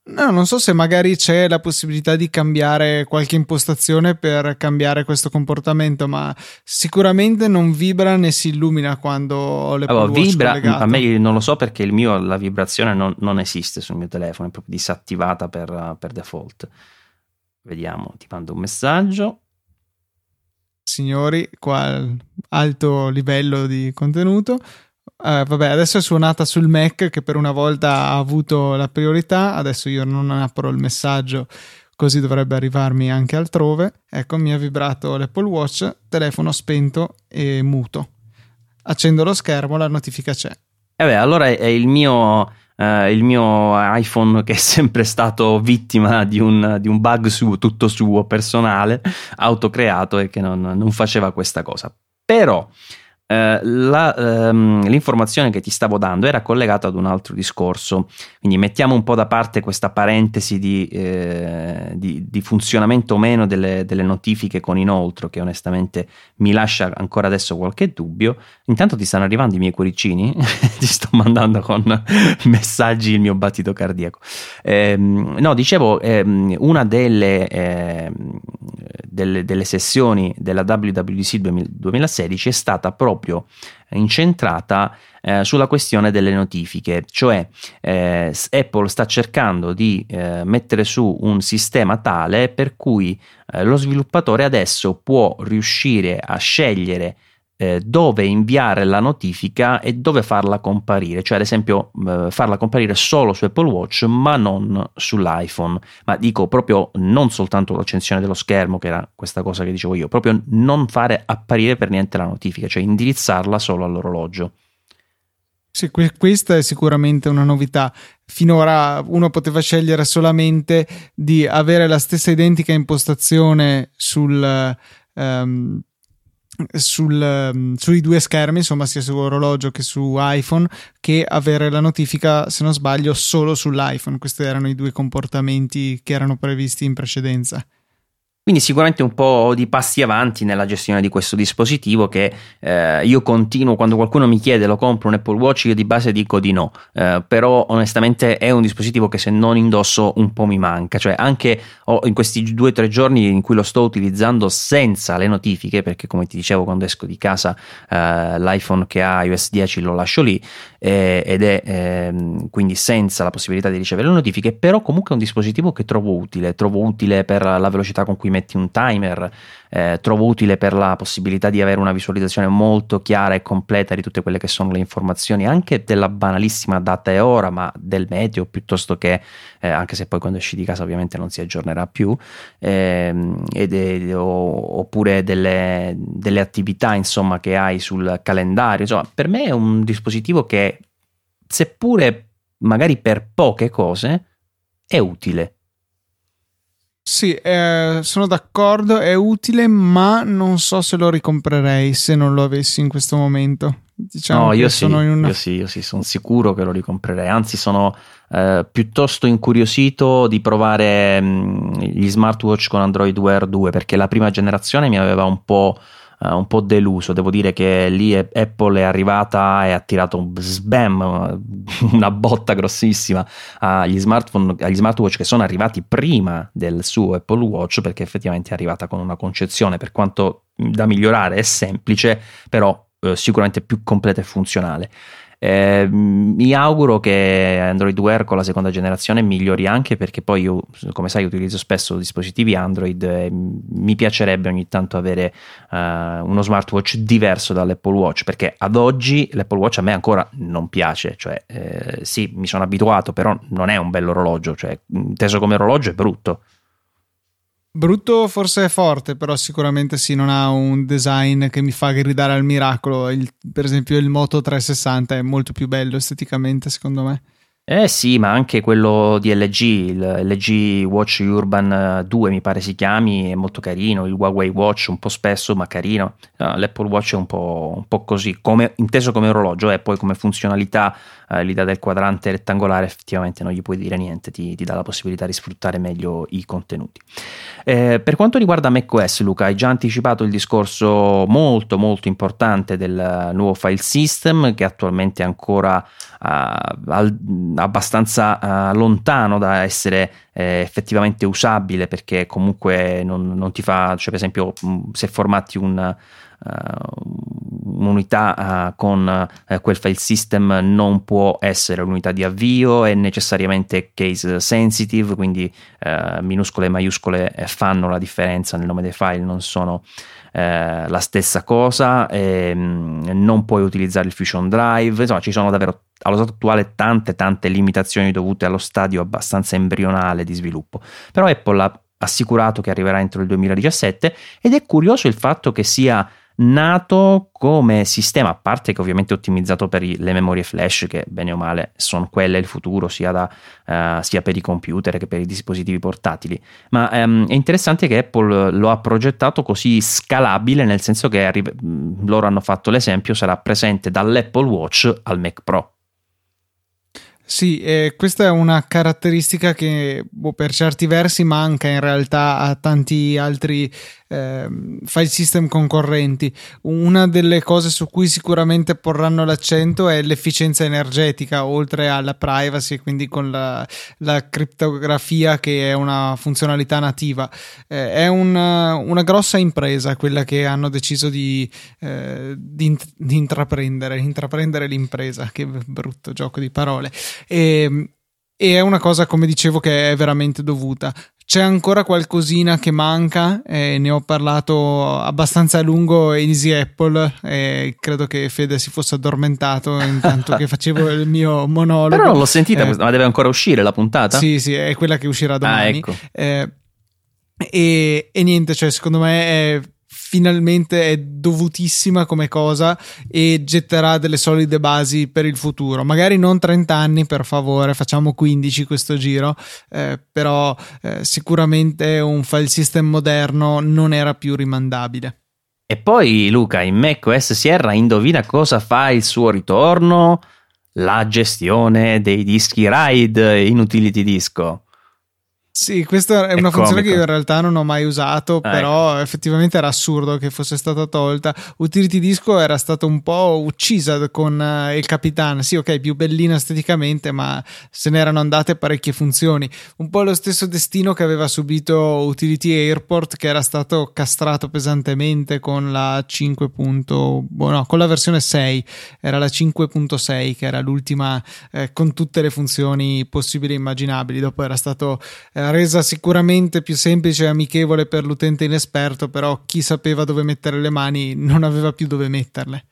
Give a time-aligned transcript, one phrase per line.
[0.08, 5.28] No, non so se magari c'è la possibilità di cambiare qualche impostazione per cambiare questo
[5.28, 6.34] comportamento, ma
[6.64, 10.82] sicuramente non vibra né si illumina quando ho le allora, vibra, collegato.
[10.82, 14.08] A me non lo so perché il mio, la vibrazione non, non esiste sul mio
[14.08, 16.68] telefono, è proprio disattivata per, per default.
[17.62, 19.40] Vediamo, ti mando un messaggio.
[20.82, 22.02] Signori, qua
[22.48, 24.58] alto livello di contenuto.
[25.20, 29.56] Uh, vabbè, adesso è suonata sul Mac che per una volta ha avuto la priorità.
[29.56, 31.48] Adesso io non apro il messaggio,
[31.96, 34.02] così dovrebbe arrivarmi anche altrove.
[34.08, 38.10] Ecco, mi ha vibrato l'Apple Watch, telefono spento e muto.
[38.84, 40.50] Accendo lo schermo, la notifica c'è.
[40.50, 45.58] E eh beh, allora è il mio, uh, il mio iPhone che è sempre stato
[45.58, 49.02] vittima di un, di un bug suo, tutto suo, personale,
[49.34, 51.92] autocreato e che non, non faceva questa cosa.
[52.24, 52.68] Però
[53.30, 58.08] eh, la, ehm, l'informazione che ti stavo dando era collegata ad un altro discorso,
[58.40, 63.46] quindi mettiamo un po' da parte questa parentesi di, eh, di, di funzionamento o meno
[63.46, 68.36] delle, delle, notifiche con inoltre, che onestamente mi lascia ancora adesso qualche dubbio.
[68.64, 70.34] Intanto ti stanno arrivando i miei cuoricini,
[70.78, 71.84] ti sto mandando con
[72.44, 74.20] messaggi il mio battito cardiaco.
[74.62, 78.40] Eh, no, dicevo, ehm, una delle, ehm,
[79.06, 83.46] delle, delle sessioni della WWDC 2016 è stata proprio proprio
[83.90, 87.46] incentrata eh, sulla questione delle notifiche, cioè
[87.80, 93.18] eh, Apple sta cercando di eh, mettere su un sistema tale per cui
[93.52, 97.16] eh, lo sviluppatore adesso può riuscire a scegliere
[97.60, 102.94] eh, dove inviare la notifica e dove farla comparire, cioè ad esempio eh, farla comparire
[102.94, 108.78] solo su Apple Watch ma non sull'iPhone, ma dico proprio non soltanto l'accensione dello schermo
[108.78, 112.68] che era questa cosa che dicevo io, proprio non fare apparire per niente la notifica,
[112.68, 114.52] cioè indirizzarla solo all'orologio.
[115.70, 117.92] Sì, questa è sicuramente una novità.
[118.24, 124.76] Finora uno poteva scegliere solamente di avere la stessa identica impostazione sul,
[125.12, 125.80] um,
[126.72, 130.68] sul, mm, sui due schermi, insomma, sia su orologio che su iPhone,
[131.00, 134.18] che avere la notifica, se non sbaglio, solo sull'iPhone.
[134.18, 137.64] Questi erano i due comportamenti che erano previsti in precedenza.
[138.48, 143.20] Quindi sicuramente un po' di passi avanti nella gestione di questo dispositivo che eh, io
[143.20, 146.52] continuo, quando qualcuno mi chiede lo compro un Apple Watch, io di base dico di
[146.52, 150.96] no, eh, però onestamente è un dispositivo che se non indosso un po' mi manca,
[150.96, 155.18] cioè anche oh, in questi due o tre giorni in cui lo sto utilizzando senza
[155.18, 157.54] le notifiche, perché come ti dicevo quando esco di casa
[157.90, 160.40] eh, l'iPhone che ha iOS 10 lo lascio lì
[160.78, 165.12] eh, ed è ehm, quindi senza la possibilità di ricevere le notifiche, però comunque è
[165.14, 169.30] un dispositivo che trovo utile, trovo utile per la velocità con cui metti un timer,
[169.70, 174.02] eh, trovo utile per la possibilità di avere una visualizzazione molto chiara e completa di
[174.02, 178.46] tutte quelle che sono le informazioni, anche della banalissima data e ora, ma del meteo
[178.46, 179.20] piuttosto che,
[179.60, 182.16] eh, anche se poi quando esci di casa ovviamente non si aggiornerà più,
[182.60, 188.82] ehm, ed, ed, o, oppure delle, delle attività insomma che hai sul calendario.
[188.82, 190.67] Insomma, per me è un dispositivo che,
[191.48, 192.28] seppure
[192.58, 194.24] magari per poche cose,
[194.86, 195.54] è utile
[197.02, 202.44] Sì, eh, sono d'accordo, è utile, ma non so se lo ricomprerei se non lo
[202.44, 203.86] avessi in questo momento.
[203.94, 205.02] Diciamo no, io sì, una...
[205.02, 207.28] io sì, io sì, sono sicuro che lo ricomprerei.
[207.28, 207.96] Anzi, sono
[208.30, 214.30] eh, piuttosto incuriosito di provare mh, gli smartwatch con Android Wear 2 perché la prima
[214.30, 215.80] generazione mi aveva un po'
[216.18, 217.12] uh, un po' deluso.
[217.12, 221.42] Devo dire che lì Apple è arrivata e ha tirato un sbam,
[221.92, 223.26] una botta grossissima
[223.58, 228.54] agli smartphone, agli smartwatch che sono arrivati prima del suo Apple Watch, perché effettivamente è
[228.54, 234.20] arrivata con una concezione, per quanto da migliorare è semplice, però eh, sicuramente più completa
[234.20, 234.90] e funzionale.
[235.40, 240.62] Eh, mi auguro che Android Wear con la seconda generazione migliori anche perché poi io,
[240.92, 245.32] come sai, utilizzo spesso dispositivi Android e mi piacerebbe ogni tanto avere
[245.70, 250.68] uh, uno smartwatch diverso dall'Apple Watch perché ad oggi l'Apple Watch a me ancora non
[250.68, 255.38] piace, cioè eh, sì, mi sono abituato, però non è un bello orologio, cioè inteso
[255.38, 256.40] come orologio è brutto.
[257.78, 262.32] Brutto forse è forte, però sicuramente sì, non ha un design che mi fa gridare
[262.32, 263.08] al miracolo.
[263.08, 267.22] Il, per esempio il Moto 360 è molto più bello esteticamente, secondo me.
[267.70, 272.74] Eh sì, ma anche quello di LG, il LG Watch Urban 2 mi pare si
[272.74, 277.12] chiami, è molto carino, il Huawei Watch un po' spesso ma carino, uh, l'Apple Watch
[277.12, 280.96] è un po', un po così, come, inteso come orologio e eh, poi come funzionalità
[281.28, 284.82] uh, l'idea del quadrante rettangolare effettivamente non gli puoi dire niente, ti, ti dà la
[284.82, 287.02] possibilità di sfruttare meglio i contenuti.
[287.64, 293.32] Eh, per quanto riguarda macOS Luca, hai già anticipato il discorso molto molto importante del
[293.34, 295.86] nuovo file system che attualmente è ancora
[296.20, 297.16] al,
[297.62, 298.38] abbastanza
[298.70, 304.14] uh, lontano da essere eh, effettivamente usabile perché comunque non, non, ti fa, cioè per
[304.14, 304.52] esempio
[304.92, 305.96] se formati un,
[306.40, 309.28] Uh, un'unità uh, con
[309.60, 315.52] quel file system non può essere l'unità di avvio, è necessariamente case sensitive, quindi
[316.20, 319.82] minuscole e maiuscole fanno la differenza nel nome dei file, non sono
[320.32, 325.82] la stessa cosa, e, um, non puoi utilizzare il Fusion Drive, insomma ci sono davvero
[326.02, 330.80] allo stato attuale tante tante limitazioni dovute allo stadio abbastanza embrionale di sviluppo.
[331.12, 335.64] Però Apple ha assicurato che arriverà entro il 2017 ed è curioso il fatto che
[335.64, 336.08] sia
[336.40, 341.36] nato come sistema, a parte che ovviamente ottimizzato per le memorie flash, che bene o
[341.36, 343.30] male sono quelle il futuro, sia, da,
[343.66, 346.40] uh, sia, per i computer che per i dispositivi portatili.
[346.70, 351.52] Ma um, è interessante che Apple lo ha progettato così scalabile, nel senso che arri-
[352.04, 355.72] loro hanno fatto l'esempio, sarà presente dall'Apple Watch al Mac Pro.
[357.30, 362.54] Sì, eh, questa è una caratteristica che boh, per certi versi manca in realtà a
[362.54, 363.70] tanti altri
[364.08, 364.48] eh,
[364.84, 366.34] file system concorrenti.
[366.62, 373.06] Una delle cose su cui sicuramente porranno l'accento è l'efficienza energetica, oltre alla privacy, quindi
[373.08, 373.66] con la,
[373.98, 377.30] la criptografia che è una funzionalità nativa.
[377.66, 381.48] Eh, è una, una, grossa impresa quella che hanno deciso di,
[381.80, 386.90] eh, di, di intraprendere, intraprendere l'impresa, che brutto gioco di parole.
[387.26, 387.90] E,
[388.36, 390.94] e è una cosa, come dicevo, che è veramente dovuta.
[391.28, 397.16] C'è ancora qualcosina che manca, eh, ne ho parlato abbastanza a lungo in Easy Apple
[397.22, 401.96] e credo che Fede si fosse addormentato intanto che facevo il mio monologo.
[401.96, 404.16] Però non l'ho sentita, eh, ma deve ancora uscire la puntata?
[404.16, 405.66] Sì, sì, è quella che uscirà ah, domani.
[405.66, 405.96] Ah, ecco.
[406.12, 406.50] eh,
[407.36, 409.60] e, e, niente, cioè secondo me è
[410.08, 412.78] finalmente è dovutissima come cosa
[413.10, 415.84] e getterà delle solide basi per il futuro.
[415.84, 419.36] Magari non 30 anni, per favore, facciamo 15 questo giro,
[419.68, 425.24] eh, però eh, sicuramente un file system moderno non era più rimandabile.
[425.66, 430.20] E poi Luca, in macOS Sierra indovina cosa fa il suo ritorno?
[430.78, 434.62] La gestione dei dischi RAID in utility disco.
[435.50, 436.58] Sì, questa è, è una comico.
[436.58, 439.00] funzione che io in realtà non ho mai usato, ah, però ecco.
[439.02, 441.34] effettivamente era assurdo che fosse stata tolta.
[441.56, 445.42] Utility Disco era stata un po' uccisa con uh, il Capitan.
[445.42, 449.50] Sì, ok, più bellina esteticamente, ma se ne erano andate parecchie funzioni.
[449.78, 451.76] Un po' lo stesso destino che aveva subito
[452.06, 456.48] Utility Airport, che era stato castrato pesantemente con la 5.
[456.48, 458.64] Boh, no, con la versione 6,
[459.00, 464.20] era la 5.6 che era l'ultima eh, con tutte le funzioni possibili e immaginabili.
[464.20, 465.00] Dopo era stato
[465.32, 470.60] eh, resa sicuramente più semplice e amichevole per l'utente inesperto, però chi sapeva dove mettere
[470.60, 472.64] le mani non aveva più dove metterle.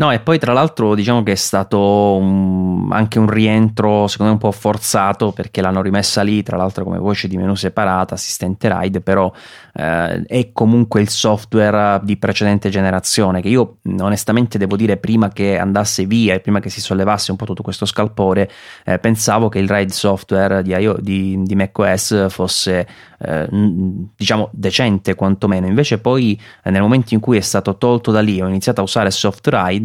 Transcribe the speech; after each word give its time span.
No, 0.00 0.10
e 0.10 0.20
poi 0.20 0.38
tra 0.38 0.54
l'altro 0.54 0.94
diciamo 0.94 1.22
che 1.22 1.32
è 1.32 1.34
stato 1.34 2.16
un, 2.16 2.88
anche 2.90 3.18
un 3.18 3.28
rientro 3.28 4.06
secondo 4.06 4.32
me 4.32 4.38
un 4.42 4.50
po' 4.50 4.50
forzato 4.50 5.30
perché 5.30 5.60
l'hanno 5.60 5.82
rimessa 5.82 6.22
lì, 6.22 6.42
tra 6.42 6.56
l'altro 6.56 6.84
come 6.84 6.96
voce 6.96 7.28
di 7.28 7.36
menu 7.36 7.54
separata, 7.54 8.14
assistente 8.14 8.66
RAID, 8.66 9.02
però 9.02 9.30
eh, 9.74 10.22
è 10.22 10.52
comunque 10.54 11.02
il 11.02 11.10
software 11.10 12.00
di 12.02 12.16
precedente 12.16 12.70
generazione 12.70 13.42
che 13.42 13.48
io 13.48 13.76
onestamente 13.98 14.56
devo 14.56 14.74
dire 14.74 14.96
prima 14.96 15.28
che 15.28 15.58
andasse 15.58 16.06
via 16.06 16.32
e 16.32 16.40
prima 16.40 16.60
che 16.60 16.70
si 16.70 16.80
sollevasse 16.80 17.30
un 17.30 17.36
po' 17.36 17.44
tutto 17.44 17.62
questo 17.62 17.84
scalpore, 17.84 18.50
eh, 18.86 18.98
pensavo 18.98 19.50
che 19.50 19.58
il 19.58 19.68
RAID 19.68 19.90
software 19.90 20.62
di, 20.62 20.70
IO, 20.70 20.96
di, 20.98 21.42
di 21.42 21.54
macOS 21.54 22.30
fosse 22.30 22.86
eh, 23.18 23.46
diciamo 24.16 24.48
decente 24.52 25.14
quantomeno, 25.14 25.66
invece 25.66 25.98
poi 25.98 26.40
nel 26.64 26.80
momento 26.80 27.12
in 27.12 27.20
cui 27.20 27.36
è 27.36 27.42
stato 27.42 27.76
tolto 27.76 28.10
da 28.10 28.20
lì 28.20 28.40
ho 28.40 28.48
iniziato 28.48 28.80
a 28.80 28.84
usare 28.84 29.10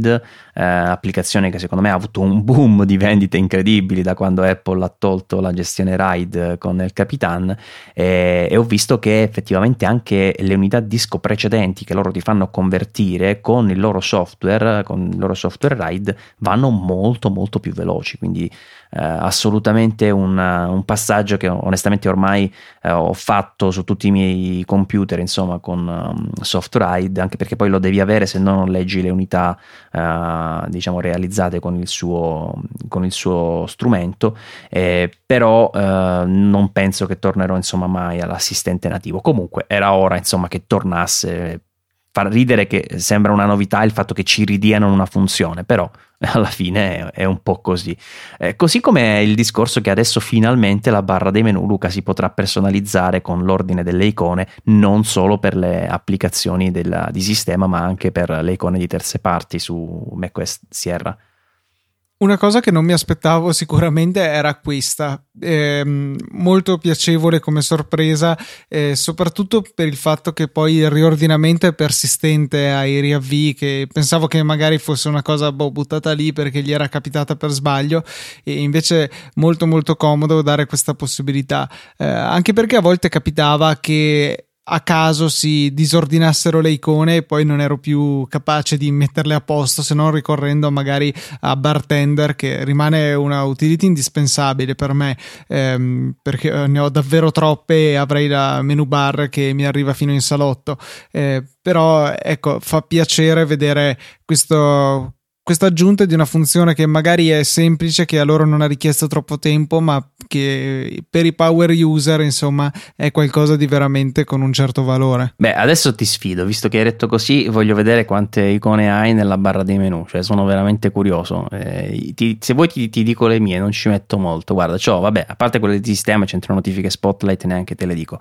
Eh, 0.08 0.64
applicazione 0.64 1.50
che 1.50 1.60
secondo 1.60 1.84
me 1.84 1.90
ha 1.90 1.96
avuto 1.96 2.22
un 2.22 2.42
boom 2.42 2.86
di 2.86 2.96
vendite 2.96 3.36
incredibili 3.36 4.02
da 4.02 4.14
quando 4.14 4.42
Apple 4.42 4.86
ha 4.86 4.96
tolto 4.98 5.42
la 5.42 5.52
gestione 5.52 5.98
RAID 5.98 6.58
con 6.60 6.82
il 6.82 6.94
Capitan 6.94 7.54
e, 7.94 8.48
e 8.50 8.56
ho 8.56 8.64
visto 8.64 8.98
che 8.98 9.22
effettivamente 9.24 9.86
anche 9.86 10.34
le 10.40 10.54
unità 10.54 10.80
disco 10.80 11.20
precedenti 11.20 11.84
che 11.84 11.94
loro 11.94 12.10
ti 12.10 12.22
fanno 12.22 12.50
convertire 12.50 13.42
con 13.42 13.70
il 13.70 13.78
loro 13.78 14.00
software, 14.00 14.84
con 14.84 15.10
il 15.12 15.20
loro 15.20 15.34
software 15.34 15.76
RAID 15.76 16.16
vanno 16.38 16.70
molto 16.70 17.30
molto 17.30 17.60
più 17.60 17.74
veloci, 17.74 18.18
quindi 18.18 18.50
eh, 18.92 19.00
assolutamente 19.00 20.10
un, 20.10 20.38
un, 20.38 20.84
passaggio 20.86 21.38
che 21.38 21.48
onestamente 21.48 22.08
ormai 22.08 22.54
eh, 22.82 22.92
ho 22.92 23.14
fatto 23.14 23.72
su 23.72 23.84
tutti 23.84 24.08
i 24.08 24.12
miei 24.12 24.64
computer 24.66 25.20
insomma 25.20 25.60
con 25.60 25.88
um, 25.88 26.30
SoftRide 26.42 27.20
anche 27.20 27.38
perché 27.38 27.56
poi 27.56 27.70
lo 27.70 27.80
devi 27.80 28.00
avere 28.00 28.26
se 28.26 28.40
no 28.40 28.56
non 28.56 28.70
leggi 28.70 29.02
le 29.02 29.10
unità 29.10 29.58
eh, 29.92 30.70
diciamo 30.70 31.00
realizzate 31.00 31.60
con 31.60 31.76
il 31.76 31.88
suo, 31.88 32.54
con 32.88 33.06
il 33.06 33.12
suo 33.12 33.66
strumento. 33.68 34.38
Eh, 34.70 35.12
però 35.26 35.72
eh, 35.74 36.24
non 36.26 36.72
penso 36.72 37.06
che 37.06 37.20
tornerò 37.20 37.56
insomma 37.56 37.88
mai 37.88 38.20
all'assistente 38.20 38.88
nativo. 38.90 39.22
Comunque 39.22 39.66
era 39.68 39.94
ora 39.94 40.18
insomma 40.18 40.48
che 40.48 40.66
tornasse. 40.68 41.62
Fa 42.12 42.28
ridere 42.30 42.66
che 42.66 42.88
sembra 42.96 43.34
una 43.34 43.46
novità 43.46 43.84
il 43.84 43.92
fatto 43.92 44.14
che 44.14 44.24
ci 44.24 44.46
ridiano 44.46 44.92
una 44.92 45.06
funzione, 45.06 45.66
però 45.66 45.90
alla 46.34 46.46
fine 46.46 47.10
è, 47.12 47.26
un 47.26 47.42
po' 47.42 47.60
così. 47.60 47.96
Eh, 48.38 48.56
così 48.56 48.80
come 48.80 49.22
il 49.22 49.36
discorso 49.36 49.82
che 49.82 49.90
adesso 49.90 50.20
finalmente 50.20 50.90
la 50.90 51.02
barra 51.02 51.32
dei 51.32 51.44
menu 51.44 51.66
Luca 51.66 51.90
si 51.90 52.02
potrà 52.02 52.30
personalizzare 52.30 53.22
con 53.22 53.44
l'ordine 53.44 53.84
delle 53.84 54.06
icone, 54.06 54.48
non 54.66 55.04
solo 55.04 55.38
per 55.38 55.56
le 55.56 55.88
applicazioni 55.88 56.72
della, 56.72 57.10
di 57.12 57.22
sistema, 57.22 57.68
ma 57.68 57.80
anche 57.80 58.12
per 58.12 58.30
le 58.30 58.54
icone 58.54 58.78
di 58.78 58.88
terze 58.88 59.20
parti 59.20 59.60
su 59.60 60.12
macOS 60.14 60.62
Sierra. 60.70 61.16
Una 62.18 62.38
cosa 62.38 62.62
che 62.62 62.72
non 62.72 62.86
mi 62.86 62.94
aspettavo 62.94 63.52
sicuramente 63.52 64.22
era 64.22 64.56
questa, 64.56 65.22
eh, 65.38 65.84
molto 66.32 66.78
piacevole 66.78 67.42
come 67.42 67.62
sorpresa, 67.62 68.38
eh, 68.70 68.96
soprattutto 68.96 69.62
per 69.76 69.88
il 69.88 69.98
fatto 69.98 70.32
che 70.32 70.48
poi 70.48 70.76
il 70.76 70.90
riordinamento 70.90 71.68
è 71.68 71.74
persistente 71.74 72.72
ai 72.72 73.02
riavvii, 73.02 73.54
che 73.54 73.88
pensavo 73.92 74.28
che 74.28 74.42
magari 74.44 74.78
fosse 74.78 75.10
una 75.10 75.22
cosa 75.22 75.52
boh, 75.52 75.72
buttata 75.72 76.14
lì 76.14 76.32
perché 76.32 76.62
gli 76.62 76.72
era 76.72 76.88
capitata 76.88 77.36
per 77.36 77.50
sbaglio, 77.50 78.02
e 78.46 78.62
invece 78.62 79.12
molto 79.34 79.68
molto 79.68 79.98
comodo 79.98 80.42
dare 80.42 80.68
questa 80.68 80.94
possibilità, 80.94 81.70
eh, 81.98 82.06
anche 82.06 82.54
perché 82.54 82.78
a 82.78 82.82
volte 82.82 83.10
capitava 83.10 83.76
che 83.76 84.45
a 84.68 84.80
caso 84.82 85.30
si 85.30 85.74
disordinassero 85.74 86.60
le 86.60 86.72
icone 86.72 87.18
e 87.18 87.24
poi 87.24 87.46
non 87.46 87.62
ero 87.62 87.78
più 87.78 88.26
capace 88.28 88.78
di 88.78 88.92
metterle 88.92 89.36
a 89.36 89.42
posto 89.42 89.84
se 89.84 89.94
non 89.94 90.12
ricorrendo 90.12 90.72
magari 90.72 91.14
a 91.42 91.56
bartender 91.56 92.36
che 92.36 92.64
rimane 92.64 93.14
una 93.14 93.44
utility 93.44 93.86
indispensabile 93.86 94.74
per 94.74 94.94
me 94.94 95.18
ehm, 95.48 96.16
perché 96.22 96.68
ne 96.68 96.80
ho 96.80 96.90
davvero 96.90 97.32
troppe 97.32 97.92
e 97.92 97.96
avrei 97.96 98.28
la 98.28 98.62
menu 98.64 98.86
bar 98.86 99.30
che 99.30 99.54
mi 99.54 99.66
arriva 99.66 99.94
fino 99.94 100.12
in 100.12 100.22
salotto. 100.22 100.78
Eh, 101.12 101.44
però 101.62 102.14
ecco 102.18 102.60
fa 102.60 102.82
piacere 102.82 103.46
vedere 103.46 104.00
questo 104.24 105.14
questa 105.46 105.68
aggiunta 105.68 106.06
di 106.06 106.16
una 106.16 106.26
funzione 106.26 106.74
che 106.74 106.88
magari 106.88 107.30
è 107.30 107.44
semplice, 107.44 108.06
che 108.06 108.20
a 108.20 108.24
loro 108.24 108.48
non 108.48 108.62
ha 108.62 108.66
richiesto 108.66 109.06
troppo 109.06 109.38
tempo, 109.38 109.80
ma 109.80 110.04
che 110.28 111.04
per 111.08 111.28
i 111.28 111.36
power 111.36 111.70
user, 111.70 112.22
insomma, 112.22 112.74
è 112.96 113.12
qualcosa 113.12 113.56
di 113.56 113.68
veramente 113.68 114.24
con 114.24 114.42
un 114.42 114.52
certo 114.52 114.82
valore. 114.82 115.36
Beh, 115.38 115.54
adesso 115.54 115.94
ti 115.94 116.04
sfido, 116.04 116.46
visto 116.46 116.68
che 116.68 116.80
hai 116.80 116.86
detto 116.86 117.06
così, 117.06 117.48
voglio 117.48 117.76
vedere 117.76 118.06
quante 118.06 118.42
icone 118.42 118.92
hai 118.92 119.14
nella 119.14 119.38
barra 119.38 119.62
dei 119.62 119.78
menu, 119.78 120.08
cioè 120.08 120.24
sono 120.24 120.46
veramente 120.46 120.90
curioso. 120.90 121.48
Eh, 121.52 122.14
ti, 122.16 122.40
se 122.42 122.56
vuoi 122.56 122.68
ti, 122.68 122.90
ti, 122.90 123.04
dico 123.04 123.28
le 123.28 123.40
mie, 123.40 123.60
non 123.60 123.72
ci 123.72 123.88
metto 123.88 124.18
molto. 124.18 124.56
Guarda, 124.56 124.80
ciò, 124.80 125.00
vabbè, 125.00 125.26
a 125.28 125.36
parte 125.36 125.60
quelle 125.60 125.80
di 125.80 125.90
sistema, 125.94 126.26
centro 126.26 126.56
notifiche 126.56 126.90
spotlight, 126.90 127.44
neanche 127.44 127.76
te 127.76 127.86
le 127.86 127.94
dico. 127.94 128.20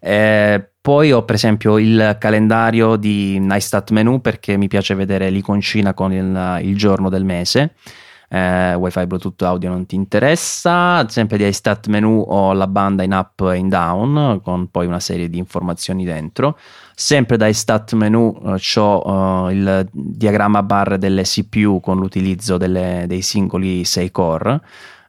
Eh, 0.00 0.70
poi 0.84 1.12
ho 1.12 1.24
per 1.24 1.36
esempio 1.36 1.78
il 1.78 2.18
calendario 2.20 2.96
di 2.96 3.42
iStat 3.42 3.90
Menu 3.90 4.20
perché 4.20 4.58
mi 4.58 4.68
piace 4.68 4.94
vedere 4.94 5.30
l'iconcina 5.30 5.94
con 5.94 6.12
il, 6.12 6.58
il 6.60 6.76
giorno 6.76 7.08
del 7.08 7.24
mese. 7.24 7.72
Eh, 8.28 8.74
wifi 8.74 9.06
Bluetooth 9.06 9.40
audio 9.44 9.70
non 9.70 9.86
ti 9.86 9.94
interessa. 9.94 11.02
Esempio 11.08 11.38
di 11.38 11.46
iStat 11.46 11.86
Menu 11.86 12.22
ho 12.28 12.52
la 12.52 12.66
banda 12.66 13.02
in 13.02 13.12
up 13.12 13.48
e 13.50 13.56
in 13.56 13.70
down 13.70 14.42
con 14.42 14.68
poi 14.70 14.84
una 14.84 15.00
serie 15.00 15.30
di 15.30 15.38
informazioni 15.38 16.04
dentro. 16.04 16.58
Sempre 16.94 17.38
da 17.38 17.46
iStat 17.46 17.94
Menu 17.94 18.38
eh, 18.44 18.78
ho 18.78 19.48
eh, 19.48 19.54
il 19.54 19.88
diagramma 19.90 20.62
barre 20.62 20.98
delle 20.98 21.22
CPU 21.22 21.80
con 21.80 21.96
l'utilizzo 21.96 22.58
delle, 22.58 23.06
dei 23.08 23.22
singoli 23.22 23.86
6 23.86 24.10
core. 24.10 24.60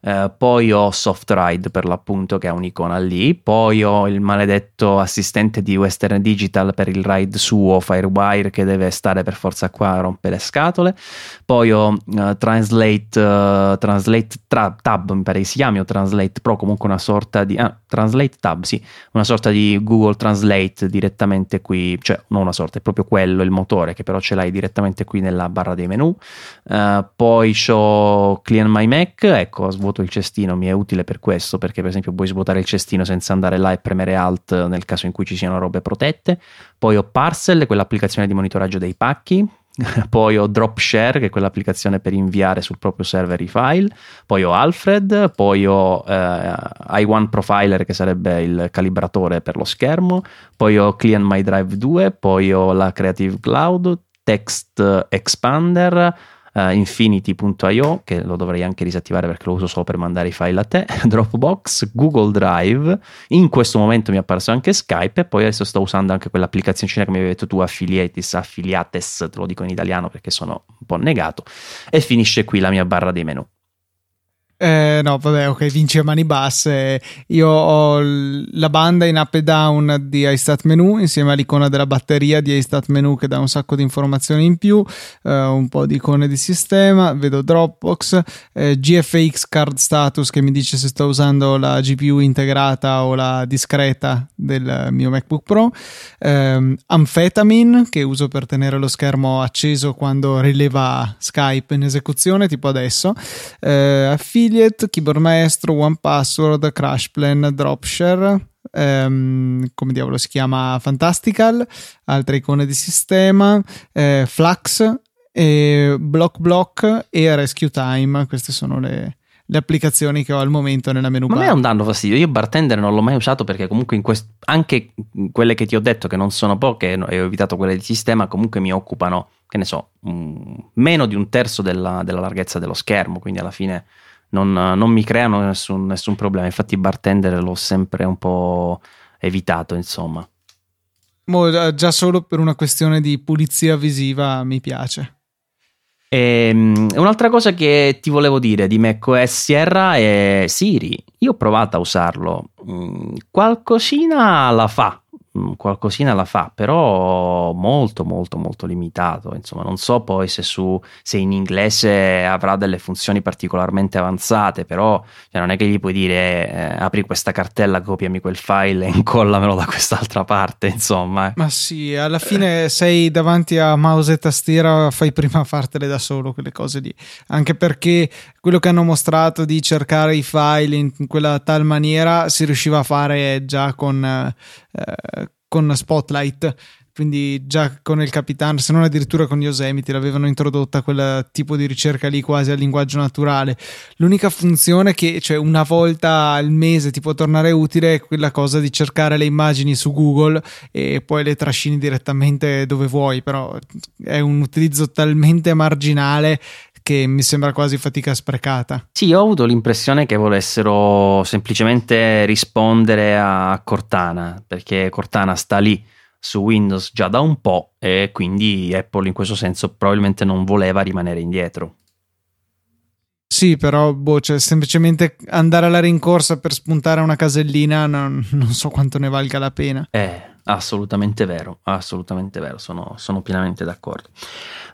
Eh, 0.07 0.31
poi 0.37 0.71
ho 0.71 0.91
SoftRide 0.91 1.71
per 1.71 1.85
l'appunto 1.85 2.37
che 2.37 2.47
è 2.47 2.51
un'icona 2.51 2.99
lì, 2.99 3.33
poi 3.33 3.83
ho 3.83 4.07
il 4.07 4.21
maledetto 4.21 4.99
assistente 4.99 5.63
di 5.63 5.75
Western 5.77 6.21
Digital 6.21 6.75
per 6.75 6.89
il 6.89 7.03
ride 7.03 7.39
suo 7.39 7.79
Firewire 7.79 8.51
che 8.51 8.65
deve 8.65 8.91
stare 8.91 9.23
per 9.23 9.33
forza 9.33 9.71
qua 9.71 9.93
a 9.93 10.01
rompere 10.01 10.35
le 10.35 10.39
scatole, 10.39 10.95
poi 11.43 11.71
ho 11.71 11.87
uh, 11.87 12.37
Translate, 12.37 13.19
uh, 13.19 13.77
Translate 13.79 14.27
tra- 14.45 14.75
Tab 14.79 15.11
mi 15.11 15.23
pare 15.23 15.39
che 15.39 15.45
si 15.45 15.55
chiami 15.55 15.79
o 15.79 15.85
Translate 15.85 16.39
Pro 16.39 16.55
comunque 16.55 16.87
una 16.87 16.99
sorta 16.99 17.43
di 17.43 17.57
ah, 17.57 17.75
Translate 17.87 18.37
Tab 18.39 18.61
sì, 18.63 18.79
una 19.13 19.23
sorta 19.23 19.49
di 19.49 19.79
Google 19.81 20.17
Translate 20.17 20.87
direttamente 20.87 21.61
qui, 21.61 21.97
cioè 21.99 22.21
non 22.27 22.41
una 22.41 22.53
sorta, 22.53 22.77
è 22.77 22.81
proprio 22.81 23.05
quello 23.05 23.41
il 23.41 23.49
motore 23.49 23.95
che 23.95 24.03
però 24.03 24.19
ce 24.19 24.35
l'hai 24.35 24.51
direttamente 24.51 25.03
qui 25.03 25.19
nella 25.19 25.49
barra 25.49 25.73
dei 25.73 25.87
menu, 25.87 26.15
poi 27.15 27.55
ho 27.69 28.39
Clean 28.43 28.69
My 28.69 28.85
Mac, 28.85 29.23
ecco 29.23 29.71
svuoto 29.71 29.93
svuoto 29.95 30.01
il 30.01 30.09
cestino 30.09 30.55
mi 30.55 30.67
è 30.67 30.71
utile 30.71 31.03
per 31.03 31.19
questo, 31.19 31.57
perché 31.57 31.81
per 31.81 31.89
esempio 31.89 32.11
puoi 32.11 32.27
svuotare 32.27 32.59
il 32.59 32.65
cestino 32.65 33.05
senza 33.05 33.33
andare 33.33 33.57
là 33.57 33.71
e 33.71 33.77
premere 33.77 34.15
Alt 34.15 34.67
nel 34.67 34.85
caso 34.85 35.05
in 35.05 35.11
cui 35.11 35.25
ci 35.25 35.37
siano 35.37 35.57
robe 35.57 35.81
protette. 35.81 36.39
Poi 36.77 36.97
ho 36.97 37.03
Parcel, 37.03 37.65
quell'applicazione 37.65 38.27
di 38.27 38.33
monitoraggio 38.33 38.77
dei 38.77 38.95
pacchi. 38.95 39.47
poi 40.09 40.37
ho 40.37 40.47
Dropshare, 40.47 41.19
che 41.19 41.25
è 41.25 41.29
quell'applicazione 41.29 41.99
per 41.99 42.13
inviare 42.13 42.61
sul 42.61 42.77
proprio 42.77 43.05
server 43.05 43.39
i 43.41 43.47
file. 43.47 43.89
Poi 44.25 44.43
ho 44.43 44.53
Alfred, 44.53 45.33
poi 45.35 45.65
ho 45.65 46.03
eh, 46.07 46.53
i1 47.03 47.29
Profiler, 47.29 47.85
che 47.85 47.93
sarebbe 47.93 48.41
il 48.41 48.67
calibratore 48.71 49.41
per 49.41 49.57
lo 49.57 49.65
schermo. 49.65 50.23
Poi 50.55 50.77
ho 50.77 50.95
Clean 50.95 51.21
My 51.21 51.41
Drive 51.41 51.77
2, 51.77 52.11
poi 52.11 52.53
ho 52.53 52.71
la 52.71 52.91
Creative 52.91 53.37
Cloud, 53.39 53.99
Text 54.23 55.05
Expander 55.09 56.15
uh, 56.55 56.69
infinity.io 56.69 58.01
che 58.03 58.23
lo 58.23 58.35
dovrei 58.35 58.63
anche 58.63 58.83
disattivare 58.83 59.27
perché 59.27 59.43
lo 59.45 59.53
uso 59.53 59.67
solo 59.67 59.83
per 59.83 59.97
mandare 59.97 60.29
i 60.29 60.31
file 60.31 60.59
a 60.59 60.63
te, 60.63 60.85
Dropbox, 61.03 61.91
Google 61.93 62.31
Drive, 62.31 62.99
in 63.29 63.49
questo 63.49 63.77
momento 63.77 64.11
mi 64.11 64.17
è 64.17 64.21
apparso 64.21 64.51
anche 64.51 64.73
Skype 64.73 65.21
e 65.21 65.25
poi 65.25 65.43
adesso 65.43 65.63
sto 65.63 65.81
usando 65.81 66.13
anche 66.13 66.29
quell'applicazione 66.29 66.91
che 66.93 67.11
mi 67.11 67.17
avevi 67.17 67.31
detto 67.31 67.47
tu, 67.47 67.59
Affiliates, 67.59 68.33
Affiliates, 68.33 69.27
te 69.31 69.37
lo 69.37 69.45
dico 69.45 69.63
in 69.63 69.69
italiano 69.69 70.09
perché 70.09 70.31
sono 70.31 70.63
un 70.67 70.85
po' 70.85 70.97
negato, 70.97 71.43
e 71.89 71.99
finisce 72.01 72.43
qui 72.43 72.59
la 72.59 72.69
mia 72.69 72.85
barra 72.85 73.11
dei 73.11 73.23
menu. 73.23 73.45
Eh, 74.57 75.01
no, 75.03 75.17
vabbè, 75.17 75.49
ok, 75.49 75.65
vince 75.69 75.99
a 75.99 76.03
mani 76.03 76.23
basse. 76.23 77.01
Io 77.27 77.49
ho 77.49 77.99
la 78.01 78.69
banda 78.69 79.05
in 79.05 79.17
up 79.17 79.33
e 79.33 79.43
down 79.43 80.05
di 80.07 80.25
iStat 80.25 80.63
Menu 80.63 80.97
insieme 80.97 81.33
all'icona 81.33 81.67
della 81.67 81.85
batteria 81.85 82.39
di 82.39 82.55
iStat 82.55 82.87
Menu 82.87 83.17
che 83.17 83.27
dà 83.27 83.37
un 83.37 83.49
sacco 83.49 83.75
di 83.75 83.81
informazioni 83.81 84.45
in 84.45 84.57
più, 84.57 84.83
eh, 85.23 85.29
un 85.29 85.67
po' 85.67 85.85
di 85.85 85.95
icone 85.95 86.29
di 86.29 86.37
sistema, 86.37 87.11
vedo 87.13 87.41
Dropbox, 87.41 88.21
eh, 88.53 88.79
GFX 88.79 89.45
Card 89.49 89.75
Status 89.75 90.29
che 90.29 90.41
mi 90.41 90.51
dice 90.51 90.77
se 90.77 90.87
sto 90.87 91.07
usando 91.07 91.57
la 91.57 91.81
GPU 91.81 92.19
integrata 92.19 93.03
o 93.03 93.13
la 93.13 93.43
discreta 93.45 94.25
del 94.33 94.87
mio 94.91 95.09
MacBook 95.09 95.43
Pro, 95.43 95.71
ehm, 96.19 96.75
Amphetamine 96.85 97.87
che 97.89 98.03
uso 98.03 98.29
per 98.29 98.45
tenere 98.45 98.77
lo 98.77 98.87
schermo 98.87 99.41
acceso 99.41 99.93
quando 99.93 100.39
rileva 100.39 101.13
Skype 101.17 101.73
in 101.73 101.83
esecuzione, 101.83 102.47
tipo 102.47 102.69
adesso, 102.69 103.13
eh, 103.59 104.11
Affiliate, 104.45 104.89
Keyboard 104.89 105.19
Maestro, 105.19 105.73
One 105.73 105.97
Password, 105.99 106.71
Crash 106.71 107.09
Plan, 107.09 107.49
Dropshare, 107.51 108.49
ehm, 108.71 109.71
come 109.73 109.91
diavolo 109.91 110.17
si 110.17 110.27
chiama, 110.27 110.77
Fantastical, 110.79 111.67
altre 112.05 112.35
icone 112.35 112.67
di 112.67 112.73
sistema, 112.75 113.59
eh, 113.91 114.25
Flux 114.27 114.99
e 115.31 115.95
Block 115.99 116.37
Block 116.37 117.07
e 117.09 117.35
Rescue 117.35 117.71
Time. 117.71 118.27
Queste 118.27 118.51
sono 118.51 118.79
le, 118.79 119.17
le 119.47 119.57
applicazioni 119.57 120.23
che 120.23 120.31
ho 120.31 120.39
al 120.39 120.49
momento 120.49 120.91
nella 120.91 121.09
menu 121.09 121.25
bar. 121.25 121.37
Ma 121.37 121.41
a 121.41 121.45
me 121.47 121.51
non 121.53 121.61
danno 121.61 121.83
fastidio. 121.83 122.15
Io 122.15 122.27
bartender 122.27 122.79
non 122.79 122.93
l'ho 122.93 123.01
mai 123.01 123.15
usato 123.15 123.43
perché 123.43 123.67
comunque 123.67 123.95
in 123.95 124.03
quest- 124.03 124.29
anche 124.45 124.93
quelle 125.31 125.55
che 125.55 125.65
ti 125.65 125.75
ho 125.75 125.81
detto 125.81 126.07
che 126.07 126.17
non 126.17 126.29
sono 126.29 126.59
poche 126.59 126.91
e 126.91 127.19
ho 127.19 127.25
evitato 127.25 127.57
quelle 127.57 127.75
di 127.75 127.81
sistema 127.81 128.27
comunque 128.27 128.59
mi 128.59 128.71
occupano, 128.71 129.29
che 129.47 129.57
ne 129.57 129.65
so, 129.65 129.89
um, 130.01 130.69
meno 130.73 131.07
di 131.07 131.15
un 131.15 131.29
terzo 131.29 131.63
della, 131.63 132.03
della, 132.03 132.19
larghezza 132.19 132.59
dello 132.59 132.75
schermo, 132.75 133.17
quindi 133.17 133.39
alla 133.39 133.49
fine 133.49 133.85
non, 134.35 134.51
non 134.51 134.91
mi 134.91 135.03
creano 135.03 135.39
nessun, 135.41 135.85
nessun 135.85 136.15
problema. 136.15 136.45
Infatti 136.45 136.77
bartender 136.77 137.41
l'ho 137.41 137.55
sempre 137.55 138.03
un 138.03 138.17
po' 138.17 138.81
evitato, 139.19 139.75
insomma. 139.75 140.27
Mo, 141.25 141.73
già 141.73 141.91
solo 141.91 142.21
per 142.21 142.39
una 142.39 142.55
questione 142.55 143.01
di 143.01 143.17
pulizia 143.17 143.75
visiva 143.75 144.43
mi 144.43 144.61
piace. 144.61 145.13
E, 146.07 146.51
um, 146.53 146.87
un'altra 146.95 147.29
cosa 147.29 147.53
che 147.53 147.97
ti 148.01 148.09
volevo 148.09 148.37
dire 148.37 148.67
di 148.67 148.77
macOS 148.77 149.43
Sierra 149.43 149.95
è 149.95 150.45
Siri. 150.47 151.03
Io 151.19 151.31
ho 151.31 151.35
provato 151.35 151.77
a 151.77 151.79
usarlo, 151.79 152.49
mm, 152.69 153.15
qualcosina 153.31 154.51
la 154.51 154.67
fa, 154.67 155.01
qualcosina 155.57 156.13
la 156.13 156.25
fa, 156.25 156.51
però 156.53 157.51
molto 157.53 158.03
molto 158.03 158.37
molto 158.37 158.65
limitato. 158.65 159.33
Insomma, 159.35 159.63
non 159.63 159.77
so 159.77 160.01
poi 160.01 160.27
se, 160.27 160.41
su, 160.41 160.79
se 161.01 161.17
in 161.17 161.31
inglese 161.31 162.25
avrà 162.25 162.55
delle 162.55 162.79
funzioni 162.79 163.21
particolarmente 163.21 163.97
avanzate, 163.97 164.65
però 164.65 165.03
cioè, 165.31 165.41
non 165.41 165.51
è 165.51 165.57
che 165.57 165.67
gli 165.67 165.79
puoi 165.79 165.93
dire 165.93 166.51
eh, 166.51 166.75
apri 166.77 167.01
questa 167.01 167.31
cartella, 167.31 167.81
copiami 167.81 168.19
quel 168.19 168.37
file 168.37 168.87
e 168.87 168.89
incollamelo 168.95 169.55
da 169.55 169.65
quest'altra 169.65 170.23
parte, 170.23 170.67
insomma. 170.67 171.29
Eh. 171.29 171.33
Ma 171.35 171.49
sì, 171.49 171.95
alla 171.95 172.19
fine 172.19 172.69
sei 172.69 173.11
davanti 173.11 173.57
a 173.57 173.75
mouse 173.75 174.13
e 174.13 174.17
tastiera, 174.17 174.89
fai 174.91 175.11
prima 175.11 175.43
fartele 175.43 175.87
da 175.87 175.97
solo 175.97 176.33
quelle 176.33 176.51
cose 176.51 176.79
lì, 176.79 176.93
anche 177.27 177.55
perché 177.55 178.09
quello 178.39 178.59
che 178.59 178.69
hanno 178.69 178.83
mostrato 178.83 179.43
di 179.43 179.61
cercare 179.61 180.15
i 180.15 180.23
file 180.23 180.75
in 180.75 180.91
quella 181.07 181.39
tal 181.39 181.63
maniera 181.63 182.29
si 182.29 182.45
riusciva 182.45 182.79
a 182.79 182.83
fare 182.83 183.43
già 183.45 183.73
con 183.73 184.03
eh, 184.03 185.24
con 185.55 185.73
Spotlight 185.73 186.55
quindi 186.95 187.45
già 187.45 187.79
con 187.81 188.01
il 188.01 188.09
Capitan, 188.09 188.57
se 188.57 188.71
non 188.71 188.83
addirittura 188.83 189.27
con 189.27 189.41
Yosemite, 189.41 189.91
l'avevano 189.91 190.27
introdotta 190.27 190.81
quel 190.81 191.27
tipo 191.33 191.57
di 191.57 191.67
ricerca 191.67 192.07
lì 192.07 192.21
quasi 192.21 192.51
a 192.51 192.55
linguaggio 192.55 192.99
naturale. 192.99 193.57
L'unica 193.97 194.29
funzione 194.29 194.93
che, 194.93 195.19
cioè 195.19 195.35
una 195.35 195.63
volta 195.63 196.29
al 196.29 196.51
mese 196.51 196.91
ti 196.91 197.01
può 197.01 197.13
tornare 197.13 197.51
utile 197.51 197.95
è 197.95 197.99
quella 197.99 198.31
cosa 198.31 198.61
di 198.61 198.71
cercare 198.71 199.17
le 199.17 199.25
immagini 199.25 199.75
su 199.75 199.91
Google 199.91 200.41
e 200.71 201.01
poi 201.01 201.25
le 201.25 201.35
trascini 201.35 201.77
direttamente 201.77 202.65
dove 202.65 202.87
vuoi, 202.87 203.21
però 203.21 203.59
è 204.01 204.21
un 204.21 204.39
utilizzo 204.39 204.89
talmente 204.89 205.53
marginale 205.53 206.39
che 206.85 207.07
mi 207.07 207.23
sembra 207.23 207.51
quasi 207.51 207.79
fatica 207.79 208.13
sprecata. 208.13 208.87
Sì, 208.91 209.11
ho 209.11 209.19
avuto 209.19 209.45
l'impressione 209.45 210.05
che 210.05 210.17
volessero 210.17 211.23
semplicemente 211.23 212.25
rispondere 212.25 213.17
a 213.17 213.59
Cortana, 213.63 214.43
perché 214.45 214.89
Cortana 214.91 215.33
sta 215.33 215.57
lì 215.57 215.83
su 216.19 216.41
Windows 216.41 216.91
già 216.93 217.07
da 217.07 217.21
un 217.21 217.41
po' 217.41 217.71
e 217.79 218.11
quindi 218.13 218.71
Apple 218.75 219.07
in 219.07 219.15
questo 219.15 219.33
senso 219.33 219.73
probabilmente 219.73 220.25
non 220.25 220.45
voleva 220.45 220.81
rimanere 220.81 221.21
indietro. 221.21 221.77
Sì, 223.25 223.57
però 223.57 223.91
boh, 223.91 224.19
cioè, 224.19 224.37
semplicemente 224.37 225.15
andare 225.29 225.65
alla 225.65 225.79
rincorsa 225.79 226.39
per 226.39 226.53
spuntare 226.53 227.01
una 227.01 227.15
casellina 227.15 227.87
non, 227.87 228.23
non 228.29 228.51
so 228.51 228.69
quanto 228.69 228.99
ne 228.99 229.09
valga 229.09 229.39
la 229.39 229.49
pena. 229.49 229.87
Eh, 229.89 230.34
Assolutamente 230.47 231.25
vero, 231.25 231.59
assolutamente 231.63 232.39
vero, 232.39 232.59
sono, 232.59 232.93
sono 232.97 233.21
pienamente 233.21 233.63
d'accordo. 233.63 234.09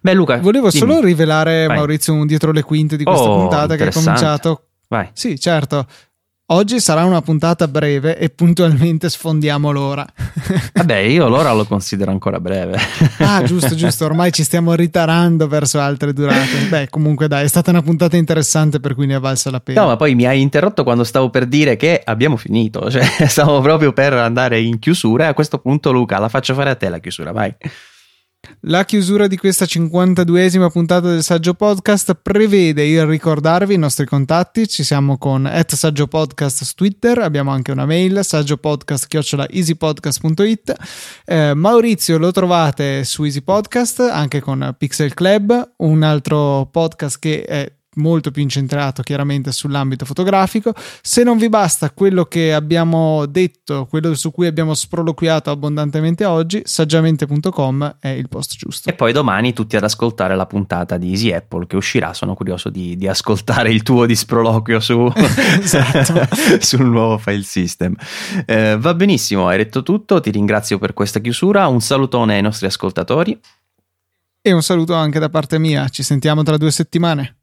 Beh, 0.01 0.13
Luca, 0.13 0.37
volevo 0.37 0.69
dimmi. 0.69 0.79
solo 0.79 0.99
rivelare, 0.99 1.65
Vai. 1.65 1.77
Maurizio, 1.77 2.13
un 2.13 2.27
dietro 2.27 2.51
le 2.51 2.63
quinte 2.63 2.97
di 2.97 3.05
questa 3.05 3.29
oh, 3.29 3.39
puntata 3.39 3.75
che 3.77 3.87
è 3.87 3.91
cominciato. 3.91 4.65
Vai. 4.89 5.09
Sì, 5.13 5.39
certo. 5.39 5.85
Oggi 6.53 6.81
sarà 6.81 7.05
una 7.05 7.21
puntata 7.21 7.65
breve 7.69 8.17
e 8.17 8.29
puntualmente 8.29 9.09
sfondiamo 9.09 9.71
l'ora. 9.71 10.05
Vabbè, 10.75 10.97
io 10.97 11.29
l'ora 11.29 11.53
lo 11.53 11.63
considero 11.63 12.11
ancora 12.11 12.41
breve. 12.41 12.77
ah, 13.19 13.41
giusto, 13.43 13.73
giusto, 13.73 14.03
ormai 14.03 14.33
ci 14.33 14.43
stiamo 14.43 14.73
ritarando 14.73 15.47
verso 15.47 15.79
altre 15.79 16.11
durate. 16.11 16.67
Beh, 16.67 16.89
comunque 16.89 17.29
dai, 17.29 17.45
è 17.45 17.47
stata 17.47 17.69
una 17.69 17.81
puntata 17.81 18.17
interessante 18.17 18.81
per 18.81 18.95
cui 18.95 19.05
ne 19.05 19.15
è 19.15 19.19
valsa 19.21 19.49
la 19.49 19.61
pena. 19.61 19.79
No, 19.79 19.87
ma 19.87 19.95
poi 19.95 20.13
mi 20.13 20.25
hai 20.25 20.41
interrotto 20.41 20.83
quando 20.83 21.05
stavo 21.05 21.29
per 21.29 21.45
dire 21.45 21.77
che 21.77 22.01
abbiamo 22.03 22.35
finito, 22.35 22.91
cioè 22.91 23.05
stavo 23.29 23.61
proprio 23.61 23.93
per 23.93 24.11
andare 24.11 24.59
in 24.59 24.77
chiusura 24.77 25.23
e 25.23 25.27
a 25.27 25.33
questo 25.33 25.59
punto 25.59 25.93
Luca, 25.93 26.19
la 26.19 26.27
faccio 26.27 26.53
fare 26.53 26.71
a 26.71 26.75
te 26.75 26.89
la 26.89 26.99
chiusura, 26.99 27.31
vai. 27.31 27.55
La 28.61 28.85
chiusura 28.85 29.27
di 29.27 29.37
questa 29.37 29.65
52esima 29.65 30.69
puntata 30.69 31.09
del 31.09 31.21
Saggio 31.23 31.53
Podcast 31.53 32.17
prevede 32.21 32.85
il 32.85 33.05
ricordarvi 33.05 33.75
i 33.75 33.77
nostri 33.77 34.05
contatti. 34.05 34.67
Ci 34.67 34.83
siamo 34.83 35.17
con 35.17 35.49
Saggio 35.67 36.07
Podcast 36.07 36.63
su 36.63 36.73
Twitter, 36.75 37.19
abbiamo 37.19 37.51
anche 37.51 37.71
una 37.71 37.85
mail 37.85 38.19
saggiopodcast.easypodcast.it. 38.23 40.75
Eh, 41.25 41.53
Maurizio 41.55 42.17
lo 42.17 42.31
trovate 42.31 43.03
su 43.03 43.23
Easy 43.23 43.41
Podcast 43.41 43.99
anche 44.01 44.41
con 44.41 44.75
Pixel 44.77 45.13
Club, 45.13 45.73
un 45.77 46.03
altro 46.03 46.67
podcast 46.71 47.19
che 47.19 47.43
è 47.43 47.71
molto 47.95 48.31
più 48.31 48.41
incentrato 48.41 49.01
chiaramente 49.01 49.51
sull'ambito 49.51 50.05
fotografico. 50.05 50.73
Se 51.01 51.23
non 51.23 51.37
vi 51.37 51.49
basta 51.49 51.91
quello 51.91 52.25
che 52.25 52.53
abbiamo 52.53 53.25
detto, 53.25 53.85
quello 53.89 54.13
su 54.15 54.31
cui 54.31 54.47
abbiamo 54.47 54.73
sproloquiato 54.73 55.51
abbondantemente 55.51 56.23
oggi, 56.25 56.61
saggiamente.com 56.63 57.97
è 57.99 58.09
il 58.09 58.29
posto 58.29 58.55
giusto. 58.57 58.89
E 58.89 58.93
poi 58.93 59.11
domani 59.11 59.53
tutti 59.53 59.75
ad 59.75 59.83
ascoltare 59.83 60.35
la 60.35 60.45
puntata 60.45 60.97
di 60.97 61.09
Easy 61.09 61.31
Apple 61.31 61.67
che 61.67 61.75
uscirà. 61.75 62.13
Sono 62.13 62.33
curioso 62.33 62.69
di, 62.69 62.95
di 62.95 63.07
ascoltare 63.07 63.71
il 63.71 63.83
tuo 63.83 64.05
di 64.05 64.15
sproloquio 64.15 64.79
su, 64.79 65.11
esatto. 65.61 66.35
sul 66.59 66.85
nuovo 66.85 67.17
file 67.17 67.43
system. 67.43 67.95
Eh, 68.45 68.77
va 68.79 68.93
benissimo, 68.93 69.47
hai 69.47 69.57
detto 69.57 69.83
tutto. 69.83 70.19
Ti 70.19 70.31
ringrazio 70.31 70.77
per 70.77 70.93
questa 70.93 71.19
chiusura. 71.19 71.67
Un 71.67 71.81
salutone 71.81 72.35
ai 72.35 72.41
nostri 72.41 72.67
ascoltatori. 72.67 73.37
E 74.43 74.51
un 74.51 74.63
saluto 74.63 74.95
anche 74.95 75.19
da 75.19 75.29
parte 75.29 75.59
mia. 75.59 75.87
Ci 75.89 76.03
sentiamo 76.03 76.41
tra 76.43 76.57
due 76.57 76.71
settimane. 76.71 77.40